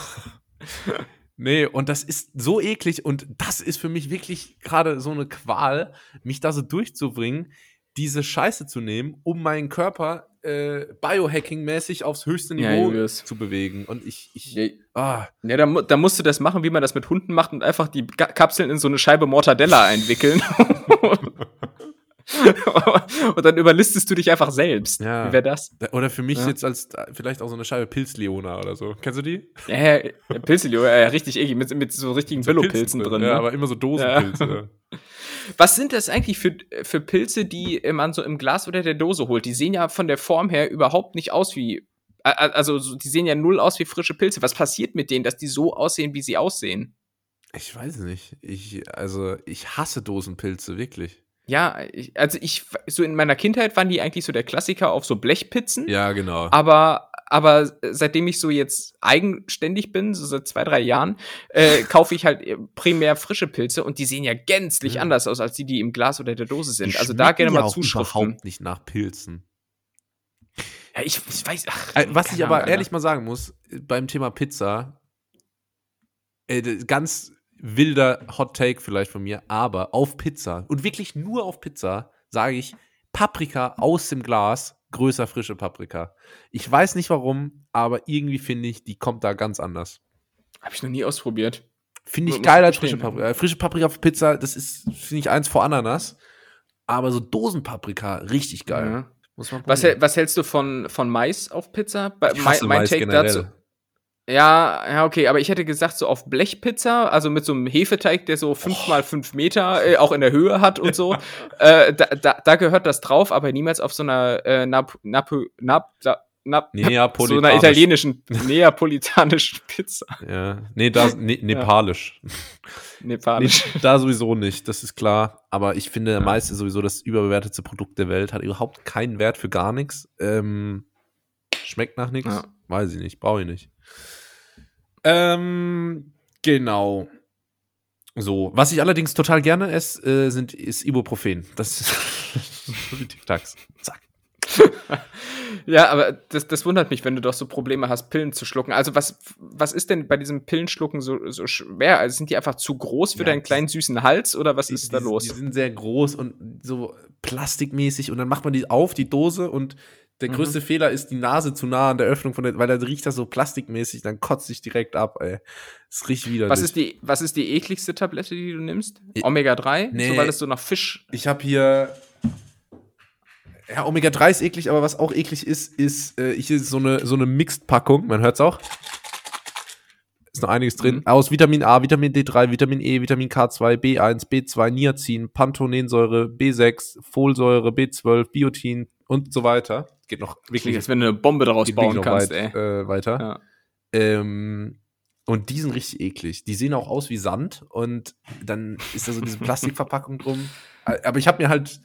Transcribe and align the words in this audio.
nee, 1.37 1.67
und 1.67 1.89
das 1.89 2.05
ist 2.05 2.31
so 2.35 2.61
eklig 2.61 3.05
und 3.05 3.27
das 3.37 3.61
ist 3.61 3.79
für 3.79 3.89
mich 3.89 4.11
wirklich 4.11 4.61
gerade 4.61 5.01
so 5.01 5.11
eine 5.11 5.27
Qual, 5.27 5.93
mich 6.23 6.39
da 6.39 6.53
so 6.53 6.63
durchzubringen, 6.63 7.53
diese 7.97 8.23
Scheiße 8.23 8.69
zu 8.69 8.81
nehmen, 8.81 9.21
um 9.25 9.43
meinen 9.43 9.69
Körper 9.69 10.29
äh, 10.45 10.87
Biohacking-mäßig 11.01 12.05
aufs 12.05 12.27
höchste 12.27 12.55
Ja, 12.55 12.73
Niveau 12.73 12.89
Julius. 12.91 13.25
zu 13.25 13.37
bewegen. 13.37 13.85
Und 13.87 14.07
ich, 14.07 14.31
ich, 14.35 14.55
Ja, 14.55 14.69
ah, 14.95 15.27
Ja, 15.43 15.57
da, 15.57 15.67
da 15.67 15.97
musst 15.97 16.19
du 16.19 16.23
das 16.23 16.41
machen, 16.41 16.63
wie 16.63 16.71
man 16.71 16.83
das 16.83 16.95
mit 16.95 17.09
Hunden 17.11 17.33
macht 17.35 17.53
und 17.53 17.63
einfach 17.63 17.89
die 17.89 18.07
Ga 18.07 18.27
Kapseln 18.27 18.71
in 18.71 18.79
so 18.79 18.89
eine 18.89 18.99
Scheibe 18.99 19.27
Mortadella 19.27 19.85
einwickeln. 19.85 20.43
und 23.37 23.45
dann 23.45 23.57
überlistest 23.57 24.11
du 24.11 24.15
dich 24.15 24.31
einfach 24.31 24.51
selbst. 24.51 25.01
Ja. 25.01 25.29
Wie 25.29 25.33
wäre 25.33 25.43
das? 25.43 25.77
oder 25.93 26.09
für 26.11 26.23
mich 26.23 26.39
Ja. 26.39 26.49
jetzt 26.49 26.65
als 26.65 26.87
äh, 26.95 27.07
vielleicht 27.13 27.43
auch 27.43 27.49
so 27.49 27.55
eine 27.55 27.65
Scheibe 27.65 27.87
Pilzleona 27.87 28.59
oder 28.59 28.77
so. 28.77 28.95
Kennst 29.01 29.19
du 29.19 29.23
die? 29.23 29.49
Ja, 29.69 29.77
ja, 29.77 30.05
ja 30.31 30.39
Pilzelio, 30.41 30.85
ja, 30.85 30.97
ja, 30.99 31.09
richtig 31.09 31.37
eklig, 31.39 31.57
mit, 31.57 31.75
mit 31.75 31.93
so 31.93 32.13
richtigen 32.13 32.43
Billo-Pilzen 32.43 33.03
drin. 33.03 33.23
Ja, 33.23 33.29
ne? 33.29 33.35
aber 33.35 33.53
immer 33.53 33.67
so 33.67 33.75
Dosenpilze. 33.75 34.71
Was 35.57 35.77
sind 35.77 35.93
das 35.93 36.09
eigentlich 36.09 36.39
für, 36.39 36.57
für 36.83 37.01
Pilze, 37.01 37.45
die 37.45 37.81
man 37.93 38.13
so 38.13 38.23
im 38.23 38.39
Glas 38.39 38.69
oder 38.69 38.83
der 38.83 38.95
Dose 38.95 39.29
holt? 39.29 39.45
Die 39.45 39.55
sehen 39.55 39.75
ja 39.75 39.89
von 39.89 40.09
der 40.09 40.19
Form 40.19 40.49
her 40.51 40.71
überhaupt 40.71 41.15
nicht 41.15 41.33
aus 41.33 41.57
wie. 41.57 41.87
Also, 42.23 42.79
so- 42.79 42.97
die 42.97 43.09
sehen 43.09 43.27
ja 43.27 43.35
null 43.35 43.61
aus 43.61 43.79
wie 43.79 43.85
frische 43.85 44.15
Pilze. 44.15 44.41
Was 44.43 44.55
passiert 44.55 44.95
mit 44.95 45.11
denen, 45.11 45.25
dass 45.25 45.37
die 45.37 45.47
so 45.49 45.75
aussehen, 45.75 46.15
wie 46.15 46.23
sie 46.23 46.37
aussehen? 46.39 46.97
Ich 47.55 47.75
weiß 47.75 47.99
nicht. 47.99 48.37
Ich, 48.41 48.83
also, 48.97 49.37
ich 49.47 49.77
hasse 49.77 50.03
Dosenpilze, 50.03 50.77
wirklich. 50.79 51.23
Ja, 51.47 51.79
ich, 51.93 52.19
also 52.19 52.39
ich, 52.41 52.65
so 52.87 53.03
in 53.03 53.15
meiner 53.15 53.37
Kindheit 53.37 53.77
waren 53.77 53.89
die 53.91 54.01
eigentlich 54.01 54.25
so 54.25 54.33
der 54.33 54.45
Klassiker 54.45 54.93
auf 54.93 55.05
so 55.05 55.17
Blechpizzen. 55.17 55.87
Ja, 55.89 56.13
genau. 56.13 56.49
Aber, 56.51 57.11
aber 57.27 57.71
seitdem 57.91 58.27
ich 58.29 58.41
so 58.41 58.49
jetzt 58.49 58.97
eigenständig 59.03 59.93
bin, 59.93 60.15
so 60.15 60.25
seit 60.25 60.49
zwei, 60.49 60.65
drei 60.65 60.81
Jahren, 60.81 61.17
äh, 61.51 61.83
kaufe 61.83 62.15
ich 62.15 62.25
halt 62.25 62.43
primär 62.75 63.15
frische 63.17 63.47
Pilze 63.47 63.85
und 63.85 63.99
die 63.99 64.07
sehen 64.07 64.25
ja 64.25 64.33
gänzlich 64.33 64.95
Ja. 64.95 65.03
anders 65.03 65.27
aus, 65.27 65.39
als 65.41 65.55
die, 65.55 65.67
die 65.67 65.81
im 65.81 65.93
Glas 65.93 66.19
oder 66.19 66.35
der 66.35 66.47
Dose 66.47 66.73
sind. 66.73 66.95
Die 66.95 66.99
also 66.99 67.13
da 67.13 67.33
gerne 67.33 67.53
ja 67.53 67.61
mal 67.61 67.67
auch 67.67 67.75
Zuschriften. 67.75 68.23
überhaupt 68.23 68.45
nicht 68.45 68.63
nach 68.63 68.83
Pilzen. 68.85 69.45
Ja, 70.97 71.03
ich, 71.03 71.21
ich 71.29 71.47
weiß, 71.47 71.65
ach, 71.69 71.97
Äh, 71.97 72.07
Was 72.09 72.33
ich 72.33 72.43
aber 72.43 72.57
Ahnung, 72.59 72.69
ehrlich 72.71 72.91
mal 72.91 73.01
sagen 73.01 73.25
muss, 73.25 73.53
beim 73.83 74.07
Thema 74.07 74.31
Pizza, 74.31 74.99
äh, 76.47 76.63
ganz 76.87 77.33
wilder 77.61 78.27
Hot 78.37 78.57
Take 78.57 78.81
vielleicht 78.81 79.11
von 79.11 79.23
mir, 79.23 79.43
aber 79.49 79.95
auf 79.95 80.17
Pizza 80.17 80.65
und 80.69 80.85
wirklich 80.85 81.15
nur 81.15 81.45
auf 81.45 81.61
Pizza 81.61 82.11
sage 82.29 82.57
ich 82.57 82.77
Paprika 83.13 83.75
aus 83.79 84.09
dem 84.09 84.23
Glas, 84.23 84.77
größer 84.91 85.27
frische 85.27 85.57
Paprika. 85.57 86.15
Ich 86.51 86.71
weiß 86.71 86.95
nicht 86.97 87.11
warum, 87.11 87.67
aber 87.73 88.03
irgendwie 88.07 88.39
finde 88.39 88.69
ich, 88.69 88.85
die 88.85 88.97
kommt 88.97 89.25
da 89.25 89.33
ganz 89.33 89.61
anders. 89.61 90.01
Habe 90.61 90.75
ich 90.75 90.83
noch 90.83 90.91
nie 90.91 91.05
ausprobiert. 91.05 91.69
Finde 92.05 92.33
ich 92.33 92.39
Muss 92.39 92.47
geil 92.47 92.63
ich 92.63 92.67
als 92.67 92.77
frische 92.77 92.97
Paprika. 92.97 93.29
Äh, 93.31 93.35
Frische 93.35 93.57
Paprika 93.57 93.87
auf 93.87 94.01
Pizza, 94.01 94.37
das 94.37 94.57
ist, 94.57 94.85
finde 94.95 95.21
ich, 95.21 95.31
eins 95.31 95.49
vor 95.49 95.65
Ananas. 95.65 96.19
Aber 96.87 97.11
so 97.13 97.21
Dosenpaprika, 97.21 98.17
richtig 98.17 98.67
geil. 98.67 98.87
Ja. 98.87 99.11
Muss 99.37 99.51
man 99.51 99.63
Was, 99.67 99.83
was 99.83 100.17
hältst 100.17 100.37
du 100.37 100.43
von, 100.43 100.89
von 100.89 101.09
Mais 101.09 101.51
auf 101.51 101.73
Pizza? 101.73 102.11
Bei, 102.11 102.33
Ich 102.33 102.45
hasse 102.45 102.67
Mais 102.67 102.91
generell. 102.91 103.53
Ja, 104.27 104.83
ja, 104.91 105.05
okay, 105.05 105.29
aber 105.29 105.39
ich 105.39 105.51
hätte 105.51 105.67
gesagt, 105.67 105.99
so 105.99 106.07
auf 106.09 106.25
Blechpizza, 106.25 107.09
also 107.09 107.29
mit 107.29 107.45
so 107.45 107.53
einem 107.53 107.67
Hefeteig, 107.67 108.25
der 108.25 108.39
so 108.39 108.55
fünf 108.55 108.89
mal 108.89 109.03
fünf 109.03 109.35
Meter 109.35 109.85
äh, 109.87 109.97
auch 109.99 110.13
in 110.13 110.23
der 110.23 110.33
Höhe 110.33 110.63
hat 110.63 110.79
und 110.79 110.95
so, 110.95 111.15
äh, 111.59 111.93
da, 111.93 112.07
da, 112.07 112.41
da 112.43 112.57
gehört 112.57 112.87
das 112.87 113.03
drauf, 113.03 113.33
aber 113.33 113.53
niemals 113.53 113.81
auf 113.81 113.93
so 113.93 114.03
einer 114.03 114.41
äh, 114.47 114.65
Nap, 114.65 114.99
Nap, 115.03 115.31
Nap, 115.61 115.91
Nap, 116.47 116.71
so 117.19 117.39
einer 117.39 117.55
italienischen, 117.55 118.23
neapolitanischen 118.47 119.61
Pizza. 119.67 120.07
Ja, 120.29 120.63
nee, 120.75 120.89
da, 120.89 121.09
ne, 121.15 121.39
nepalisch. 121.43 122.21
Nepalisch. 123.01 123.67
Nee, 123.75 123.81
da 123.83 123.99
sowieso 123.99 124.35
nicht, 124.35 124.69
das 124.69 124.83
ist 124.83 124.95
klar. 124.95 125.43
Aber 125.51 125.77
ich 125.77 125.91
finde, 125.91 126.21
Mais 126.21 126.51
ist 126.51 126.59
sowieso 126.59 126.81
das 126.81 127.03
überbewertetste 127.03 127.63
Produkt 127.63 127.99
der 127.99 128.09
Welt, 128.09 128.33
hat 128.33 128.43
überhaupt 128.43 128.85
keinen 128.87 129.19
Wert 129.19 129.37
für 129.37 129.49
gar 129.51 129.73
nichts. 129.73 130.09
Ähm, 130.19 130.87
schmeckt 131.63 131.99
nach 131.99 132.11
nichts, 132.11 132.35
Ja. 132.35 132.45
weiß 132.69 132.93
ich 132.95 133.01
nicht, 133.01 133.21
brauche 133.21 133.43
ich 133.43 133.47
nicht. 133.47 133.71
Ähm, 135.05 136.13
genau. 136.43 137.09
So, 138.17 138.53
was 138.55 138.71
ich 138.73 138.81
allerdings 138.81 139.13
total 139.15 139.43
gerne 139.43 139.71
esse, 139.73 140.03
äh, 140.27 140.31
sind, 140.31 140.55
ist 140.55 140.85
Ibuprofen. 140.85 141.45
Das 141.57 141.81
ist 141.81 141.95
wie 142.99 143.07
Tic-Tacs. 143.07 143.57
Zack. 143.83 144.01
Ja, 145.67 145.89
aber 145.89 146.13
das, 146.13 146.47
das 146.47 146.67
wundert 146.67 146.91
mich, 146.91 147.05
wenn 147.07 147.15
du 147.15 147.23
doch 147.23 147.33
so 147.33 147.47
Probleme 147.47 147.89
hast, 147.89 148.11
Pillen 148.11 148.33
zu 148.33 148.45
schlucken. 148.45 148.73
Also 148.73 148.95
was, 148.95 149.19
was 149.39 149.73
ist 149.73 149.89
denn 149.89 150.09
bei 150.09 150.17
diesem 150.19 150.45
Pillenschlucken 150.45 151.01
so, 151.01 151.31
so 151.31 151.47
schwer? 151.47 152.01
Also 152.01 152.19
sind 152.19 152.29
die 152.29 152.37
einfach 152.37 152.57
zu 152.57 152.77
groß 152.77 153.15
für 153.15 153.21
Ja, 153.21 153.27
deinen 153.27 153.43
kleinen 153.43 153.69
süßen 153.69 154.03
Hals 154.03 154.37
oder 154.37 154.57
was 154.57 154.67
Die- 154.67 154.75
ist 154.75 154.93
da 154.93 154.99
die, 154.99 155.05
los? 155.05 155.23
Die 155.23 155.31
sind 155.31 155.55
sehr 155.55 155.71
groß 155.71 156.17
und 156.17 156.61
so 156.63 156.95
plastikmäßig 157.23 158.11
und 158.11 158.19
dann 158.19 158.29
macht 158.29 158.45
man 158.45 158.53
die 158.53 158.69
auf, 158.69 158.93
die 158.95 159.09
Dose 159.09 159.51
und 159.51 159.77
der 160.21 160.31
Mhm. 160.31 160.35
größte 160.35 160.61
Fehler 160.61 160.91
ist 160.91 161.09
die 161.09 161.17
Nase 161.17 161.55
zu 161.55 161.67
nah 161.67 161.91
an 161.91 161.99
der 161.99 162.07
Öffnung 162.07 162.35
von 162.35 162.45
der, 162.45 162.57
weil 162.57 162.69
dann 162.69 162.83
riecht 162.83 163.05
das 163.05 163.17
so 163.17 163.27
plastikmäßig, 163.27 164.03
dann 164.03 164.21
kotzt 164.21 164.47
sich 164.47 164.61
direkt 164.61 164.97
ab, 164.97 165.17
ey. 165.21 165.39
Es 165.91 166.09
riecht 166.09 166.31
wieder. 166.31 166.49
Was 166.49 166.61
ist, 166.61 166.77
die, 166.77 166.99
was 167.03 167.21
ist 167.23 167.37
die 167.37 167.53
ekligste 167.55 167.95
Tablette, 167.95 168.35
die 168.35 168.53
du 168.53 168.61
nimmst? 168.61 169.01
Omega 169.23 169.55
3? 169.55 169.91
Nee. 169.93 170.09
So, 170.09 170.17
weil 170.17 170.29
es 170.29 170.39
so 170.39 170.47
nach 170.47 170.59
Fisch. 170.59 171.07
Ich 171.11 171.27
habe 171.27 171.43
hier 171.43 171.95
ja, 173.69 173.87
Omega 173.87 174.11
3 174.11 174.31
ist 174.31 174.43
eklig, 174.43 174.69
aber 174.71 174.83
was 174.83 174.99
auch 174.99 175.13
eklig 175.13 175.47
ist, 175.47 175.73
ist 175.79 176.19
äh, 176.21 176.35
hier 176.41 176.57
ist 176.57 176.69
so 176.69 176.77
eine 176.77 177.05
so 177.07 177.15
eine 177.15 177.27
Mixed-Packung, 177.27 178.07
man 178.07 178.21
hört's 178.21 178.41
auch. 178.41 178.61
Ist 180.33 180.43
noch 180.43 180.49
einiges 180.49 180.77
drin. 180.77 180.97
Mhm. 180.97 181.07
Aus 181.07 181.31
Vitamin 181.31 181.63
A, 181.63 181.81
Vitamin 181.81 182.13
D3, 182.13 182.51
Vitamin 182.51 182.81
E, 182.81 183.01
Vitamin 183.01 183.29
K2, 183.29 183.77
B1, 183.77 184.29
B2, 184.29 184.71
Niacin, 184.71 185.31
Panthenolsäure, 185.31 186.25
B6, 186.25 186.99
Folsäure, 187.03 187.69
B12, 187.71 188.31
Biotin 188.33 188.89
und 189.07 189.33
so 189.33 189.43
weiter. 189.43 189.89
Geht 190.09 190.21
noch 190.21 190.37
wirklich, 190.49 190.77
als 190.77 190.89
wenn 190.89 191.01
du 191.01 191.09
eine 191.09 191.17
Bombe 191.17 191.45
daraus 191.45 191.71
bauen 191.73 192.01
kannst, 192.01 192.31
weit, 192.31 192.55
ey. 192.55 192.61
äh, 192.61 192.89
weiter. 192.89 193.19
Ja. 193.21 193.41
Ähm, 193.93 194.81
und 195.27 195.49
die 195.49 195.61
sind 195.61 195.75
richtig 195.75 196.01
eklig. 196.01 196.45
Die 196.45 196.55
sehen 196.55 196.75
auch 196.75 196.89
aus 196.89 197.09
wie 197.09 197.17
Sand 197.17 197.65
und 197.71 198.15
dann 198.43 198.77
ist 198.95 199.09
da 199.09 199.13
so 199.13 199.21
diese 199.21 199.39
Plastikverpackung 199.39 200.19
drum. 200.19 200.49
Aber 200.85 201.19
ich 201.19 201.27
habe 201.27 201.43
mir 201.43 201.49
halt 201.49 201.81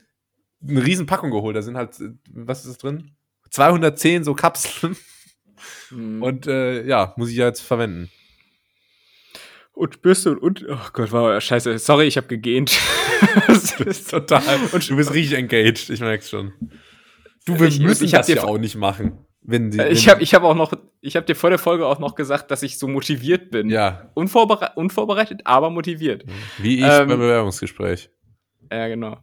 eine 0.62 0.84
riesen 0.84 1.06
Packung 1.06 1.30
geholt. 1.30 1.56
Da 1.56 1.62
sind 1.62 1.76
halt, 1.76 1.96
was 2.30 2.60
ist 2.60 2.68
das 2.68 2.78
drin? 2.78 3.12
210 3.50 4.24
so 4.24 4.34
Kapseln. 4.34 4.96
Mhm. 5.90 6.22
Und 6.22 6.46
äh, 6.46 6.84
ja, 6.86 7.14
muss 7.16 7.30
ich 7.30 7.36
ja 7.36 7.46
jetzt 7.46 7.60
verwenden. 7.60 8.10
Und 9.72 10.02
Bürste 10.02 10.32
und, 10.32 10.38
und 10.42 10.66
oh 10.68 10.88
Gott, 10.92 11.12
wow, 11.12 11.40
scheiße, 11.40 11.78
sorry, 11.78 12.04
ich 12.04 12.16
habe 12.16 12.26
gegähnt. 12.26 12.78
das 13.46 13.80
ist 13.80 14.10
total. 14.10 14.58
Und 14.72 14.90
du 14.90 14.96
bist 14.96 15.14
richtig 15.14 15.38
engaged, 15.38 15.88
ich 15.90 16.00
merk's 16.00 16.28
schon. 16.28 16.52
Du 17.46 17.58
wir 17.58 17.68
ich, 17.68 17.80
müssen 17.80 18.04
ich 18.04 18.10
das 18.12 18.28
ja 18.28 18.44
auch 18.44 18.58
nicht 18.58 18.76
machen. 18.76 19.24
Wenn 19.42 19.70
die, 19.70 19.80
ich 19.82 20.08
habe 20.08 20.22
ich 20.22 20.34
hab 20.34 20.42
auch 20.42 20.54
noch, 20.54 20.72
ich 21.00 21.16
habe 21.16 21.24
dir 21.24 21.34
vor 21.34 21.48
der 21.48 21.58
Folge 21.58 21.86
auch 21.86 21.98
noch 21.98 22.14
gesagt, 22.14 22.50
dass 22.50 22.62
ich 22.62 22.78
so 22.78 22.86
motiviert 22.86 23.50
bin. 23.50 23.70
Ja. 23.70 24.10
Unvorbere 24.14 24.72
unvorbereitet, 24.76 25.42
aber 25.44 25.70
motiviert. 25.70 26.24
Wie 26.58 26.78
ich 26.78 26.84
ähm, 26.84 27.08
beim 27.08 27.20
Bewerbungsgespräch. 27.20 28.10
Ja, 28.70 28.88
genau. 28.88 29.18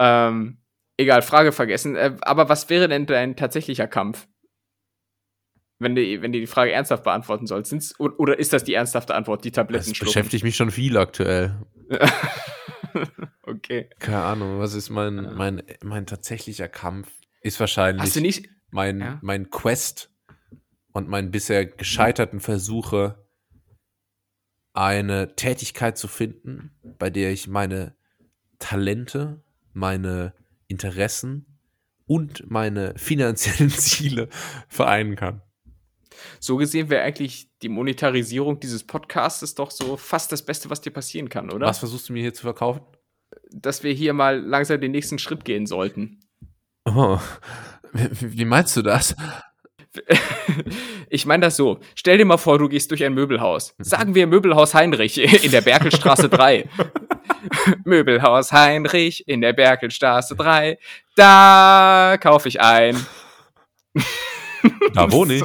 Ähm, 0.00 0.58
egal, 0.96 1.22
Frage 1.22 1.52
vergessen. 1.52 1.94
Äh, 1.94 2.16
aber 2.22 2.48
was 2.48 2.68
wäre 2.68 2.88
denn 2.88 3.06
dein 3.06 3.36
tatsächlicher 3.36 3.86
Kampf? 3.86 4.26
Wenn 5.78 5.94
du, 5.94 6.02
wenn 6.22 6.32
du 6.32 6.40
die 6.40 6.46
Frage 6.46 6.72
ernsthaft 6.72 7.04
beantworten 7.04 7.46
sollst. 7.46 7.70
Sind's, 7.70 8.00
oder 8.00 8.38
ist 8.38 8.52
das 8.52 8.64
die 8.64 8.74
ernsthafte 8.74 9.14
Antwort, 9.14 9.44
die 9.44 9.52
Tabletten 9.52 9.90
Das 9.90 9.98
beschäftigt 9.98 10.42
mich 10.42 10.56
schon 10.56 10.70
viel 10.70 10.96
aktuell. 10.96 11.54
okay. 13.42 13.90
Keine 13.98 14.22
Ahnung, 14.22 14.58
was 14.58 14.74
ist 14.74 14.90
mein, 14.90 15.34
mein, 15.36 15.62
mein 15.84 16.06
tatsächlicher 16.06 16.68
Kampf? 16.68 17.08
Ist 17.46 17.60
wahrscheinlich. 17.60 18.02
Mein, 18.70 19.00
ja. 19.00 19.18
mein 19.22 19.50
Quest 19.50 20.10
und 20.92 21.08
meinen 21.08 21.30
bisher 21.30 21.64
gescheiterten 21.64 22.40
Versuche, 22.40 23.24
eine 24.72 25.36
Tätigkeit 25.36 25.96
zu 25.96 26.08
finden, 26.08 26.76
bei 26.98 27.08
der 27.08 27.30
ich 27.30 27.46
meine 27.46 27.94
Talente, 28.58 29.44
meine 29.72 30.34
Interessen 30.66 31.60
und 32.06 32.50
meine 32.50 32.94
finanziellen 32.96 33.70
Ziele 33.78 34.28
vereinen 34.68 35.14
kann. 35.14 35.42
So 36.40 36.56
gesehen 36.56 36.90
wäre 36.90 37.04
eigentlich 37.04 37.48
die 37.62 37.68
Monetarisierung 37.68 38.58
dieses 38.58 38.84
Podcasts 38.84 39.54
doch 39.54 39.70
so 39.70 39.96
fast 39.96 40.32
das 40.32 40.44
Beste, 40.44 40.68
was 40.68 40.80
dir 40.80 40.90
passieren 40.90 41.28
kann, 41.28 41.52
oder? 41.52 41.66
Was 41.66 41.78
versuchst 41.78 42.08
du 42.08 42.12
mir 42.12 42.22
hier 42.22 42.34
zu 42.34 42.42
verkaufen? 42.42 42.82
Dass 43.50 43.84
wir 43.84 43.92
hier 43.92 44.14
mal 44.14 44.40
langsam 44.40 44.80
den 44.80 44.90
nächsten 44.90 45.18
Schritt 45.20 45.44
gehen 45.44 45.66
sollten. 45.66 46.25
Oh, 46.86 47.18
wie 47.92 48.44
meinst 48.44 48.76
du 48.76 48.82
das? 48.82 49.14
Ich 51.08 51.24
meine 51.24 51.46
das 51.46 51.56
so. 51.56 51.78
Stell 51.94 52.18
dir 52.18 52.24
mal 52.24 52.36
vor, 52.36 52.58
du 52.58 52.68
gehst 52.68 52.90
durch 52.90 53.04
ein 53.04 53.14
Möbelhaus. 53.14 53.74
Sagen 53.78 54.14
wir 54.14 54.26
Möbelhaus 54.28 54.74
Heinrich 54.74 55.18
in 55.18 55.50
der 55.52 55.60
Berkelstraße 55.60 56.28
3. 56.28 56.68
Möbelhaus 57.84 58.52
Heinrich 58.52 59.26
in 59.28 59.40
der 59.40 59.52
Berkelstraße 59.52 60.34
3. 60.36 60.78
Da 61.14 62.18
kaufe 62.20 62.48
ich 62.48 62.60
ein. 62.60 63.06
Da 64.94 65.10
wohne 65.12 65.34
ich. 65.34 65.44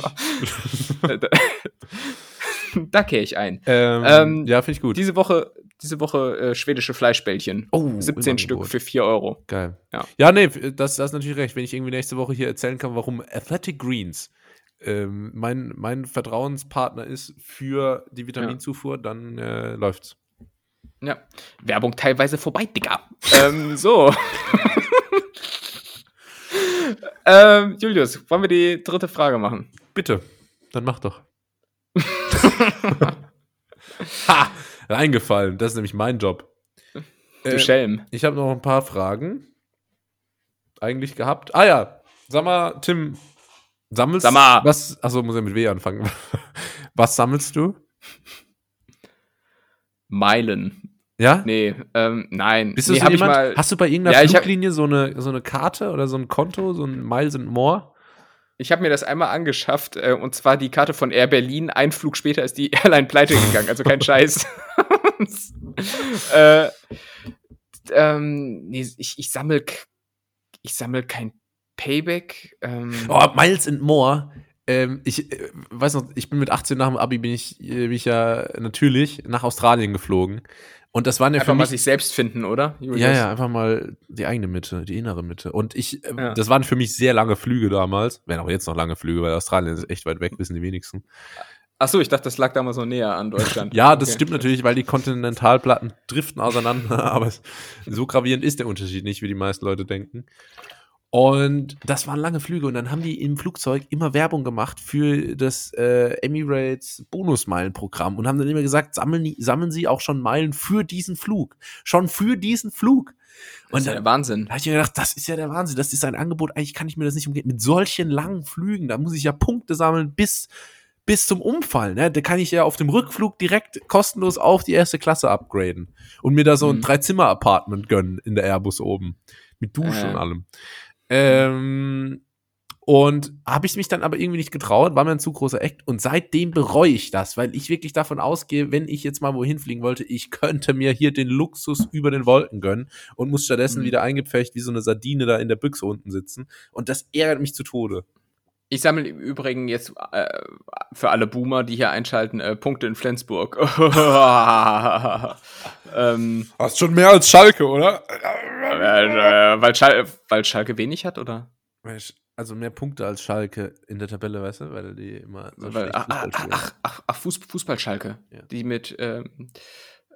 da, 1.02 1.30
da 2.92 3.04
kehre 3.04 3.24
ich 3.24 3.38
ein. 3.38 3.62
Ähm, 3.66 4.04
ähm, 4.06 4.46
ja, 4.46 4.62
finde 4.62 4.78
ich 4.78 4.82
gut. 4.82 4.98
Diese 4.98 5.16
Woche 5.16 5.52
diese 5.82 6.00
Woche 6.00 6.38
äh, 6.38 6.56
schwedische 6.56 6.94
Fleischbällchen. 6.94 7.68
Oh, 7.72 8.00
17 8.00 8.38
Stück 8.38 8.68
für 8.68 8.80
4 8.80 9.04
Euro. 9.04 9.44
Geil. 9.48 9.78
Ja, 9.92 10.06
ja 10.18 10.32
nee, 10.32 10.48
das, 10.48 10.96
das 10.96 11.00
ist 11.00 11.14
natürlich 11.14 11.38
recht. 11.38 11.56
Wenn 11.56 11.64
ich 11.64 11.74
irgendwie 11.74 11.92
nächste 11.92 12.18
Woche 12.18 12.34
hier 12.34 12.48
erzählen 12.48 12.78
kann, 12.78 12.96
warum 12.96 13.22
Athletic 13.22 13.80
Greens 13.80 14.32
ähm, 14.82 15.32
mein, 15.34 15.74
mein 15.76 16.06
Vertrauenspartner 16.06 17.06
ist 17.06 17.34
für 17.40 18.06
die 18.12 18.28
Vitaminzufuhr, 18.28 18.98
ja. 18.98 19.02
dann 19.02 19.38
äh, 19.38 19.74
läuft's. 19.74 20.18
Ja. 21.02 21.18
Werbung 21.64 21.96
teilweise 21.96 22.38
vorbei, 22.38 22.66
Digga. 22.66 23.10
ähm, 23.44 23.76
so. 23.76 24.08
ähm, 27.26 27.78
Julius, 27.80 28.30
wollen 28.30 28.44
wir 28.44 28.50
die 28.50 28.84
dritte 28.84 29.08
Frage 29.08 29.40
machen? 29.40 29.72
Bitte. 29.94 30.22
Dann 30.72 30.84
mach 30.84 31.00
doch. 31.00 31.22
ha! 34.28 34.52
reingefallen. 34.90 35.58
Das 35.58 35.72
ist 35.72 35.76
nämlich 35.76 35.94
mein 35.94 36.20
Job. 36.20 36.48
Du 37.44 37.50
äh, 37.50 37.60
Schelm. 37.60 38.06
Ich 38.12 38.24
habe 38.24 38.36
noch 38.36 38.52
ein 38.52 38.62
paar 38.62 38.82
Fragen 38.82 39.48
eigentlich 40.80 41.16
gehabt. 41.16 41.56
Ah 41.56 41.66
ja, 41.66 42.02
sag 42.28 42.44
mal, 42.44 42.80
Tim, 42.82 43.18
sammelst 43.90 44.28
du 44.28 44.34
was? 44.34 45.02
Achso, 45.04 45.24
muss 45.24 45.36
ja 45.36 45.42
mit 45.42 45.56
W 45.56 45.68
anfangen. 45.68 46.10
was 46.96 47.16
sammelst 47.16 47.56
du? 47.56 47.76
Meilen. 50.08 51.00
Ja? 51.18 51.44
Nee, 51.46 51.76
ähm, 51.94 52.28
nein. 52.32 52.74
Bist 52.74 52.90
du 52.90 52.94
nee, 52.94 53.00
so 53.00 53.10
jemand, 53.10 53.32
mal, 53.32 53.54
hast 53.56 53.72
du 53.72 53.78
bei 53.78 53.88
irgendeiner 53.88 54.24
ja, 54.24 54.28
Fluglinie 54.28 54.72
so 54.72 54.86
eine, 54.86 55.22
so 55.22 55.30
eine 55.30 55.42
Karte 55.42 55.92
oder 55.92 56.08
so 56.08 56.18
ein 56.18 56.28
Konto, 56.28 56.74
so 56.74 56.84
ein 56.84 57.08
Miles 57.08 57.36
and 57.36 57.46
More? 57.46 57.91
Ich 58.62 58.72
habe 58.72 58.82
mir 58.82 58.90
das 58.90 59.04
einmal 59.04 59.30
angeschafft, 59.30 59.96
äh, 59.96 60.14
und 60.14 60.36
zwar 60.36 60.56
die 60.56 60.70
Karte 60.70 60.94
von 60.94 61.12
Air 61.12 61.28
Berlin. 61.28 61.70
Ein 61.70 61.92
Flug 61.92 62.16
später 62.16 62.44
ist 62.44 62.58
die 62.58 62.72
Airline 62.84 63.08
pleite 63.08 63.34
gegangen, 63.34 63.70
also 63.70 63.84
kein 63.84 64.02
Scheiß. 64.02 64.46
äh, 66.34 66.70
ähm, 67.92 68.68
nee, 68.68 68.88
ich, 68.98 69.18
ich 69.18 69.32
sammle 69.32 69.66
ich 70.62 70.76
sammel 70.76 71.04
kein 71.04 71.34
Payback. 71.76 72.56
Ähm. 72.62 72.94
Oh, 73.10 73.28
Miles 73.36 73.68
and 73.68 73.82
More. 73.82 74.32
Ähm, 74.68 75.02
ich 75.06 75.32
äh, 75.32 75.50
weiß 75.72 75.96
noch, 75.96 76.12
ich 76.14 76.30
bin 76.30 76.38
mit 76.38 76.52
18 76.52 76.78
nach 76.78 76.88
dem 76.88 76.98
Abi 76.98 77.18
bin 77.18 77.32
ich, 77.32 77.60
äh, 77.62 77.88
bin 77.88 77.92
ich 77.94 78.06
ja 78.06 78.48
natürlich 78.60 79.24
nach 79.28 79.44
Australien 79.44 79.92
geflogen. 79.92 80.42
Und 80.94 81.08
das 81.08 81.22
waren 81.22 81.34
ja 81.34 81.40
einfach 81.40 81.54
für 81.54 81.56
mich, 81.56 81.60
mal 81.60 81.68
sich 81.68 81.84
selbst 81.84 82.14
finden, 82.14 82.44
oder? 82.44 82.76
Julius? 82.82 83.00
Ja, 83.00 83.12
ja, 83.14 83.32
einfach 83.32 83.48
mal 83.48 83.96
die 84.10 84.26
eigene 84.26 84.48
Mitte, 84.48 84.84
die 84.84 84.98
innere 84.98 85.24
Mitte. 85.24 85.54
Und 85.54 85.74
ich, 85.74 86.04
äh, 86.04 86.14
ja. 86.18 86.34
das 86.34 86.50
waren 86.50 86.66
für 86.66 86.76
mich 86.76 86.96
sehr 86.96 87.14
lange 87.14 87.38
Flüge 87.38 87.70
damals. 87.70 88.22
Wären 88.26 88.42
auch 88.42 88.50
jetzt 88.50 88.68
noch 88.68 88.76
lange 88.76 88.98
Flüge, 88.98 89.22
weil 89.22 89.34
Australien 89.34 89.74
ist 89.74 89.90
echt 89.90 90.06
weit 90.06 90.20
weg, 90.20 90.34
wissen 90.38 90.54
die 90.54 90.62
wenigsten. 90.62 91.04
Ach 91.80 91.88
so, 91.88 92.02
ich 92.02 92.10
dachte, 92.10 92.26
das 92.26 92.38
lag 92.38 92.54
damals 92.54 92.76
so 92.76 92.84
näher 92.84 93.16
an 93.16 93.32
Deutschland. 93.32 93.74
ja, 93.74 93.96
das 93.96 94.10
okay. 94.10 94.16
stimmt 94.18 94.32
natürlich, 94.32 94.64
weil 94.64 94.76
die 94.76 94.84
Kontinentalplatten 94.84 95.94
driften 96.08 96.42
auseinander, 96.42 97.04
aber 97.12 97.32
so 97.88 98.06
gravierend 98.06 98.44
ist 98.44 98.60
der 98.60 98.68
Unterschied 98.68 99.06
nicht, 99.06 99.22
wie 99.22 99.28
die 99.28 99.34
meisten 99.34 99.66
Leute 99.66 99.86
denken. 99.86 100.26
Und 101.14 101.76
das 101.86 102.08
waren 102.08 102.20
lange 102.20 102.40
Flüge 102.40 102.68
und 102.68 102.74
dann 102.74 102.90
haben 102.90 103.02
die 103.02 103.22
im 103.22 103.36
Flugzeug 103.36 103.84
immer 103.90 104.14
Werbung 104.14 104.46
gemacht 104.46 104.80
für 104.80 105.36
das 105.36 105.74
äh, 105.74 106.14
Emirates 106.22 107.06
Bonusmeilenprogramm 107.12 108.18
und 108.18 108.30
haben 108.30 108.38
dann 108.38 108.48
immer 108.48 108.62
gesagt, 108.62 108.96
sammeln, 108.96 109.36
sammeln 109.38 109.72
Sie 109.72 109.90
auch 109.90 110.00
schon 110.00 110.22
Meilen 110.22 110.54
für 110.54 110.86
diesen 110.86 111.18
Flug. 111.18 111.58
Schon 111.84 112.08
für 112.08 112.38
diesen 112.38 112.72
Flug. 112.72 113.14
Und 113.72 113.74
das 113.74 113.82
ist 113.82 113.88
ja 113.88 113.94
der 113.94 114.06
Wahnsinn. 114.06 114.46
Da 114.46 114.52
habe 114.52 114.60
ich 114.60 114.66
mir 114.68 114.72
gedacht, 114.72 114.98
das 114.98 115.12
ist 115.12 115.28
ja 115.28 115.36
der 115.36 115.50
Wahnsinn. 115.50 115.76
Das 115.76 115.92
ist 115.92 116.06
ein 116.06 116.16
Angebot. 116.16 116.56
Eigentlich 116.56 116.74
kann 116.74 116.88
ich 116.88 116.96
mir 116.96 117.04
das 117.04 117.16
nicht 117.16 117.28
umgehen. 117.28 117.48
Mit 117.48 117.62
solchen 117.62 118.10
langen 118.10 118.46
Flügen, 118.46 118.88
da 118.88 118.98
muss 118.98 119.14
ich 119.14 119.24
ja 119.24 119.34
Punkte 119.34 119.76
sammeln 119.76 120.14
bis, 120.14 120.48
bis 121.06 121.28
zum 121.28 121.42
Umfallen. 121.42 121.96
Ne? 121.96 122.10
Da 122.10 122.22
kann 122.22 122.40
ich 122.40 122.52
ja 122.52 122.64
auf 122.64 122.78
dem 122.78 122.88
Rückflug 122.88 123.38
direkt 123.38 123.86
kostenlos 123.90 124.38
auf 124.38 124.64
die 124.64 124.74
erste 124.74 124.98
Klasse 124.98 125.30
upgraden 125.30 125.94
und 126.22 126.36
mir 126.36 126.46
da 126.46 126.56
so 126.56 126.70
ein 126.70 126.78
mhm. 126.78 126.82
Drei-Zimmer-Apartment 126.84 127.90
gönnen 127.90 128.20
in 128.24 128.36
der 128.36 128.46
Airbus 128.46 128.80
oben. 128.80 129.18
Mit 129.60 129.76
Dusche 129.76 130.08
äh. 130.08 130.10
und 130.10 130.16
allem. 130.16 130.46
Ähm, 131.12 132.22
und 132.80 133.34
habe 133.46 133.68
ich 133.68 133.76
mich 133.76 133.90
dann 133.90 134.02
aber 134.02 134.18
irgendwie 134.18 134.38
nicht 134.38 134.52
getraut, 134.52 134.96
war 134.96 135.04
mir 135.04 135.12
ein 135.12 135.20
zu 135.20 135.32
großer 135.32 135.62
Act. 135.62 135.86
Und 135.86 136.02
seitdem 136.02 136.52
bereue 136.52 136.92
ich 136.92 137.12
das, 137.12 137.38
weil 137.38 137.54
ich 137.54 137.70
wirklich 137.70 137.94
davon 137.94 138.20
ausgehe, 138.20 138.72
wenn 138.72 138.88
ich 138.88 139.04
jetzt 139.04 139.22
mal 139.22 139.34
wohin 139.34 139.60
fliegen 139.60 139.82
wollte, 139.84 140.04
ich 140.06 140.32
könnte 140.32 140.74
mir 140.74 140.92
hier 140.94 141.12
den 141.12 141.28
Luxus 141.28 141.88
über 141.92 142.12
den 142.12 142.26
Wolken 142.26 142.62
gönnen 142.62 142.90
und 143.16 143.30
muss 143.30 143.46
stattdessen 143.46 143.82
mhm. 143.82 143.86
wieder 143.86 144.02
eingepfercht 144.02 144.56
wie 144.56 144.62
so 144.62 144.72
eine 144.72 144.82
Sardine 144.82 145.26
da 145.26 145.38
in 145.38 145.50
der 145.50 145.58
Büchse 145.58 145.86
unten 145.86 146.12
sitzen. 146.12 146.48
Und 146.72 146.90
das 146.90 147.08
ärgert 147.14 147.42
mich 147.42 147.54
zu 147.54 147.64
Tode. 147.64 148.06
Ich 148.74 148.80
sammle 148.80 149.06
im 149.06 149.20
Übrigen 149.20 149.68
jetzt 149.68 149.92
äh, 150.14 150.30
für 150.94 151.10
alle 151.10 151.28
Boomer, 151.28 151.66
die 151.66 151.76
hier 151.76 151.90
einschalten, 151.90 152.40
äh, 152.40 152.56
Punkte 152.56 152.88
in 152.88 152.96
Flensburg. 152.96 153.58
ähm, 155.94 156.50
Hast 156.58 156.80
schon 156.80 156.94
mehr 156.94 157.10
als 157.10 157.30
Schalke, 157.30 157.68
oder? 157.68 158.02
Äh, 158.08 159.62
weil, 159.62 159.76
Schal 159.76 160.06
weil 160.30 160.46
Schalke 160.46 160.78
wenig 160.78 161.06
hat, 161.06 161.18
oder? 161.18 161.52
Also 162.38 162.56
mehr 162.56 162.70
Punkte 162.70 163.06
als 163.06 163.22
Schalke 163.22 163.76
in 163.90 164.00
der 164.00 164.08
Tabelle, 164.08 164.42
weißt 164.42 164.62
du? 164.62 164.72
Weil 164.72 164.96
die 164.96 165.18
immer 165.18 165.52
so 165.58 165.74
weil, 165.74 165.90
ach, 165.94 166.06
ach, 166.08 166.28
ach, 166.32 166.74
ach, 166.82 167.02
ach, 167.08 167.16
Fußball-Schalke. 167.18 168.20
Ja. 168.32 168.42
Die 168.44 168.64
mit, 168.64 168.96
ähm, 169.00 169.52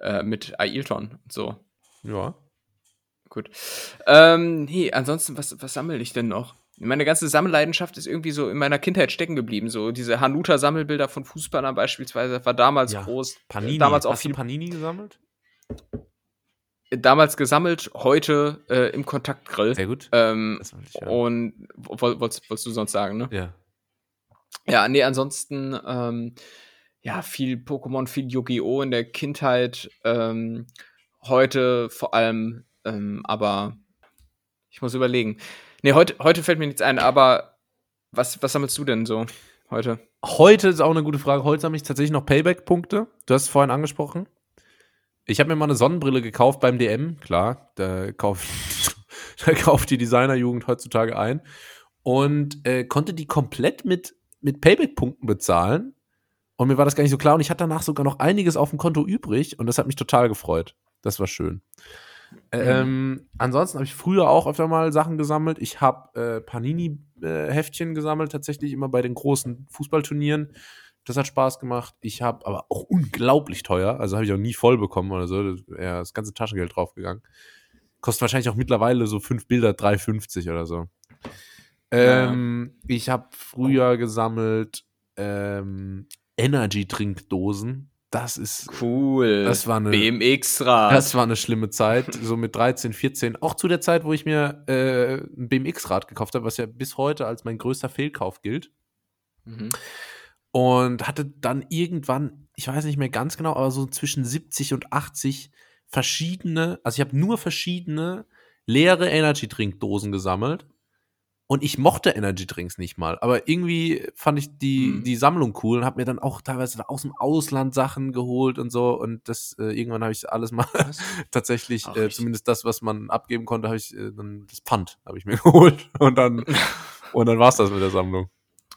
äh, 0.00 0.22
mit 0.22 0.58
Ailton 0.58 1.18
und 1.22 1.30
so. 1.30 1.56
Ja. 2.04 2.34
Gut. 3.28 3.50
Ähm, 4.06 4.64
nee, 4.64 4.90
ansonsten, 4.92 5.36
was, 5.36 5.60
was 5.60 5.74
sammle 5.74 5.98
ich 5.98 6.14
denn 6.14 6.28
noch? 6.28 6.54
Meine 6.78 7.04
ganze 7.04 7.28
Sammelleidenschaft 7.28 7.96
ist 7.96 8.06
irgendwie 8.06 8.30
so 8.30 8.50
in 8.50 8.58
meiner 8.58 8.78
Kindheit 8.78 9.10
stecken 9.10 9.34
geblieben. 9.34 9.70
So 9.70 9.92
diese 9.92 10.20
Hanuta-Sammelbilder 10.20 11.08
von 11.08 11.24
Fußballern 11.24 11.74
beispielsweise 11.74 12.44
war 12.44 12.54
damals 12.54 12.92
ja, 12.92 13.02
groß. 13.02 13.38
Panini. 13.48 13.78
Damals 13.78 14.04
auch 14.06 14.12
Hast 14.12 14.22
viel 14.22 14.34
Panini 14.34 14.66
gesammelt? 14.66 15.18
Damals 16.90 17.36
gesammelt, 17.36 17.90
heute 17.94 18.64
äh, 18.68 18.90
im 18.94 19.04
Kontaktgrill. 19.06 19.74
Sehr 19.74 19.86
gut. 19.86 20.08
Ähm, 20.12 20.60
und 21.04 21.68
wolltest, 21.74 22.48
wolltest 22.48 22.66
du 22.66 22.70
sonst 22.70 22.92
sagen, 22.92 23.16
ne? 23.16 23.28
Ja. 23.32 23.54
Ja, 24.68 24.88
nee, 24.88 25.02
ansonsten, 25.02 25.78
ähm, 25.86 26.34
ja, 27.00 27.22
viel 27.22 27.56
Pokémon, 27.56 28.06
viel 28.06 28.28
Yu-Gi-Oh! 28.28 28.82
in 28.82 28.90
der 28.90 29.04
Kindheit. 29.04 29.90
Ähm, 30.04 30.66
heute 31.22 31.88
vor 31.90 32.14
allem, 32.14 32.64
ähm, 32.84 33.22
aber 33.24 33.76
ich 34.70 34.82
muss 34.82 34.94
überlegen. 34.94 35.38
Nee, 35.82 35.92
heute, 35.92 36.16
heute 36.20 36.42
fällt 36.42 36.58
mir 36.58 36.66
nichts 36.66 36.82
ein, 36.82 36.98
aber 36.98 37.58
was, 38.10 38.42
was 38.42 38.52
sammelst 38.52 38.76
du 38.78 38.84
denn 38.84 39.06
so 39.06 39.26
heute? 39.70 39.98
Heute 40.24 40.68
ist 40.68 40.80
auch 40.80 40.90
eine 40.90 41.02
gute 41.02 41.18
Frage. 41.18 41.44
Heute 41.44 41.62
sammle 41.62 41.76
ich 41.76 41.82
tatsächlich 41.82 42.12
noch 42.12 42.24
Payback-Punkte. 42.24 43.06
Du 43.26 43.34
hast 43.34 43.42
es 43.42 43.48
vorhin 43.48 43.70
angesprochen. 43.70 44.28
Ich 45.26 45.40
habe 45.40 45.48
mir 45.48 45.56
mal 45.56 45.66
eine 45.66 45.76
Sonnenbrille 45.76 46.22
gekauft 46.22 46.60
beim 46.60 46.78
DM. 46.78 47.18
Klar, 47.20 47.70
da 47.74 48.10
kauft, 48.12 48.48
da 49.44 49.52
kauft 49.52 49.90
die 49.90 49.98
Designerjugend 49.98 50.66
heutzutage 50.66 51.18
ein. 51.18 51.42
Und 52.02 52.66
äh, 52.66 52.84
konnte 52.84 53.12
die 53.12 53.26
komplett 53.26 53.84
mit, 53.84 54.14
mit 54.40 54.60
Payback-Punkten 54.60 55.26
bezahlen. 55.26 55.94
Und 56.56 56.68
mir 56.68 56.78
war 56.78 56.84
das 56.84 56.96
gar 56.96 57.02
nicht 57.02 57.10
so 57.10 57.18
klar. 57.18 57.34
Und 57.34 57.40
ich 57.40 57.50
hatte 57.50 57.64
danach 57.64 57.82
sogar 57.82 58.04
noch 58.04 58.18
einiges 58.18 58.56
auf 58.56 58.70
dem 58.70 58.78
Konto 58.78 59.04
übrig. 59.04 59.58
Und 59.58 59.66
das 59.66 59.78
hat 59.78 59.86
mich 59.86 59.96
total 59.96 60.28
gefreut. 60.28 60.74
Das 61.02 61.20
war 61.20 61.26
schön. 61.26 61.60
Ähm, 62.52 63.26
ansonsten 63.38 63.78
habe 63.78 63.84
ich 63.84 63.94
früher 63.94 64.28
auch 64.28 64.46
öfter 64.46 64.68
mal 64.68 64.92
Sachen 64.92 65.18
gesammelt. 65.18 65.58
Ich 65.58 65.80
habe 65.80 66.20
äh, 66.20 66.40
Panini-Heftchen 66.40 67.94
gesammelt, 67.94 68.32
tatsächlich 68.32 68.72
immer 68.72 68.88
bei 68.88 69.02
den 69.02 69.14
großen 69.14 69.66
Fußballturnieren. 69.70 70.52
Das 71.04 71.16
hat 71.16 71.26
Spaß 71.26 71.60
gemacht. 71.60 71.94
Ich 72.00 72.22
habe 72.22 72.46
aber 72.46 72.66
auch 72.68 72.82
unglaublich 72.82 73.62
teuer, 73.62 74.00
also 74.00 74.16
habe 74.16 74.26
ich 74.26 74.32
auch 74.32 74.38
nie 74.38 74.54
voll 74.54 74.78
bekommen 74.78 75.12
oder 75.12 75.28
so. 75.28 75.54
Ja, 75.78 75.98
das 75.98 76.14
ganze 76.14 76.34
Taschengeld 76.34 76.74
draufgegangen. 76.74 77.22
Kostet 78.00 78.22
wahrscheinlich 78.22 78.48
auch 78.48 78.56
mittlerweile 78.56 79.06
so 79.06 79.20
fünf 79.20 79.46
Bilder 79.46 79.70
3,50 79.70 80.50
oder 80.50 80.66
so. 80.66 80.86
Ähm, 81.90 82.72
ja. 82.82 82.96
Ich 82.96 83.08
habe 83.08 83.28
früher 83.30 83.96
gesammelt 83.96 84.84
ähm, 85.16 86.08
Energy-Trinkdosen 86.36 87.90
das 88.10 88.36
ist 88.36 88.68
cool. 88.80 89.44
Das 89.44 89.66
war 89.66 89.78
eine 89.78 89.90
BMX-Rad. 89.90 90.92
Das 90.92 91.14
war 91.14 91.24
eine 91.24 91.36
schlimme 91.36 91.70
Zeit, 91.70 92.14
so 92.14 92.36
mit 92.36 92.54
13, 92.54 92.92
14. 92.92 93.36
Auch 93.42 93.54
zu 93.54 93.68
der 93.68 93.80
Zeit, 93.80 94.04
wo 94.04 94.12
ich 94.12 94.24
mir 94.24 94.64
äh, 94.68 95.16
ein 95.16 95.48
BMX-Rad 95.48 96.06
gekauft 96.08 96.34
habe, 96.34 96.44
was 96.44 96.56
ja 96.56 96.66
bis 96.66 96.96
heute 96.96 97.26
als 97.26 97.44
mein 97.44 97.58
größter 97.58 97.88
Fehlkauf 97.88 98.42
gilt. 98.42 98.70
Mhm. 99.44 99.70
Und 100.52 101.06
hatte 101.06 101.24
dann 101.24 101.66
irgendwann, 101.68 102.48
ich 102.54 102.68
weiß 102.68 102.84
nicht 102.84 102.96
mehr 102.96 103.08
ganz 103.08 103.36
genau, 103.36 103.54
aber 103.54 103.70
so 103.70 103.86
zwischen 103.86 104.24
70 104.24 104.72
und 104.72 104.92
80 104.92 105.50
verschiedene, 105.86 106.80
also 106.84 106.96
ich 106.96 107.06
habe 107.06 107.16
nur 107.16 107.38
verschiedene 107.38 108.24
leere 108.66 109.08
Energy-Trinkdosen 109.08 110.12
gesammelt 110.12 110.66
und 111.48 111.62
ich 111.62 111.78
mochte 111.78 112.10
Energy 112.10 112.46
Drinks 112.46 112.76
nicht 112.76 112.98
mal, 112.98 113.18
aber 113.20 113.48
irgendwie 113.48 114.08
fand 114.14 114.38
ich 114.38 114.58
die, 114.58 114.88
mhm. 114.88 115.04
die 115.04 115.14
Sammlung 115.14 115.56
cool 115.62 115.78
und 115.78 115.84
habe 115.84 116.00
mir 116.00 116.04
dann 116.04 116.18
auch 116.18 116.40
teilweise 116.40 116.88
aus 116.88 117.02
dem 117.02 117.14
Ausland 117.16 117.72
Sachen 117.72 118.12
geholt 118.12 118.58
und 118.58 118.70
so. 118.70 118.98
Und 118.98 119.28
das 119.28 119.54
äh, 119.58 119.78
irgendwann 119.78 120.02
habe 120.02 120.12
ich 120.12 120.28
alles 120.28 120.50
mal 120.50 120.66
tatsächlich, 121.30 121.86
äh, 121.94 122.08
zumindest 122.10 122.48
das, 122.48 122.64
was 122.64 122.82
man 122.82 123.10
abgeben 123.10 123.44
konnte, 123.44 123.68
habe 123.68 123.76
ich 123.76 123.96
äh, 123.96 124.10
dann 124.10 124.46
das 124.50 124.60
Pfand 124.60 124.98
habe 125.06 125.18
ich 125.18 125.24
mir 125.24 125.36
geholt. 125.44 125.88
Und 126.00 126.18
dann, 126.18 126.44
und 127.12 127.26
dann 127.26 127.38
war 127.38 127.50
es 127.50 127.56
das 127.56 127.70
mit 127.70 127.80
der 127.80 127.90
Sammlung. 127.90 128.28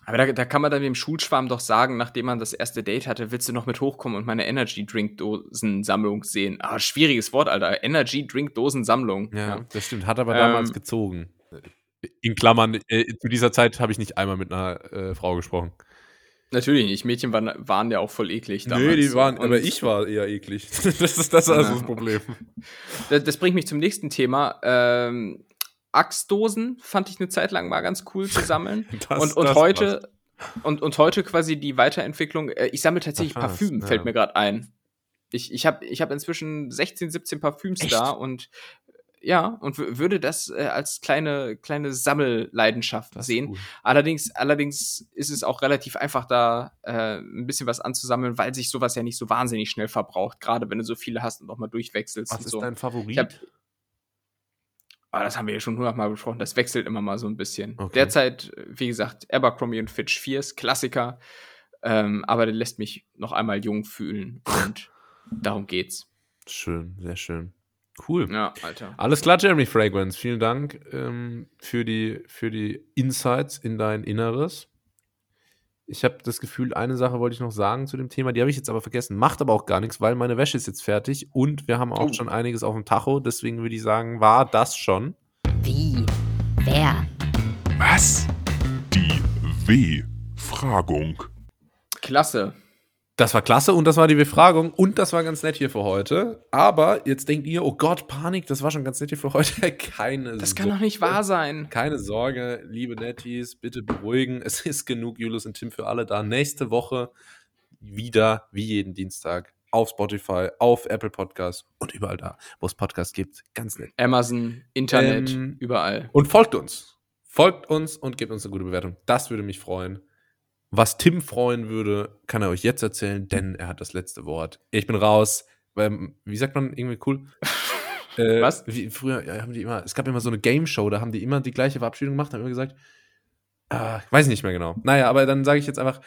Aber 0.05 0.17
da, 0.17 0.31
da 0.31 0.45
kann 0.45 0.61
man 0.61 0.71
dann 0.71 0.81
dem 0.81 0.95
Schulschwarm 0.95 1.47
doch 1.49 1.59
sagen, 1.59 1.97
nachdem 1.97 2.27
man 2.27 2.39
das 2.39 2.53
erste 2.53 2.83
Date 2.83 3.05
hatte, 3.05 3.31
willst 3.31 3.47
du 3.47 3.53
noch 3.53 3.65
mit 3.67 3.79
hochkommen 3.81 4.17
und 4.17 4.25
meine 4.25 4.47
Energy 4.47 4.85
Drink 4.85 5.17
Dosen 5.17 5.83
Sammlung 5.83 6.23
sehen? 6.23 6.57
Ah, 6.61 6.79
schwieriges 6.79 7.31
Wort, 7.33 7.47
Alter. 7.47 7.83
Energy 7.83 8.25
Drink 8.25 8.55
Dosen 8.55 8.83
Sammlung. 8.83 9.31
Ja, 9.33 9.47
ja, 9.47 9.65
das 9.71 9.85
stimmt. 9.85 10.07
Hat 10.07 10.19
aber 10.19 10.33
damals 10.33 10.69
ähm, 10.69 10.73
gezogen. 10.73 11.29
In 12.21 12.35
Klammern, 12.35 12.79
äh, 12.87 13.05
zu 13.19 13.27
dieser 13.27 13.51
Zeit 13.51 13.79
habe 13.79 13.91
ich 13.91 13.97
nicht 13.97 14.17
einmal 14.17 14.37
mit 14.37 14.51
einer 14.51 14.93
äh, 14.93 15.15
Frau 15.15 15.35
gesprochen. 15.35 15.73
Natürlich 16.51 16.85
nicht. 16.87 17.05
Mädchen 17.05 17.31
waren, 17.31 17.51
waren 17.57 17.91
ja 17.91 17.99
auch 17.99 18.09
voll 18.09 18.31
eklig 18.31 18.65
damals. 18.65 18.87
Nee, 18.87 18.95
die 18.95 19.13
waren, 19.13 19.37
aber 19.37 19.59
ich 19.59 19.83
war 19.83 20.07
eher 20.07 20.27
eklig. 20.27 20.67
das 20.83 21.01
ist 21.01 21.33
das, 21.33 21.49
also 21.49 21.73
das 21.73 21.83
Problem. 21.83 22.21
Das, 23.09 23.23
das, 23.23 23.37
bringt 23.37 23.55
mich 23.55 23.67
zum 23.67 23.79
nächsten 23.79 24.09
Thema. 24.09 24.59
Ähm, 24.63 25.45
Axtdosen 25.91 26.77
fand 26.81 27.09
ich 27.09 27.19
eine 27.19 27.29
Zeit 27.29 27.51
lang 27.51 27.69
mal 27.69 27.81
ganz 27.81 28.03
cool 28.13 28.27
zu 28.27 28.41
sammeln. 28.41 28.87
das, 29.09 29.21
und 29.21 29.37
und 29.37 29.55
heute 29.55 30.09
und, 30.63 30.81
und 30.81 30.97
heute 30.97 31.23
quasi 31.23 31.59
die 31.59 31.77
Weiterentwicklung. 31.77 32.49
Äh, 32.49 32.67
ich 32.67 32.81
sammle 32.81 33.01
tatsächlich 33.01 33.35
Ach, 33.35 33.41
Parfüm, 33.41 33.81
ja. 33.81 33.87
fällt 33.87 34.05
mir 34.05 34.13
gerade 34.13 34.35
ein. 34.35 34.73
Ich, 35.31 35.53
ich 35.53 35.65
habe 35.65 35.85
ich 35.85 36.01
hab 36.01 36.11
inzwischen 36.11 36.71
16, 36.71 37.11
17 37.11 37.39
Parfüms 37.39 37.81
Echt? 37.81 37.93
da 37.93 38.09
und 38.09 38.49
ja, 39.21 39.47
und 39.47 39.77
würde 39.77 40.19
das 40.19 40.49
äh, 40.49 40.63
als 40.63 41.01
kleine, 41.01 41.57
kleine 41.57 41.93
Sammelleidenschaft 41.93 43.15
das 43.15 43.25
sehen. 43.25 43.57
Allerdings, 43.83 44.31
allerdings 44.31 45.09
ist 45.13 45.29
es 45.29 45.43
auch 45.43 45.61
relativ 45.61 45.95
einfach, 45.95 46.25
da 46.25 46.71
äh, 46.83 47.17
ein 47.19 47.45
bisschen 47.45 47.67
was 47.67 47.79
anzusammeln, 47.79 48.37
weil 48.37 48.53
sich 48.53 48.69
sowas 48.69 48.95
ja 48.95 49.03
nicht 49.03 49.17
so 49.17 49.29
wahnsinnig 49.29 49.69
schnell 49.69 49.87
verbraucht, 49.87 50.39
gerade 50.39 50.69
wenn 50.69 50.77
du 50.77 50.83
so 50.83 50.95
viele 50.95 51.21
hast 51.21 51.41
und 51.41 51.49
auch 51.49 51.57
mal 51.57 51.67
durchwechselst. 51.67 52.31
Was 52.33 52.45
ist 52.45 52.51
so. 52.51 52.61
dein 52.61 52.75
Favorit? 52.75 53.17
Hab, 53.17 53.33
aber 55.11 55.21
ah, 55.21 55.23
das 55.23 55.37
haben 55.37 55.47
wir 55.47 55.55
ja 55.55 55.59
schon 55.59 55.75
hundertmal 55.75 56.11
besprochen, 56.11 56.37
das 56.37 56.55
wechselt 56.55 56.85
immer 56.85 57.01
mal 57.01 57.17
so 57.17 57.27
ein 57.27 57.35
bisschen. 57.35 57.73
Okay. 57.77 57.93
Derzeit, 57.95 58.51
wie 58.67 58.87
gesagt, 58.87 59.25
Abercrombie 59.33 59.79
und 59.79 59.89
Fitch 59.89 60.19
4 60.19 60.39
ist 60.39 60.55
Klassiker, 60.55 61.19
ähm, 61.81 62.23
aber 62.25 62.45
der 62.45 62.53
lässt 62.53 62.77
mich 62.77 63.07
noch 63.15 63.31
einmal 63.31 63.63
jung 63.65 63.85
fühlen 63.85 64.43
und 64.65 64.91
darum 65.31 65.65
geht's. 65.65 66.07
Schön, 66.47 66.95
sehr 66.99 67.15
schön. 67.15 67.53
Cool. 68.07 68.31
Ja, 68.31 68.53
Alter. 68.61 68.93
Alles 68.97 69.21
klar, 69.21 69.37
Jeremy 69.39 69.65
Fragrance. 69.65 70.17
Vielen 70.17 70.39
Dank 70.39 70.79
ähm, 70.91 71.47
für, 71.59 71.83
die, 71.83 72.21
für 72.27 72.51
die 72.51 72.83
Insights 72.95 73.57
in 73.57 73.77
dein 73.77 74.03
Inneres. 74.03 74.67
Ich 75.85 76.03
habe 76.03 76.19
das 76.23 76.39
Gefühl, 76.39 76.73
eine 76.75 76.95
Sache 76.97 77.19
wollte 77.19 77.33
ich 77.33 77.39
noch 77.39 77.51
sagen 77.51 77.87
zu 77.87 77.97
dem 77.97 78.09
Thema, 78.09 78.31
die 78.31 78.41
habe 78.41 78.51
ich 78.51 78.55
jetzt 78.55 78.69
aber 78.69 78.81
vergessen. 78.81 79.17
Macht 79.17 79.41
aber 79.41 79.53
auch 79.53 79.65
gar 79.65 79.79
nichts, 79.79 79.99
weil 79.99 80.13
meine 80.13 80.37
Wäsche 80.37 80.55
ist 80.55 80.67
jetzt 80.67 80.83
fertig 80.83 81.29
und 81.33 81.67
wir 81.67 81.79
haben 81.79 81.91
auch 81.91 82.09
oh. 82.09 82.13
schon 82.13 82.29
einiges 82.29 82.61
auf 82.61 82.75
dem 82.75 82.85
Tacho. 82.85 83.19
Deswegen 83.19 83.57
würde 83.63 83.73
ich 83.73 83.81
sagen, 83.81 84.19
war 84.19 84.45
das 84.45 84.77
schon. 84.77 85.15
Wie? 85.63 86.05
Wer? 86.57 87.07
Was? 87.79 88.27
Die 88.93 89.19
W-Fragung. 89.65 91.23
Klasse. 92.01 92.53
Das 93.19 93.33
war 93.33 93.41
klasse 93.41 93.73
und 93.73 93.83
das 93.83 93.97
war 93.97 94.07
die 94.07 94.15
Befragung 94.15 94.71
und 94.71 94.97
das 94.97 95.11
war 95.11 95.25
ganz 95.25 95.43
nett 95.43 95.57
hier 95.57 95.69
für 95.69 95.83
heute. 95.83 96.45
Aber 96.51 97.05
jetzt 97.05 97.27
denkt 97.27 97.47
ihr, 97.47 97.65
oh 97.65 97.73
Gott, 97.73 98.07
Panik, 98.07 98.47
das 98.47 98.61
war 98.61 98.71
schon 98.71 98.85
ganz 98.85 99.01
nett 99.01 99.09
hier 99.09 99.17
für 99.17 99.33
heute. 99.33 99.71
Keine 99.77 100.37
Das 100.37 100.55
kann 100.55 100.69
doch 100.69 100.79
nicht 100.79 101.01
wahr 101.01 101.25
sein. 101.25 101.69
Keine 101.69 101.99
Sorge, 101.99 102.63
liebe 102.69 102.95
Netties, 102.95 103.57
bitte 103.57 103.83
beruhigen. 103.83 104.41
Es 104.49 104.61
ist 104.61 104.85
genug 104.85 105.19
Julius 105.19 105.45
und 105.45 105.55
Tim 105.55 105.69
für 105.69 105.85
alle 105.85 106.05
da. 106.05 106.23
Nächste 106.23 106.71
Woche 106.71 107.11
wieder, 107.81 108.47
wie 108.53 108.63
jeden 108.63 108.93
Dienstag, 108.93 109.53
auf 109.69 109.89
Spotify, 109.89 110.47
auf 110.57 110.85
Apple 110.85 111.09
Podcasts 111.09 111.65
und 111.77 111.93
überall 111.93 112.15
da, 112.15 112.37
wo 112.61 112.67
es 112.67 112.73
Podcasts 112.73 113.11
gibt. 113.11 113.43
Ganz 113.53 113.77
nett. 113.77 113.91
Amazon, 113.97 114.61
Internet, 114.73 115.31
ähm, 115.31 115.57
überall. 115.59 116.09
Und 116.13 116.29
folgt 116.29 116.55
uns. 116.55 116.97
Folgt 117.25 117.69
uns 117.69 117.97
und 117.97 118.17
gebt 118.17 118.31
uns 118.31 118.45
eine 118.45 118.53
gute 118.53 118.63
Bewertung. 118.63 118.95
Das 119.05 119.29
würde 119.29 119.43
mich 119.43 119.59
freuen. 119.59 119.99
Was 120.71 120.97
Tim 120.97 121.21
freuen 121.21 121.69
würde, 121.69 122.19
kann 122.27 122.41
er 122.41 122.49
euch 122.49 122.63
jetzt 122.63 122.83
erzählen, 122.83 123.27
denn 123.27 123.55
er 123.55 123.67
hat 123.67 123.81
das 123.81 123.93
letzte 123.93 124.25
Wort. 124.25 124.59
Ich 124.71 124.85
bin 124.85 124.95
raus. 124.95 125.45
Weil, 125.75 126.09
wie 126.25 126.37
sagt 126.37 126.55
man 126.55 126.73
irgendwie 126.73 126.99
cool? 127.05 127.25
äh, 128.17 128.41
Was? 128.41 128.65
Wie, 128.67 128.89
früher 128.89 129.23
ja, 129.23 129.41
haben 129.41 129.53
die 129.53 129.61
immer, 129.61 129.83
es 129.83 129.95
gab 129.95 130.07
immer 130.07 130.19
so 130.19 130.29
eine 130.29 130.39
Game 130.39 130.67
Show, 130.67 130.89
da 130.89 130.99
haben 130.99 131.11
die 131.11 131.23
immer 131.23 131.41
die 131.41 131.51
gleiche 131.51 131.79
Verabschiedung 131.79 132.13
gemacht, 132.13 132.33
haben 132.33 132.41
immer 132.41 132.49
gesagt, 132.49 132.75
äh, 133.69 133.99
weiß 134.09 134.25
ich 134.25 134.29
nicht 134.29 134.43
mehr 134.43 134.51
genau. 134.51 134.75
Naja, 134.83 135.09
aber 135.09 135.25
dann 135.25 135.45
sage 135.45 135.59
ich 135.59 135.67
jetzt 135.67 135.79
einfach, 135.79 136.01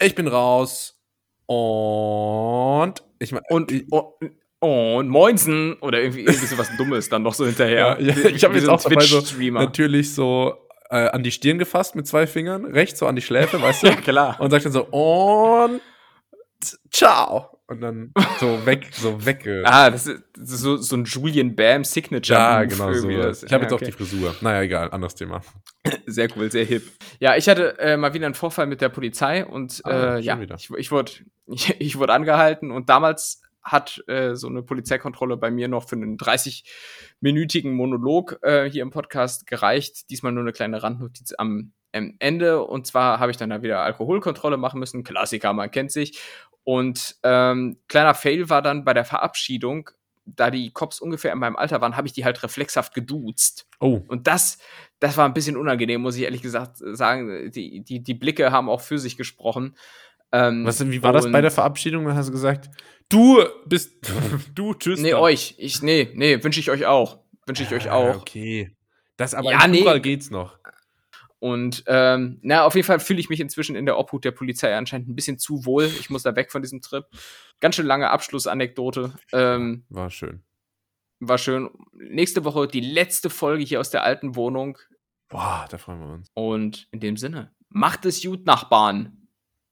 ich 0.00 0.14
bin 0.14 0.28
raus 0.28 1.02
und 1.46 3.02
ich 3.18 3.32
meine 3.32 3.44
und, 3.48 3.72
und 3.90 4.36
und 4.58 5.08
Moinsen 5.08 5.74
oder 5.80 6.00
irgendwie, 6.00 6.22
irgendwie 6.22 6.46
so 6.46 6.58
was 6.58 6.74
Dummes 6.76 7.08
dann 7.08 7.22
noch 7.22 7.34
so 7.34 7.44
hinterher. 7.44 7.96
ja, 8.00 8.14
ja, 8.14 8.28
ich 8.28 8.42
habe 8.44 8.56
jetzt 8.56 8.68
auch 8.68 8.82
dabei 8.82 9.04
so 9.04 9.20
natürlich 9.50 10.14
so 10.14 10.65
äh, 10.90 11.08
an 11.08 11.22
die 11.22 11.30
Stirn 11.32 11.58
gefasst 11.58 11.94
mit 11.94 12.06
zwei 12.06 12.26
Fingern, 12.26 12.64
rechts 12.64 12.98
so 12.98 13.06
an 13.06 13.16
die 13.16 13.22
Schläfe, 13.22 13.60
weißt 13.60 13.82
du? 13.82 13.86
ja, 13.88 13.96
klar. 13.96 14.40
Und 14.40 14.50
sagt 14.50 14.64
dann 14.64 14.72
so, 14.72 14.84
und 14.84 15.80
ciao. 16.90 17.50
Und 17.68 17.80
dann 17.80 18.12
so 18.38 18.64
weg, 18.64 18.86
so 18.92 19.26
weg. 19.26 19.44
ah, 19.64 19.90
das 19.90 20.06
ist, 20.06 20.22
das 20.38 20.52
ist 20.52 20.60
so, 20.60 20.76
so 20.76 20.96
ein 20.96 21.04
Julian 21.04 21.56
Bam 21.56 21.82
Signature. 21.82 22.38
Ja, 22.38 22.64
genau 22.64 22.92
so. 22.92 23.10
Das. 23.10 23.42
Ich 23.42 23.52
habe 23.52 23.64
jetzt 23.64 23.72
okay. 23.72 23.84
auch 23.84 23.88
die 23.88 23.92
Frisur. 23.92 24.36
Naja, 24.40 24.62
egal, 24.62 24.90
anderes 24.92 25.16
Thema. 25.16 25.40
Sehr 26.06 26.28
cool, 26.36 26.50
sehr 26.50 26.64
hip. 26.64 26.84
Ja, 27.18 27.36
ich 27.36 27.48
hatte 27.48 27.76
äh, 27.80 27.96
mal 27.96 28.14
wieder 28.14 28.26
einen 28.26 28.36
Vorfall 28.36 28.66
mit 28.66 28.80
der 28.80 28.88
Polizei 28.88 29.44
und 29.44 29.80
ah, 29.84 30.16
äh, 30.16 30.20
ja, 30.20 30.38
ich, 30.56 30.70
ich 30.70 30.92
wurde 30.92 31.10
ich, 31.46 31.80
ich 31.80 31.98
wurde 31.98 32.12
angehalten 32.12 32.70
und 32.70 32.88
damals 32.88 33.42
hat 33.66 34.02
äh, 34.06 34.34
so 34.36 34.46
eine 34.46 34.62
Polizeikontrolle 34.62 35.36
bei 35.36 35.50
mir 35.50 35.66
noch 35.66 35.88
für 35.88 35.96
einen 35.96 36.16
30-minütigen 36.16 37.72
Monolog 37.72 38.38
äh, 38.42 38.70
hier 38.70 38.82
im 38.82 38.90
Podcast 38.90 39.46
gereicht. 39.46 40.08
Diesmal 40.10 40.32
nur 40.32 40.44
eine 40.44 40.52
kleine 40.52 40.82
Randnotiz 40.82 41.34
am 41.36 41.72
ähm, 41.92 42.14
Ende. 42.20 42.62
Und 42.62 42.86
zwar 42.86 43.18
habe 43.18 43.32
ich 43.32 43.36
dann 43.36 43.50
da 43.50 43.62
wieder 43.62 43.80
Alkoholkontrolle 43.80 44.56
machen 44.56 44.78
müssen. 44.78 45.02
Klassiker, 45.02 45.52
man 45.52 45.70
kennt 45.70 45.90
sich. 45.90 46.20
Und 46.62 47.16
ähm, 47.24 47.78
kleiner 47.88 48.14
Fail 48.14 48.48
war 48.48 48.62
dann 48.62 48.84
bei 48.84 48.94
der 48.94 49.04
Verabschiedung 49.04 49.90
da 50.26 50.50
die 50.50 50.72
Cops 50.72 51.00
ungefähr 51.00 51.32
in 51.32 51.38
meinem 51.38 51.56
Alter 51.56 51.80
waren, 51.80 51.96
habe 51.96 52.08
ich 52.08 52.12
die 52.12 52.24
halt 52.24 52.42
reflexhaft 52.42 52.94
geduzt. 52.94 53.68
Oh. 53.78 54.02
Und 54.08 54.26
das, 54.26 54.58
das 54.98 55.16
war 55.16 55.24
ein 55.24 55.34
bisschen 55.34 55.56
unangenehm, 55.56 56.00
muss 56.00 56.16
ich 56.16 56.22
ehrlich 56.22 56.42
gesagt 56.42 56.78
sagen. 56.78 57.50
Die, 57.52 57.80
die, 57.80 58.02
die 58.02 58.14
Blicke 58.14 58.50
haben 58.50 58.68
auch 58.68 58.80
für 58.80 58.98
sich 58.98 59.16
gesprochen. 59.16 59.76
Ähm, 60.32 60.64
Was, 60.66 60.84
wie 60.90 61.02
war 61.02 61.12
das 61.12 61.30
bei 61.30 61.40
der 61.40 61.50
Verabschiedung? 61.50 62.04
Dann 62.04 62.16
hast 62.16 62.28
du 62.28 62.32
gesagt, 62.32 62.70
du 63.08 63.44
bist, 63.66 63.92
du, 64.54 64.74
tschüss. 64.74 65.00
Nee, 65.00 65.10
dann. 65.10 65.20
euch. 65.20 65.54
Ich, 65.58 65.82
nee, 65.82 66.10
nee, 66.14 66.42
wünsche 66.42 66.60
ich 66.60 66.70
euch 66.70 66.86
auch. 66.86 67.20
Wünsche 67.46 67.62
ich 67.62 67.72
euch 67.72 67.90
auch. 67.90 68.16
Okay. 68.16 68.76
Das 69.16 69.34
aber 69.34 69.50
ja, 69.50 69.66
nee. 69.66 70.00
geht's 70.00 70.30
noch. 70.30 70.58
Und 71.38 71.84
ähm, 71.86 72.38
na, 72.42 72.64
auf 72.64 72.74
jeden 72.74 72.86
Fall 72.86 72.98
fühle 72.98 73.20
ich 73.20 73.28
mich 73.28 73.40
inzwischen 73.40 73.76
in 73.76 73.86
der 73.86 73.98
Obhut 73.98 74.24
der 74.24 74.32
Polizei 74.32 74.74
anscheinend 74.74 75.08
ein 75.08 75.14
bisschen 75.14 75.38
zu 75.38 75.64
wohl. 75.64 75.84
Ich 75.84 76.10
muss 76.10 76.22
da 76.22 76.34
weg 76.34 76.50
von 76.50 76.62
diesem 76.62 76.80
Trip. 76.80 77.04
Ganz 77.60 77.76
schön 77.76 77.86
lange 77.86 78.10
Abschlussanekdote. 78.10 79.12
Ähm, 79.32 79.84
war 79.88 80.10
schön. 80.10 80.42
War 81.20 81.38
schön. 81.38 81.70
Nächste 81.92 82.44
Woche 82.44 82.66
die 82.66 82.80
letzte 82.80 83.30
Folge 83.30 83.64
hier 83.64 83.80
aus 83.80 83.90
der 83.90 84.02
alten 84.02 84.34
Wohnung. 84.34 84.78
Boah, 85.28 85.66
da 85.70 85.78
freuen 85.78 86.00
wir 86.00 86.14
uns. 86.14 86.30
Und 86.34 86.88
in 86.90 87.00
dem 87.00 87.16
Sinne, 87.16 87.52
macht 87.68 88.06
es 88.06 88.22
gut, 88.22 88.46
Nachbarn. 88.46 89.25